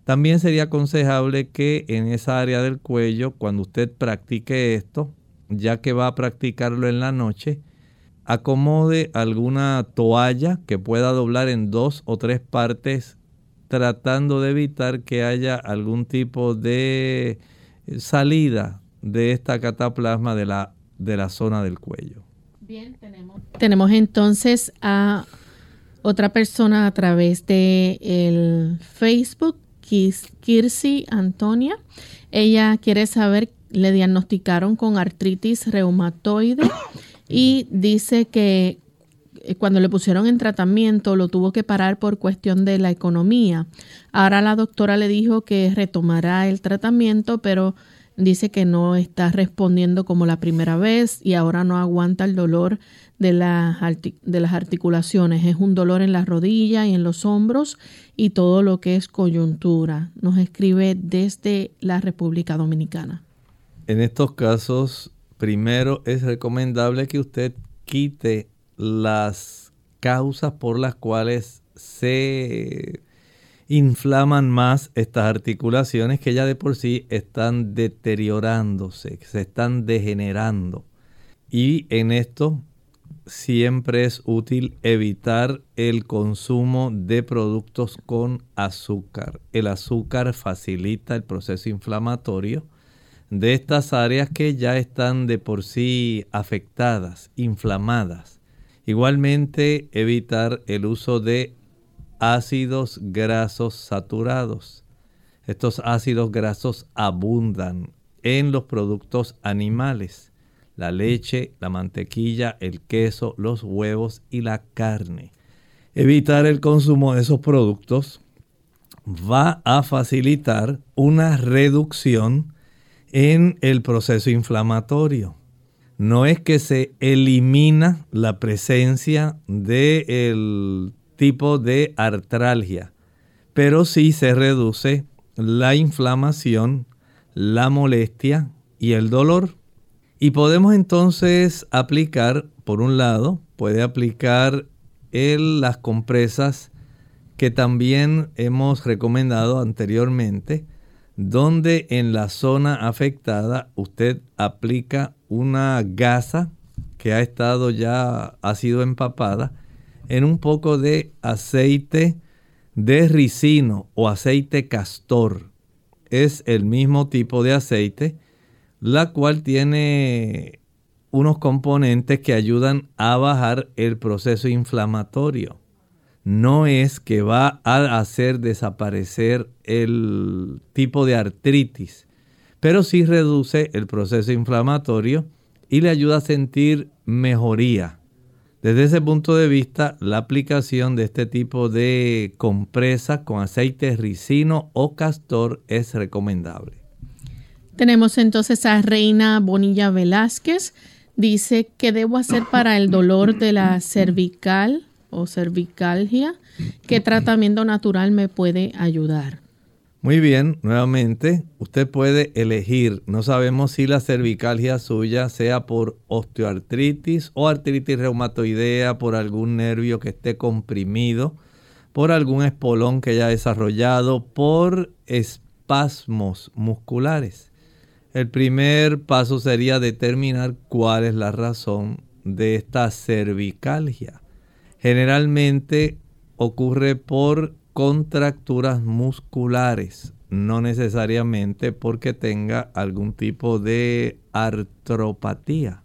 También 0.03 0.39
sería 0.39 0.63
aconsejable 0.63 1.49
que 1.49 1.85
en 1.87 2.07
esa 2.07 2.39
área 2.39 2.61
del 2.61 2.79
cuello, 2.79 3.31
cuando 3.31 3.61
usted 3.61 3.91
practique 3.91 4.75
esto, 4.75 5.13
ya 5.49 5.79
que 5.81 5.93
va 5.93 6.07
a 6.07 6.15
practicarlo 6.15 6.87
en 6.87 6.99
la 6.99 7.11
noche, 7.11 7.61
acomode 8.25 9.11
alguna 9.13 9.85
toalla 9.93 10.59
que 10.65 10.79
pueda 10.79 11.11
doblar 11.11 11.49
en 11.49 11.71
dos 11.71 12.03
o 12.05 12.17
tres 12.17 12.39
partes 12.41 13.17
tratando 13.73 14.39
de 14.39 14.51
evitar 14.51 15.01
que 15.01 15.23
haya 15.23 15.55
algún 15.55 16.05
tipo 16.05 16.53
de 16.53 17.39
salida 17.97 18.83
de 19.01 19.31
esta 19.31 19.59
cataplasma 19.59 20.35
de 20.35 20.45
la, 20.45 20.75
de 20.99 21.17
la 21.17 21.27
zona 21.29 21.63
del 21.63 21.79
cuello. 21.79 22.21
Bien, 22.61 22.93
tenemos, 22.99 23.41
tenemos 23.57 23.89
entonces 23.89 24.71
a 24.79 25.25
otra 26.03 26.29
persona 26.29 26.85
a 26.85 26.93
través 26.93 27.47
de 27.47 27.97
el 27.99 28.77
Facebook 28.79 29.57
Kirsi 29.81 31.07
Antonia. 31.09 31.75
Ella 32.29 32.77
quiere 32.77 33.07
saber, 33.07 33.49
le 33.71 33.91
diagnosticaron 33.91 34.75
con 34.75 34.99
artritis 34.99 35.65
reumatoide 35.65 36.61
y 37.27 37.65
dice 37.71 38.25
que 38.25 38.67
eh, 38.67 38.82
cuando 39.57 39.79
le 39.79 39.89
pusieron 39.89 40.27
en 40.27 40.37
tratamiento 40.37 41.15
lo 41.15 41.27
tuvo 41.27 41.51
que 41.51 41.63
parar 41.63 41.99
por 41.99 42.17
cuestión 42.17 42.65
de 42.65 42.79
la 42.79 42.91
economía. 42.91 43.67
Ahora 44.11 44.41
la 44.41 44.55
doctora 44.55 44.97
le 44.97 45.07
dijo 45.07 45.41
que 45.41 45.71
retomará 45.75 46.47
el 46.47 46.61
tratamiento, 46.61 47.39
pero 47.41 47.75
dice 48.15 48.51
que 48.51 48.65
no 48.65 48.95
está 48.95 49.31
respondiendo 49.31 50.05
como 50.05 50.25
la 50.25 50.39
primera 50.39 50.77
vez 50.77 51.19
y 51.23 51.33
ahora 51.33 51.63
no 51.63 51.77
aguanta 51.77 52.25
el 52.25 52.35
dolor 52.35 52.79
de 53.19 53.33
las, 53.33 53.77
de 54.21 54.39
las 54.39 54.53
articulaciones. 54.53 55.45
Es 55.45 55.55
un 55.55 55.75
dolor 55.75 56.01
en 56.01 56.11
las 56.11 56.25
rodillas 56.25 56.87
y 56.87 56.93
en 56.93 57.03
los 57.03 57.25
hombros 57.25 57.77
y 58.15 58.31
todo 58.31 58.61
lo 58.61 58.79
que 58.79 58.95
es 58.95 59.07
coyuntura. 59.07 60.11
Nos 60.19 60.37
escribe 60.37 60.95
desde 60.95 61.71
la 61.79 61.99
República 61.99 62.57
Dominicana. 62.57 63.23
En 63.87 63.99
estos 63.99 64.33
casos, 64.33 65.11
primero 65.37 66.01
es 66.05 66.21
recomendable 66.21 67.07
que 67.07 67.19
usted 67.19 67.53
quite 67.85 68.47
las 68.77 69.73
causas 69.99 70.53
por 70.53 70.79
las 70.79 70.95
cuales 70.95 71.63
se 71.75 73.01
inflaman 73.67 74.49
más 74.49 74.91
estas 74.95 75.25
articulaciones 75.25 76.19
que 76.19 76.33
ya 76.33 76.45
de 76.45 76.55
por 76.55 76.75
sí 76.75 77.05
están 77.09 77.73
deteriorándose, 77.73 79.19
se 79.23 79.41
están 79.41 79.85
degenerando. 79.85 80.85
Y 81.49 81.87
en 81.89 82.11
esto 82.11 82.61
siempre 83.25 84.05
es 84.05 84.21
útil 84.25 84.77
evitar 84.83 85.61
el 85.75 86.05
consumo 86.05 86.91
de 86.93 87.23
productos 87.23 87.97
con 88.05 88.43
azúcar. 88.55 89.39
El 89.53 89.67
azúcar 89.67 90.33
facilita 90.33 91.15
el 91.15 91.23
proceso 91.23 91.69
inflamatorio 91.69 92.65
de 93.29 93.53
estas 93.53 93.93
áreas 93.93 94.29
que 94.29 94.55
ya 94.55 94.77
están 94.77 95.25
de 95.25 95.39
por 95.39 95.63
sí 95.63 96.25
afectadas, 96.31 97.31
inflamadas. 97.35 98.42
Igualmente 98.85 99.89
evitar 99.93 100.61
el 100.67 100.85
uso 100.85 101.19
de 101.19 101.55
ácidos 102.19 102.99
grasos 103.01 103.75
saturados. 103.75 104.83
Estos 105.47 105.81
ácidos 105.83 106.31
grasos 106.31 106.87
abundan 106.93 107.91
en 108.23 108.51
los 108.51 108.63
productos 108.63 109.35
animales, 109.41 110.31
la 110.75 110.91
leche, 110.91 111.53
la 111.59 111.69
mantequilla, 111.69 112.57
el 112.59 112.81
queso, 112.81 113.35
los 113.37 113.63
huevos 113.63 114.21
y 114.29 114.41
la 114.41 114.63
carne. 114.73 115.31
Evitar 115.95 116.45
el 116.45 116.59
consumo 116.59 117.13
de 117.13 117.21
esos 117.21 117.39
productos 117.39 118.21
va 119.07 119.61
a 119.65 119.83
facilitar 119.83 120.79
una 120.95 121.37
reducción 121.37 122.53
en 123.11 123.59
el 123.61 123.81
proceso 123.81 124.29
inflamatorio. 124.29 125.35
No 125.97 126.25
es 126.25 126.39
que 126.39 126.59
se 126.59 126.93
elimina 126.99 128.05
la 128.11 128.39
presencia 128.39 129.37
del 129.47 130.93
tipo 131.15 131.59
de 131.59 131.93
artralgia, 131.97 132.93
pero 133.53 133.85
sí 133.85 134.11
se 134.11 134.33
reduce 134.33 135.05
la 135.35 135.75
inflamación, 135.75 136.87
la 137.33 137.69
molestia 137.69 138.49
y 138.79 138.93
el 138.93 139.09
dolor. 139.09 139.55
Y 140.19 140.31
podemos 140.31 140.73
entonces 140.73 141.67
aplicar, 141.71 142.45
por 142.63 142.81
un 142.81 142.97
lado, 142.97 143.41
puede 143.55 143.81
aplicar 143.81 144.65
las 145.11 145.77
compresas 145.77 146.71
que 147.37 147.51
también 147.51 148.29
hemos 148.35 148.85
recomendado 148.85 149.59
anteriormente, 149.59 150.65
donde 151.15 151.85
en 151.89 152.13
la 152.13 152.29
zona 152.29 152.87
afectada 152.87 153.69
usted 153.75 154.21
aplica 154.37 155.15
una 155.33 155.81
gasa 155.83 156.51
que 156.97 157.13
ha 157.13 157.21
estado 157.21 157.71
ya, 157.71 158.37
ha 158.41 158.55
sido 158.55 158.83
empapada 158.83 159.53
en 160.07 160.23
un 160.23 160.37
poco 160.37 160.77
de 160.77 161.11
aceite 161.21 162.17
de 162.75 163.07
ricino 163.07 163.89
o 163.95 164.09
aceite 164.09 164.67
castor. 164.67 165.49
Es 166.09 166.43
el 166.45 166.65
mismo 166.65 167.09
tipo 167.09 167.43
de 167.43 167.53
aceite, 167.53 168.17
la 168.79 169.11
cual 169.11 169.41
tiene 169.43 170.59
unos 171.11 171.39
componentes 171.39 172.19
que 172.19 172.33
ayudan 172.33 172.89
a 172.97 173.17
bajar 173.17 173.69
el 173.75 173.97
proceso 173.97 174.47
inflamatorio. 174.47 175.59
No 176.23 176.67
es 176.67 176.99
que 176.99 177.21
va 177.21 177.59
a 177.63 177.99
hacer 177.99 178.39
desaparecer 178.39 179.49
el 179.63 180.61
tipo 180.73 181.05
de 181.05 181.15
artritis, 181.15 182.07
pero 182.63 182.81
sí 182.83 183.03
reduce 183.03 183.71
el 183.73 183.87
proceso 183.87 184.31
inflamatorio 184.31 185.25
y 185.67 185.81
le 185.81 185.89
ayuda 185.89 186.19
a 186.19 186.21
sentir 186.21 186.87
mejoría. 187.03 187.99
Desde 188.61 188.85
ese 188.85 189.01
punto 189.01 189.35
de 189.35 189.49
vista, 189.49 189.97
la 189.99 190.15
aplicación 190.15 190.95
de 190.95 191.03
este 191.03 191.25
tipo 191.25 191.67
de 191.67 192.33
compresa 192.37 193.25
con 193.25 193.41
aceite 193.41 193.97
ricino 193.97 194.69
o 194.71 194.95
castor 194.95 195.61
es 195.67 195.93
recomendable. 195.93 196.77
Tenemos 197.75 198.17
entonces 198.17 198.65
a 198.65 198.81
Reina 198.81 199.41
Bonilla 199.41 199.89
Velázquez. 199.89 200.73
Dice, 201.17 201.69
¿qué 201.75 201.91
debo 201.91 202.15
hacer 202.17 202.43
para 202.49 202.77
el 202.77 202.89
dolor 202.89 203.37
de 203.37 203.51
la 203.51 203.81
cervical 203.81 204.87
o 205.09 205.27
cervicalgia? 205.27 206.35
¿Qué 206.87 207.01
tratamiento 207.01 207.65
natural 207.65 208.11
me 208.11 208.29
puede 208.29 208.71
ayudar? 208.77 209.42
Muy 210.03 210.19
bien, 210.19 210.59
nuevamente, 210.63 211.45
usted 211.59 211.89
puede 211.89 212.33
elegir. 212.35 213.03
No 213.05 213.23
sabemos 213.23 213.71
si 213.71 213.87
la 213.87 214.01
cervicalgia 214.01 214.77
suya 214.77 215.29
sea 215.29 215.65
por 215.65 215.97
osteoartritis 216.07 217.31
o 217.35 217.47
artritis 217.47 217.97
reumatoidea, 217.97 218.97
por 218.97 219.15
algún 219.15 219.55
nervio 219.55 220.01
que 220.01 220.09
esté 220.09 220.35
comprimido, 220.35 221.37
por 221.93 222.11
algún 222.11 222.43
espolón 222.43 222.99
que 222.99 223.11
haya 223.11 223.29
desarrollado, 223.29 224.25
por 224.25 224.91
espasmos 225.05 226.51
musculares. 226.53 227.53
El 228.13 228.27
primer 228.27 229.03
paso 229.03 229.39
sería 229.39 229.79
determinar 229.79 230.55
cuál 230.67 231.05
es 231.05 231.15
la 231.15 231.31
razón 231.31 232.03
de 232.25 232.55
esta 232.55 232.91
cervicalgia. 232.91 234.21
Generalmente 234.79 235.97
ocurre 236.35 236.97
por 236.97 237.55
contracturas 237.73 238.81
musculares, 238.81 240.13
no 240.29 240.61
necesariamente 240.61 241.71
porque 241.71 242.13
tenga 242.13 242.71
algún 242.73 243.13
tipo 243.13 243.59
de 243.59 244.19
artropatía. 244.31 245.83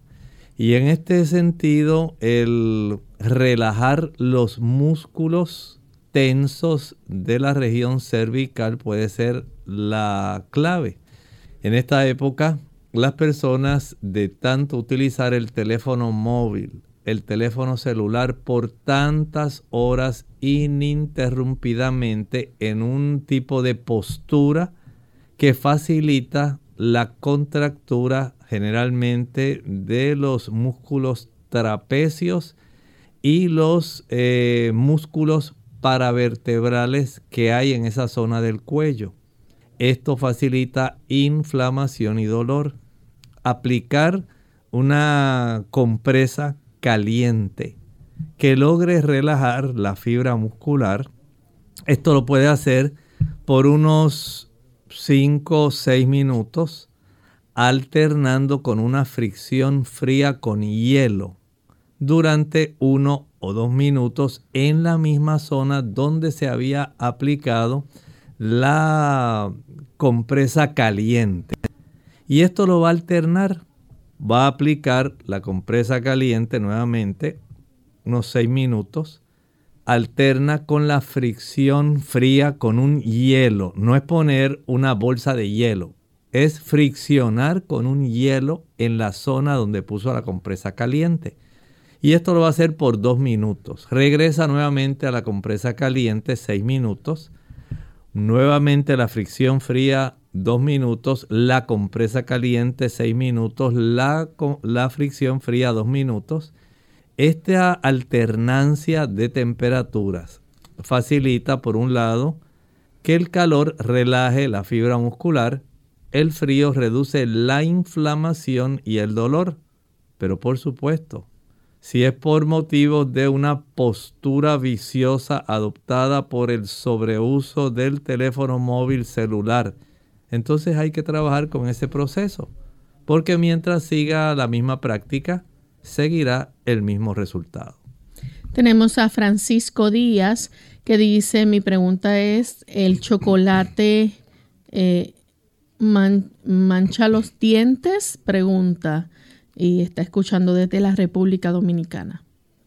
Y 0.56 0.74
en 0.74 0.88
este 0.88 1.24
sentido, 1.24 2.16
el 2.20 2.98
relajar 3.18 4.12
los 4.16 4.58
músculos 4.58 5.80
tensos 6.12 6.96
de 7.06 7.38
la 7.38 7.54
región 7.54 8.00
cervical 8.00 8.78
puede 8.78 9.08
ser 9.08 9.46
la 9.66 10.44
clave. 10.50 10.98
En 11.62 11.74
esta 11.74 12.06
época, 12.06 12.58
las 12.92 13.12
personas 13.12 13.96
de 14.00 14.28
tanto 14.28 14.76
utilizar 14.76 15.34
el 15.34 15.52
teléfono 15.52 16.10
móvil, 16.10 16.82
el 17.10 17.22
teléfono 17.22 17.78
celular 17.78 18.36
por 18.36 18.70
tantas 18.70 19.64
horas 19.70 20.26
ininterrumpidamente 20.40 22.52
en 22.60 22.82
un 22.82 23.24
tipo 23.26 23.62
de 23.62 23.74
postura 23.74 24.74
que 25.38 25.54
facilita 25.54 26.60
la 26.76 27.14
contractura 27.14 28.34
generalmente 28.46 29.62
de 29.64 30.14
los 30.16 30.50
músculos 30.50 31.30
trapecios 31.48 32.56
y 33.22 33.48
los 33.48 34.04
eh, 34.10 34.72
músculos 34.74 35.54
paravertebrales 35.80 37.22
que 37.30 37.54
hay 37.54 37.72
en 37.72 37.86
esa 37.86 38.08
zona 38.08 38.42
del 38.42 38.60
cuello. 38.60 39.14
Esto 39.78 40.18
facilita 40.18 40.98
inflamación 41.08 42.18
y 42.18 42.26
dolor. 42.26 42.74
Aplicar 43.44 44.26
una 44.70 45.64
compresa 45.70 46.56
caliente 46.80 47.76
que 48.36 48.56
logre 48.56 49.00
relajar 49.00 49.78
la 49.78 49.96
fibra 49.96 50.36
muscular. 50.36 51.10
Esto 51.86 52.14
lo 52.14 52.26
puede 52.26 52.48
hacer 52.48 52.94
por 53.44 53.66
unos 53.66 54.50
5 54.90 55.64
o 55.64 55.70
6 55.70 56.06
minutos, 56.06 56.90
alternando 57.54 58.62
con 58.62 58.78
una 58.78 59.04
fricción 59.04 59.84
fría 59.84 60.40
con 60.40 60.62
hielo 60.62 61.36
durante 61.98 62.76
uno 62.78 63.26
o 63.40 63.52
dos 63.52 63.72
minutos 63.72 64.44
en 64.52 64.82
la 64.82 64.98
misma 64.98 65.38
zona 65.38 65.82
donde 65.82 66.32
se 66.32 66.48
había 66.48 66.94
aplicado 66.98 67.84
la 68.38 69.52
compresa 69.96 70.74
caliente. 70.74 71.56
Y 72.26 72.42
esto 72.42 72.66
lo 72.66 72.80
va 72.80 72.88
a 72.88 72.92
alternar. 72.92 73.64
Va 74.20 74.44
a 74.44 74.48
aplicar 74.48 75.14
la 75.24 75.40
compresa 75.40 76.00
caliente 76.00 76.60
nuevamente 76.60 77.40
unos 78.04 78.26
6 78.28 78.48
minutos, 78.48 79.22
alterna 79.84 80.64
con 80.64 80.88
la 80.88 81.00
fricción 81.02 82.00
fría 82.00 82.56
con 82.56 82.78
un 82.78 83.02
hielo. 83.02 83.72
No 83.76 83.96
es 83.96 84.02
poner 84.02 84.62
una 84.66 84.94
bolsa 84.94 85.34
de 85.34 85.50
hielo, 85.50 85.94
es 86.32 86.60
friccionar 86.60 87.64
con 87.64 87.86
un 87.86 88.06
hielo 88.06 88.64
en 88.78 88.98
la 88.98 89.12
zona 89.12 89.54
donde 89.54 89.82
puso 89.82 90.12
la 90.12 90.22
compresa 90.22 90.74
caliente. 90.74 91.36
Y 92.00 92.12
esto 92.12 92.32
lo 92.32 92.40
va 92.40 92.46
a 92.46 92.50
hacer 92.50 92.76
por 92.76 93.00
dos 93.00 93.18
minutos. 93.18 93.88
Regresa 93.90 94.46
nuevamente 94.46 95.06
a 95.06 95.10
la 95.10 95.22
compresa 95.22 95.74
caliente 95.74 96.36
seis 96.36 96.62
minutos. 96.62 97.32
Nuevamente 98.14 98.96
la 98.96 99.08
fricción 99.08 99.60
fría 99.60 100.17
dos 100.32 100.60
minutos. 100.60 101.26
La 101.30 101.66
compresa 101.66 102.24
caliente 102.24 102.88
seis 102.88 103.14
minutos. 103.14 103.74
La, 103.74 104.28
la 104.62 104.90
fricción 104.90 105.40
fría 105.40 105.72
dos 105.72 105.86
minutos. 105.86 106.52
Esta 107.16 107.72
alternancia 107.72 109.06
de 109.06 109.28
temperaturas 109.28 110.40
facilita, 110.78 111.60
por 111.62 111.76
un 111.76 111.94
lado, 111.94 112.38
que 113.02 113.14
el 113.14 113.30
calor 113.30 113.74
relaje 113.78 114.48
la 114.48 114.64
fibra 114.64 114.98
muscular, 114.98 115.62
el 116.12 116.32
frío 116.32 116.72
reduce 116.72 117.26
la 117.26 117.62
inflamación 117.62 118.80
y 118.84 118.98
el 118.98 119.14
dolor. 119.14 119.56
Pero 120.16 120.40
por 120.40 120.58
supuesto, 120.58 121.26
si 121.80 122.04
es 122.04 122.12
por 122.12 122.46
motivo 122.46 123.04
de 123.04 123.28
una 123.28 123.62
postura 123.62 124.56
viciosa 124.56 125.44
adoptada 125.46 126.28
por 126.28 126.50
el 126.50 126.66
sobreuso 126.66 127.70
del 127.70 128.02
teléfono 128.02 128.58
móvil 128.58 129.04
celular, 129.04 129.74
entonces 130.30 130.76
hay 130.76 130.90
que 130.90 131.02
trabajar 131.02 131.48
con 131.48 131.68
ese 131.68 131.88
proceso. 131.88 132.48
Porque 133.04 133.38
mientras 133.38 133.84
siga 133.84 134.34
la 134.34 134.48
misma 134.48 134.80
práctica, 134.80 135.44
seguirá 135.82 136.52
el 136.66 136.82
mismo 136.82 137.14
resultado. 137.14 137.76
Tenemos 138.52 138.98
a 138.98 139.08
Francisco 139.08 139.90
Díaz 139.90 140.50
que 140.84 140.98
dice, 140.98 141.46
mi 141.46 141.60
pregunta 141.60 142.18
es, 142.20 142.64
¿el 142.66 143.00
chocolate 143.00 144.12
eh, 144.70 145.14
mancha 145.78 147.08
los 147.08 147.38
dientes? 147.38 148.18
Pregunta, 148.24 149.10
y 149.54 149.82
está 149.82 150.02
escuchando 150.02 150.54
desde 150.54 150.80
la 150.80 150.94
República 150.94 151.50
Dominicana. 151.50 152.24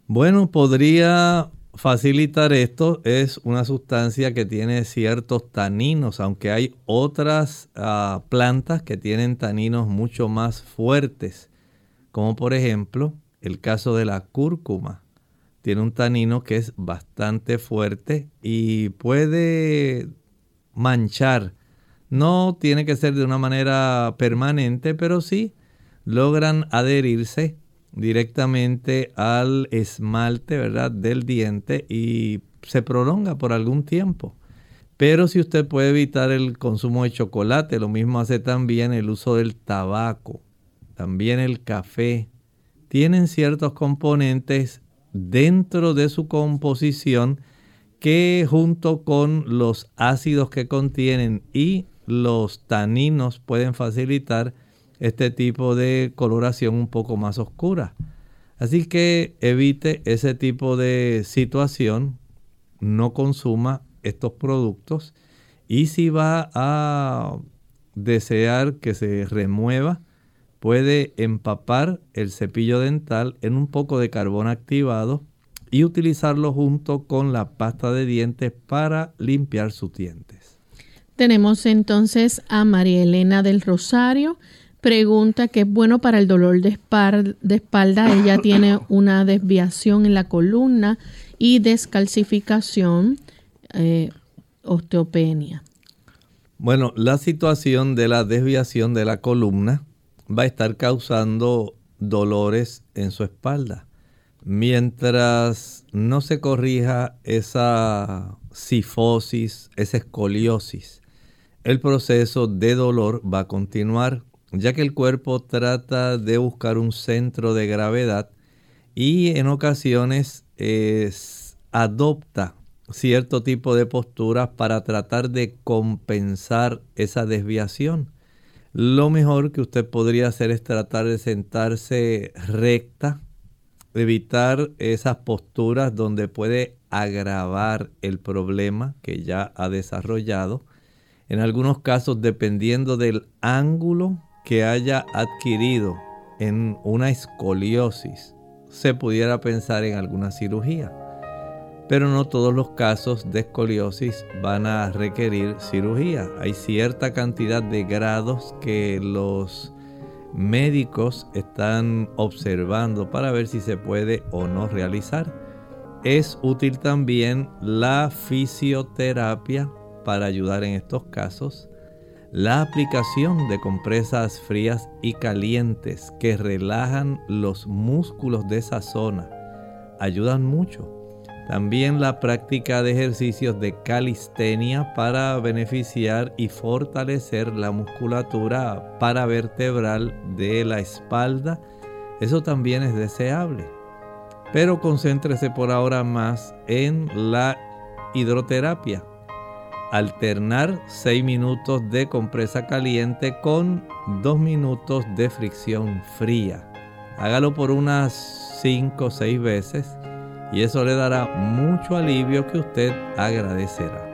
Bueno, 0.08 0.52
podría 0.52 1.50
facilitar 1.74 2.54
esto. 2.54 3.02
Es 3.04 3.40
una 3.44 3.66
sustancia 3.66 4.34
que 4.34 4.46
tiene 4.46 4.86
ciertos 4.86 5.52
taninos, 5.52 6.20
aunque 6.20 6.52
hay 6.52 6.76
otras 6.86 7.70
ah, 7.76 8.24
plantas 8.30 8.82
que 8.82 8.98
tienen 8.98 9.38
taninos 9.38 9.88
mucho 9.88 10.28
más 10.28 10.62
fuertes 10.62 11.52
como 12.12 12.36
por 12.36 12.54
ejemplo 12.54 13.14
el 13.42 13.60
caso 13.60 13.96
de 13.96 14.06
la 14.06 14.22
cúrcuma. 14.22 15.02
Tiene 15.62 15.82
un 15.82 15.92
tanino 15.92 16.44
que 16.44 16.58
es 16.58 16.74
bastante 16.76 17.58
fuerte 17.58 18.30
y 18.42 18.90
puede 18.90 20.10
manchar. 20.74 21.54
No 22.10 22.58
tiene 22.60 22.86
que 22.86 22.96
ser 22.96 23.14
de 23.16 23.24
una 23.24 23.38
manera 23.38 24.16
permanente, 24.18 24.96
pero 24.96 25.22
sí 25.22 25.54
logran 26.04 26.68
adherirse 26.72 27.58
directamente 27.92 29.12
al 29.16 29.68
esmalte, 29.72 30.58
¿verdad?, 30.58 30.92
del 30.92 31.24
diente 31.24 31.86
y 31.90 32.42
se 32.64 32.82
prolonga 32.82 33.38
por 33.38 33.54
algún 33.54 33.84
tiempo. 33.84 34.36
Pero 34.98 35.28
si 35.28 35.40
usted 35.40 35.68
puede 35.68 35.90
evitar 35.90 36.32
el 36.32 36.58
consumo 36.58 37.04
de 37.04 37.12
chocolate, 37.12 37.80
lo 37.80 37.90
mismo 37.90 38.20
hace 38.20 38.40
también 38.40 38.94
el 38.94 39.10
uso 39.10 39.36
del 39.36 39.56
tabaco 39.56 40.42
también 41.02 41.40
el 41.40 41.64
café, 41.64 42.30
tienen 42.88 43.28
ciertos 43.28 43.74
componentes 43.74 44.84
dentro 45.14 45.96
de 45.96 46.10
su 46.10 46.28
composición 46.28 47.42
que 48.00 48.46
junto 48.48 49.04
con 49.04 49.46
los 49.48 49.92
ácidos 49.96 50.52
que 50.52 50.68
contienen 50.68 51.42
y 51.54 51.88
los 52.06 52.68
taninos 52.68 53.40
pueden 53.40 53.74
facilitar 53.74 54.54
este 55.02 55.32
tipo 55.32 55.76
de 55.76 56.14
coloración 56.16 56.76
un 56.76 56.88
poco 56.88 57.18
más 57.18 57.38
oscura. 57.38 57.96
Así 58.58 58.86
que 58.86 59.36
evite 59.42 60.02
ese 60.06 60.36
tipo 60.36 60.78
de 60.78 61.24
situación, 61.26 62.18
no 62.80 63.14
consuma 63.14 63.82
estos 64.04 64.34
productos 64.34 65.14
y 65.68 65.88
si 65.88 66.10
va 66.10 66.50
a 66.54 67.40
desear 67.96 68.76
que 68.76 68.94
se 68.94 69.26
remueva 69.26 70.02
puede 70.60 71.14
empapar 71.18 72.00
el 72.14 72.32
cepillo 72.32 72.80
dental 72.80 73.36
en 73.42 73.56
un 73.56 73.66
poco 73.68 73.98
de 73.98 74.12
carbón 74.12 74.48
activado 74.48 75.24
y 75.72 75.84
utilizarlo 75.84 76.54
junto 76.54 77.06
con 77.08 77.34
la 77.34 77.58
pasta 77.58 77.92
de 77.92 78.06
dientes 78.06 78.54
para 78.68 79.14
limpiar 79.18 79.72
sus 79.72 79.92
dientes. 79.94 80.60
Tenemos 81.16 81.66
entonces 81.66 82.44
a 82.48 82.64
María 82.66 83.04
Elena 83.04 83.42
del 83.42 83.62
Rosario. 83.62 84.38
Pregunta 84.82 85.48
que 85.48 85.62
es 85.62 85.68
bueno 85.68 86.00
para 86.00 86.18
el 86.18 86.28
dolor 86.28 86.60
de, 86.60 86.70
espalda. 86.70 88.14
Ella 88.14 88.38
tiene 88.42 88.80
una 88.90 89.26
desviación 89.26 90.08
en 90.08 90.16
la 90.16 90.28
columna 90.28 90.98
y 91.38 91.60
descalcificación, 91.60 93.20
eh, 93.74 94.10
osteopenia. 94.64 95.64
Bueno, 96.58 96.94
la 96.96 97.18
situación 97.18 97.96
de 97.96 98.08
la 98.08 98.24
desviación 98.24 98.94
de 98.94 99.06
la 99.06 99.22
columna 99.22 99.84
va 100.30 100.44
a 100.44 100.48
estar 100.48 100.78
causando 100.78 101.76
dolores 102.00 102.84
en 102.96 103.12
su 103.12 103.24
espalda. 103.24 103.88
Mientras 104.44 105.86
no 105.92 106.22
se 106.22 106.40
corrija 106.40 107.16
esa 107.24 108.38
sifosis, 108.52 109.70
esa 109.76 109.98
escoliosis, 109.98 111.02
el 111.64 111.80
proceso 111.80 112.48
de 112.48 112.74
dolor 112.74 113.22
va 113.24 113.42
a 113.42 113.48
continuar, 113.48 114.24
ya 114.52 114.74
que 114.74 114.82
el 114.82 114.94
cuerpo 114.94 115.42
trata 115.42 116.18
de 116.18 116.38
buscar 116.38 116.78
un 116.78 116.92
centro 116.92 117.54
de 117.54 117.68
gravedad 117.68 118.30
y 118.94 119.38
en 119.38 119.48
ocasiones 119.48 120.46
adopta 121.72 122.56
cierto 122.92 123.42
tipo 123.44 123.76
de 123.76 123.86
posturas 123.86 124.50
para 124.50 124.84
tratar 124.84 125.30
de 125.30 125.56
compensar 125.64 126.82
esa 126.96 127.26
desviación. 127.26 128.12
Lo 128.74 129.10
mejor 129.10 129.52
que 129.52 129.62
usted 129.62 129.90
podría 129.90 130.28
hacer 130.28 130.52
es 130.52 130.64
tratar 130.64 131.06
de 131.06 131.18
sentarse 131.18 132.34
recta, 132.48 133.22
evitar 133.94 134.72
esas 134.78 135.18
posturas 135.18 135.96
donde 135.96 136.28
puede 136.28 136.78
agravar 136.90 137.92
el 138.02 138.20
problema 138.20 138.96
que 139.02 139.24
ya 139.24 139.52
ha 139.56 139.70
desarrollado. 139.70 140.66
En 141.30 141.40
algunos 141.40 141.80
casos, 141.80 142.22
dependiendo 142.22 142.98
del 142.98 143.28
ángulo 143.42 144.22
que 144.46 144.64
haya 144.64 145.06
adquirido 145.14 145.96
en 146.40 146.78
una 146.84 147.10
escoliosis, 147.10 148.36
se 148.70 148.94
pudiera 148.94 149.42
pensar 149.42 149.84
en 149.84 149.98
alguna 149.98 150.32
cirugía 150.32 150.92
pero 151.92 152.08
no 152.08 152.24
todos 152.24 152.54
los 152.54 152.70
casos 152.70 153.30
de 153.34 153.42
escoliosis 153.42 154.26
van 154.42 154.66
a 154.66 154.92
requerir 154.92 155.58
cirugía. 155.60 156.26
Hay 156.40 156.54
cierta 156.54 157.12
cantidad 157.12 157.62
de 157.62 157.84
grados 157.84 158.56
que 158.62 158.98
los 159.04 159.74
médicos 160.34 161.28
están 161.34 162.10
observando 162.16 163.12
para 163.12 163.34
ver 163.34 163.46
si 163.46 163.60
se 163.60 163.76
puede 163.76 164.24
o 164.32 164.48
no 164.48 164.70
realizar. 164.70 165.36
Es 166.06 166.40
útil 166.42 166.80
también 166.80 167.50
la 167.60 168.10
fisioterapia 168.10 169.70
para 170.06 170.28
ayudar 170.28 170.64
en 170.64 170.76
estos 170.76 171.04
casos. 171.08 171.68
La 172.34 172.62
aplicación 172.62 173.50
de 173.50 173.60
compresas 173.60 174.40
frías 174.40 174.90
y 175.02 175.16
calientes 175.16 176.14
que 176.18 176.38
relajan 176.38 177.20
los 177.28 177.68
músculos 177.68 178.48
de 178.48 178.60
esa 178.60 178.82
zona 178.82 179.30
ayudan 180.00 180.42
mucho. 180.42 180.88
También 181.50 182.00
la 182.00 182.22
práctica 182.22 182.84
de 182.84 182.92
ejercicios 182.92 183.60
de 183.60 183.76
calistenia 183.84 184.94
para 184.94 185.38
beneficiar 185.42 186.34
y 186.38 186.48
fortalecer 186.48 187.54
la 187.54 187.72
musculatura 187.72 188.98
paravertebral 188.98 190.38
de 190.38 190.64
la 190.64 190.80
espalda. 190.80 191.60
Eso 192.22 192.42
también 192.42 192.82
es 192.82 192.96
deseable. 192.96 193.70
Pero 194.54 194.80
concéntrese 194.80 195.50
por 195.50 195.70
ahora 195.70 196.06
más 196.06 196.56
en 196.68 197.10
la 197.14 197.58
hidroterapia. 198.14 199.04
Alternar 199.92 200.82
6 200.88 201.22
minutos 201.22 201.82
de 201.92 202.08
compresa 202.08 202.66
caliente 202.66 203.36
con 203.42 203.86
2 204.24 204.40
minutos 204.40 205.04
de 205.18 205.30
fricción 205.30 206.02
fría. 206.18 206.66
Hágalo 207.18 207.54
por 207.54 207.72
unas 207.72 208.14
5 208.62 209.06
o 209.06 209.12
6 209.12 209.42
veces 209.42 209.98
y 210.54 210.62
eso 210.62 210.86
le 210.86 210.96
dará 210.96 211.26
mucho 211.36 211.98
alivio 211.98 212.48
que 212.48 212.60
usted 212.60 212.94
agradecerá. 213.18 214.08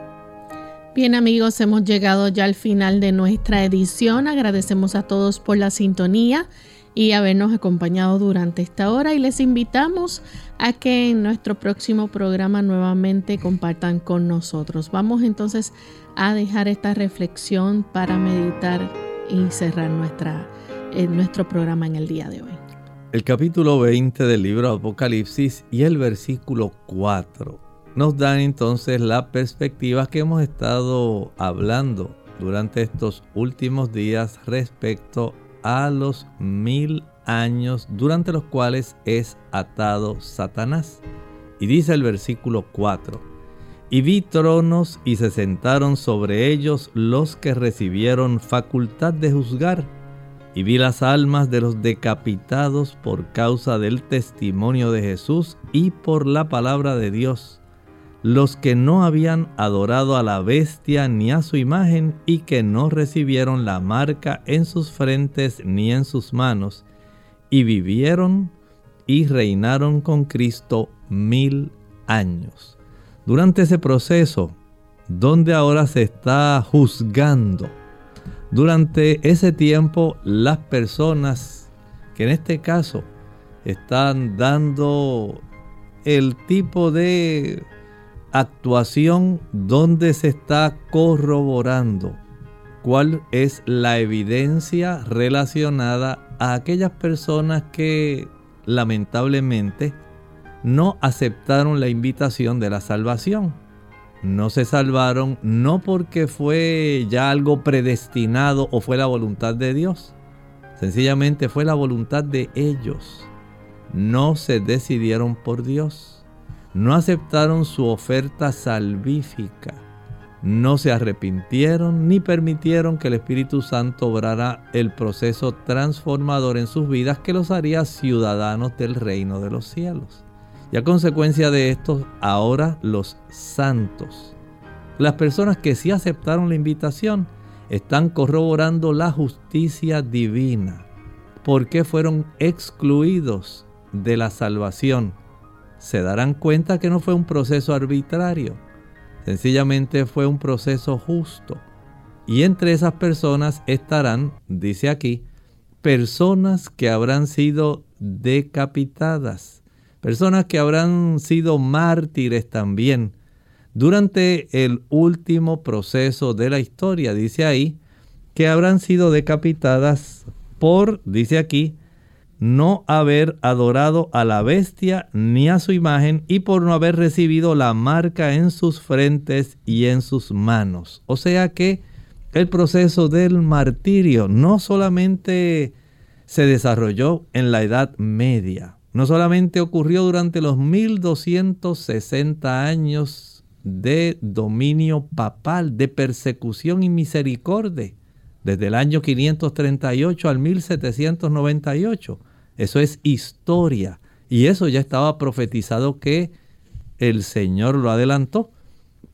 Bien 0.95 1.13
amigos, 1.13 1.61
hemos 1.61 1.83
llegado 1.83 2.27
ya 2.27 2.45
al 2.45 2.55
final 2.55 2.99
de 2.99 3.11
nuestra 3.11 3.63
edición. 3.63 4.27
Agradecemos 4.27 4.95
a 4.95 5.03
todos 5.03 5.39
por 5.39 5.57
la 5.57 5.69
sintonía 5.69 6.49
y 6.97 7.11
habernos 7.11 7.53
acompañado 7.53 8.17
durante 8.17 8.63
esta 8.63 8.91
hora 8.91 9.13
y 9.13 9.19
les 9.19 9.39
invitamos 9.39 10.23
a 10.57 10.73
que 10.73 11.11
en 11.11 11.21
nuestro 11.21 11.53
próximo 11.53 12.07
programa 12.07 12.63
nuevamente 12.63 13.37
compartan 13.37 13.99
con 13.99 14.27
nosotros. 14.27 14.89
Vamos 14.89 15.21
entonces 15.21 15.73
a 16.15 16.33
dejar 16.33 16.67
esta 16.67 16.95
reflexión 16.95 17.85
para 17.93 18.17
meditar 18.17 18.81
y 19.29 19.45
cerrar 19.51 19.91
nuestra, 19.91 20.49
nuestro 21.11 21.47
programa 21.47 21.85
en 21.85 21.97
el 21.97 22.07
día 22.07 22.29
de 22.29 22.41
hoy. 22.41 22.57
El 23.11 23.23
capítulo 23.23 23.79
20 23.79 24.23
del 24.23 24.41
libro 24.41 24.71
Apocalipsis 24.71 25.65
y 25.69 25.83
el 25.83 25.99
versículo 25.99 26.71
4 26.87 27.59
nos 27.93 28.17
dan 28.17 28.39
entonces 28.39 28.99
la 29.01 29.31
perspectiva 29.31 30.07
que 30.07 30.19
hemos 30.19 30.41
estado 30.41 31.31
hablando 31.37 32.15
durante 32.39 32.81
estos 32.81 33.21
últimos 33.35 33.91
días 33.91 34.39
respecto 34.47 35.35
a 35.63 35.89
los 35.89 36.27
mil 36.39 37.03
años 37.25 37.87
durante 37.91 38.31
los 38.31 38.43
cuales 38.43 38.95
es 39.05 39.37
atado 39.51 40.19
Satanás. 40.21 41.01
Y 41.59 41.67
dice 41.67 41.93
el 41.93 42.03
versículo 42.03 42.65
4, 42.71 43.19
y 43.89 44.01
vi 44.01 44.21
tronos 44.21 44.99
y 45.05 45.15
se 45.15 45.31
sentaron 45.31 45.97
sobre 45.97 46.47
ellos 46.47 46.91
los 46.93 47.35
que 47.35 47.53
recibieron 47.53 48.39
facultad 48.39 49.13
de 49.13 49.31
juzgar, 49.31 49.85
y 50.53 50.63
vi 50.63 50.77
las 50.77 51.03
almas 51.03 51.49
de 51.49 51.61
los 51.61 51.81
decapitados 51.81 52.97
por 53.03 53.31
causa 53.31 53.79
del 53.79 54.03
testimonio 54.03 54.91
de 54.91 55.01
Jesús 55.01 55.57
y 55.71 55.91
por 55.91 56.25
la 56.25 56.49
palabra 56.49 56.95
de 56.95 57.11
Dios 57.11 57.61
los 58.23 58.57
que 58.57 58.75
no 58.75 59.03
habían 59.03 59.53
adorado 59.57 60.17
a 60.17 60.23
la 60.23 60.41
bestia 60.41 61.07
ni 61.07 61.31
a 61.31 61.41
su 61.41 61.57
imagen 61.57 62.15
y 62.25 62.39
que 62.39 62.63
no 62.63 62.89
recibieron 62.89 63.65
la 63.65 63.79
marca 63.79 64.41
en 64.45 64.65
sus 64.65 64.91
frentes 64.91 65.61
ni 65.63 65.91
en 65.91 66.03
sus 66.03 66.33
manos, 66.33 66.85
y 67.49 67.63
vivieron 67.63 68.51
y 69.05 69.25
reinaron 69.25 70.01
con 70.01 70.25
Cristo 70.25 70.89
mil 71.09 71.71
años. 72.07 72.77
Durante 73.25 73.61
ese 73.61 73.79
proceso, 73.79 74.51
donde 75.07 75.53
ahora 75.53 75.87
se 75.87 76.01
está 76.01 76.61
juzgando, 76.61 77.69
durante 78.51 79.19
ese 79.29 79.51
tiempo 79.51 80.17
las 80.23 80.57
personas 80.57 81.69
que 82.15 82.23
en 82.23 82.29
este 82.29 82.59
caso 82.59 83.03
están 83.63 84.37
dando 84.37 85.41
el 86.05 86.35
tipo 86.47 86.91
de 86.91 87.63
actuación 88.39 89.39
donde 89.51 90.13
se 90.13 90.29
está 90.29 90.77
corroborando 90.91 92.15
cuál 92.87 93.21
es 93.31 93.63
la 93.65 93.99
evidencia 93.99 95.03
relacionada 95.03 96.35
a 96.39 96.53
aquellas 96.53 96.91
personas 96.91 97.63
que 97.71 98.27
lamentablemente 98.65 99.93
no 100.63 100.97
aceptaron 101.01 101.79
la 101.79 101.89
invitación 101.89 102.59
de 102.59 102.69
la 102.69 102.79
salvación. 102.81 103.53
No 104.23 104.49
se 104.49 104.65
salvaron 104.65 105.37
no 105.41 105.79
porque 105.79 106.27
fue 106.27 107.05
ya 107.09 107.29
algo 107.29 107.63
predestinado 107.63 108.67
o 108.71 108.81
fue 108.81 108.97
la 108.97 109.05
voluntad 109.05 109.53
de 109.53 109.73
Dios. 109.73 110.13
Sencillamente 110.79 111.49
fue 111.49 111.65
la 111.65 111.73
voluntad 111.73 112.23
de 112.23 112.49
ellos. 112.55 113.27
No 113.93 114.35
se 114.35 114.59
decidieron 114.59 115.35
por 115.35 115.63
Dios 115.63 116.16
no 116.77 116.93
aceptaron 116.93 117.65
su 117.65 117.87
oferta 117.87 118.51
salvífica, 118.51 119.73
no 120.43 120.77
se 120.77 120.91
arrepintieron 120.91 122.07
ni 122.07 122.19
permitieron 122.19 122.99
que 122.99 123.07
el 123.07 123.15
Espíritu 123.15 123.63
Santo 123.63 124.09
obrara 124.09 124.69
el 124.73 124.93
proceso 124.93 125.53
transformador 125.53 126.55
en 126.55 126.67
sus 126.67 126.87
vidas 126.87 127.17
que 127.17 127.33
los 127.33 127.49
haría 127.49 127.83
ciudadanos 127.83 128.77
del 128.77 128.93
reino 128.93 129.39
de 129.39 129.49
los 129.49 129.65
cielos. 129.65 130.23
Y 130.71 130.77
a 130.77 130.83
consecuencia 130.83 131.49
de 131.49 131.71
esto, 131.71 132.05
ahora 132.21 132.77
los 132.83 133.17
santos, 133.29 134.35
las 134.99 135.13
personas 135.13 135.57
que 135.57 135.73
sí 135.73 135.89
aceptaron 135.89 136.47
la 136.47 136.55
invitación, 136.55 137.25
están 137.71 138.09
corroborando 138.09 138.93
la 138.93 139.11
justicia 139.11 140.03
divina. 140.03 140.85
¿Por 141.43 141.69
qué 141.69 141.83
fueron 141.83 142.27
excluidos 142.37 143.65
de 143.93 144.15
la 144.15 144.29
salvación? 144.29 145.13
Se 145.77 146.01
darán 146.01 146.33
cuenta 146.33 146.79
que 146.79 146.89
no 146.89 146.99
fue 146.99 147.13
un 147.13 147.25
proceso 147.25 147.73
arbitrario, 147.73 148.55
sencillamente 149.25 150.05
fue 150.05 150.25
un 150.25 150.39
proceso 150.39 150.97
justo. 150.97 151.57
Y 152.25 152.43
entre 152.43 152.73
esas 152.73 152.93
personas 152.93 153.63
estarán, 153.67 154.33
dice 154.47 154.89
aquí, 154.89 155.23
personas 155.81 156.69
que 156.69 156.89
habrán 156.89 157.27
sido 157.27 157.85
decapitadas, 157.99 159.63
personas 160.01 160.45
que 160.45 160.59
habrán 160.59 161.19
sido 161.19 161.57
mártires 161.57 162.49
también. 162.49 163.13
Durante 163.73 164.47
el 164.65 164.83
último 164.89 165.63
proceso 165.63 166.33
de 166.33 166.49
la 166.49 166.59
historia, 166.59 167.13
dice 167.13 167.45
ahí, 167.45 167.77
que 168.33 168.47
habrán 168.47 168.79
sido 168.79 169.11
decapitadas 169.11 170.25
por, 170.59 171.01
dice 171.05 171.37
aquí, 171.37 171.75
no 172.39 172.83
haber 172.87 173.37
adorado 173.41 174.09
a 174.13 174.23
la 174.23 174.41
bestia 174.43 175.09
ni 175.13 175.49
a 175.49 175.59
su 175.59 175.71
imagen 175.71 176.23
y 176.27 176.39
por 176.39 176.61
no 176.61 176.73
haber 176.73 176.95
recibido 176.95 177.55
la 177.55 177.73
marca 177.73 178.35
en 178.35 178.51
sus 178.51 178.79
frentes 178.79 179.57
y 179.65 179.85
en 179.85 180.01
sus 180.01 180.31
manos. 180.31 181.01
O 181.07 181.17
sea 181.17 181.49
que 181.49 181.81
el 182.33 182.47
proceso 182.47 183.09
del 183.09 183.41
martirio 183.41 184.27
no 184.27 184.59
solamente 184.59 185.73
se 186.25 186.45
desarrolló 186.45 187.25
en 187.33 187.51
la 187.51 187.63
Edad 187.63 187.97
Media, 187.97 188.77
no 188.93 189.07
solamente 189.07 189.61
ocurrió 189.61 190.03
durante 190.03 190.41
los 190.41 190.57
1260 190.57 192.65
años 192.65 193.45
de 193.63 194.17
dominio 194.21 195.07
papal, 195.15 195.77
de 195.77 195.87
persecución 195.87 196.83
y 196.83 196.89
misericordia, 196.89 197.93
desde 198.43 198.67
el 198.67 198.75
año 198.75 199.01
538 199.01 200.29
al 200.29 200.39
1798 200.39 202.19
eso 202.57 202.79
es 202.79 202.99
historia. 203.03 203.99
Y 204.29 204.47
eso 204.47 204.67
ya 204.67 204.79
estaba 204.79 205.17
profetizado 205.17 205.99
que 205.99 206.31
el 206.97 207.23
Señor 207.23 207.75
lo 207.75 207.91
adelantó. 207.91 208.51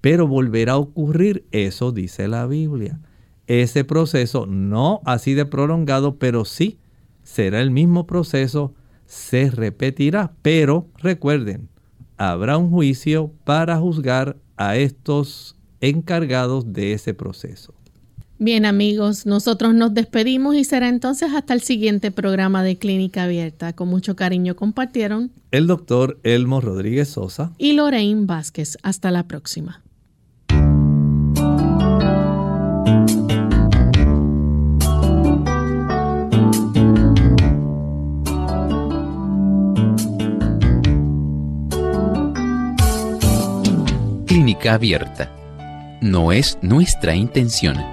Pero 0.02 0.28
volverá 0.28 0.74
a 0.74 0.78
ocurrir, 0.78 1.46
eso 1.52 1.92
dice 1.92 2.28
la 2.28 2.48
Biblia. 2.48 3.00
Ese 3.48 3.84
proceso 3.84 4.46
no 4.46 5.02
así 5.06 5.34
de 5.34 5.46
prolongado, 5.46 6.18
pero 6.18 6.46
sí 6.46 6.80
será 7.24 7.62
el 7.62 7.72
mismo 7.72 8.08
proceso, 8.08 8.74
se 9.06 9.50
repetirá. 9.50 10.34
Pero 10.42 10.88
recuerden, 10.98 11.70
habrá 12.18 12.58
un 12.58 12.70
juicio 12.70 13.32
para 13.44 13.78
juzgar 13.78 14.38
a 14.58 14.78
estos 14.78 15.58
encargados 15.82 16.72
de 16.72 16.94
ese 16.94 17.14
proceso. 17.14 17.74
Bien 18.44 18.66
amigos, 18.66 19.26
nosotros 19.26 19.74
nos 19.74 19.94
despedimos 19.94 20.58
y 20.58 20.66
será 20.66 20.90
entonces 20.90 21.32
hasta 21.34 21.54
el 21.54 21.62
siguiente 21.62 22.12
programa 22.12 22.62
de 22.62 22.78
Clínica 22.78 23.24
Abierta. 23.24 23.72
Con 23.72 23.88
mucho 23.88 24.18
cariño 24.18 24.58
compartieron 24.58 25.32
el 25.52 25.66
doctor 25.66 26.20
Elmo 26.24 26.60
Rodríguez 26.60 27.08
Sosa 27.08 27.54
y 27.58 27.72
Lorraine 27.72 28.26
Vázquez. 28.26 28.78
Hasta 28.84 29.12
la 29.12 29.30
próxima. 29.30 29.82
Clínica 44.28 44.74
Abierta. 44.74 45.32
No 46.02 46.34
es 46.34 46.58
nuestra 46.62 47.16
intención 47.16 47.93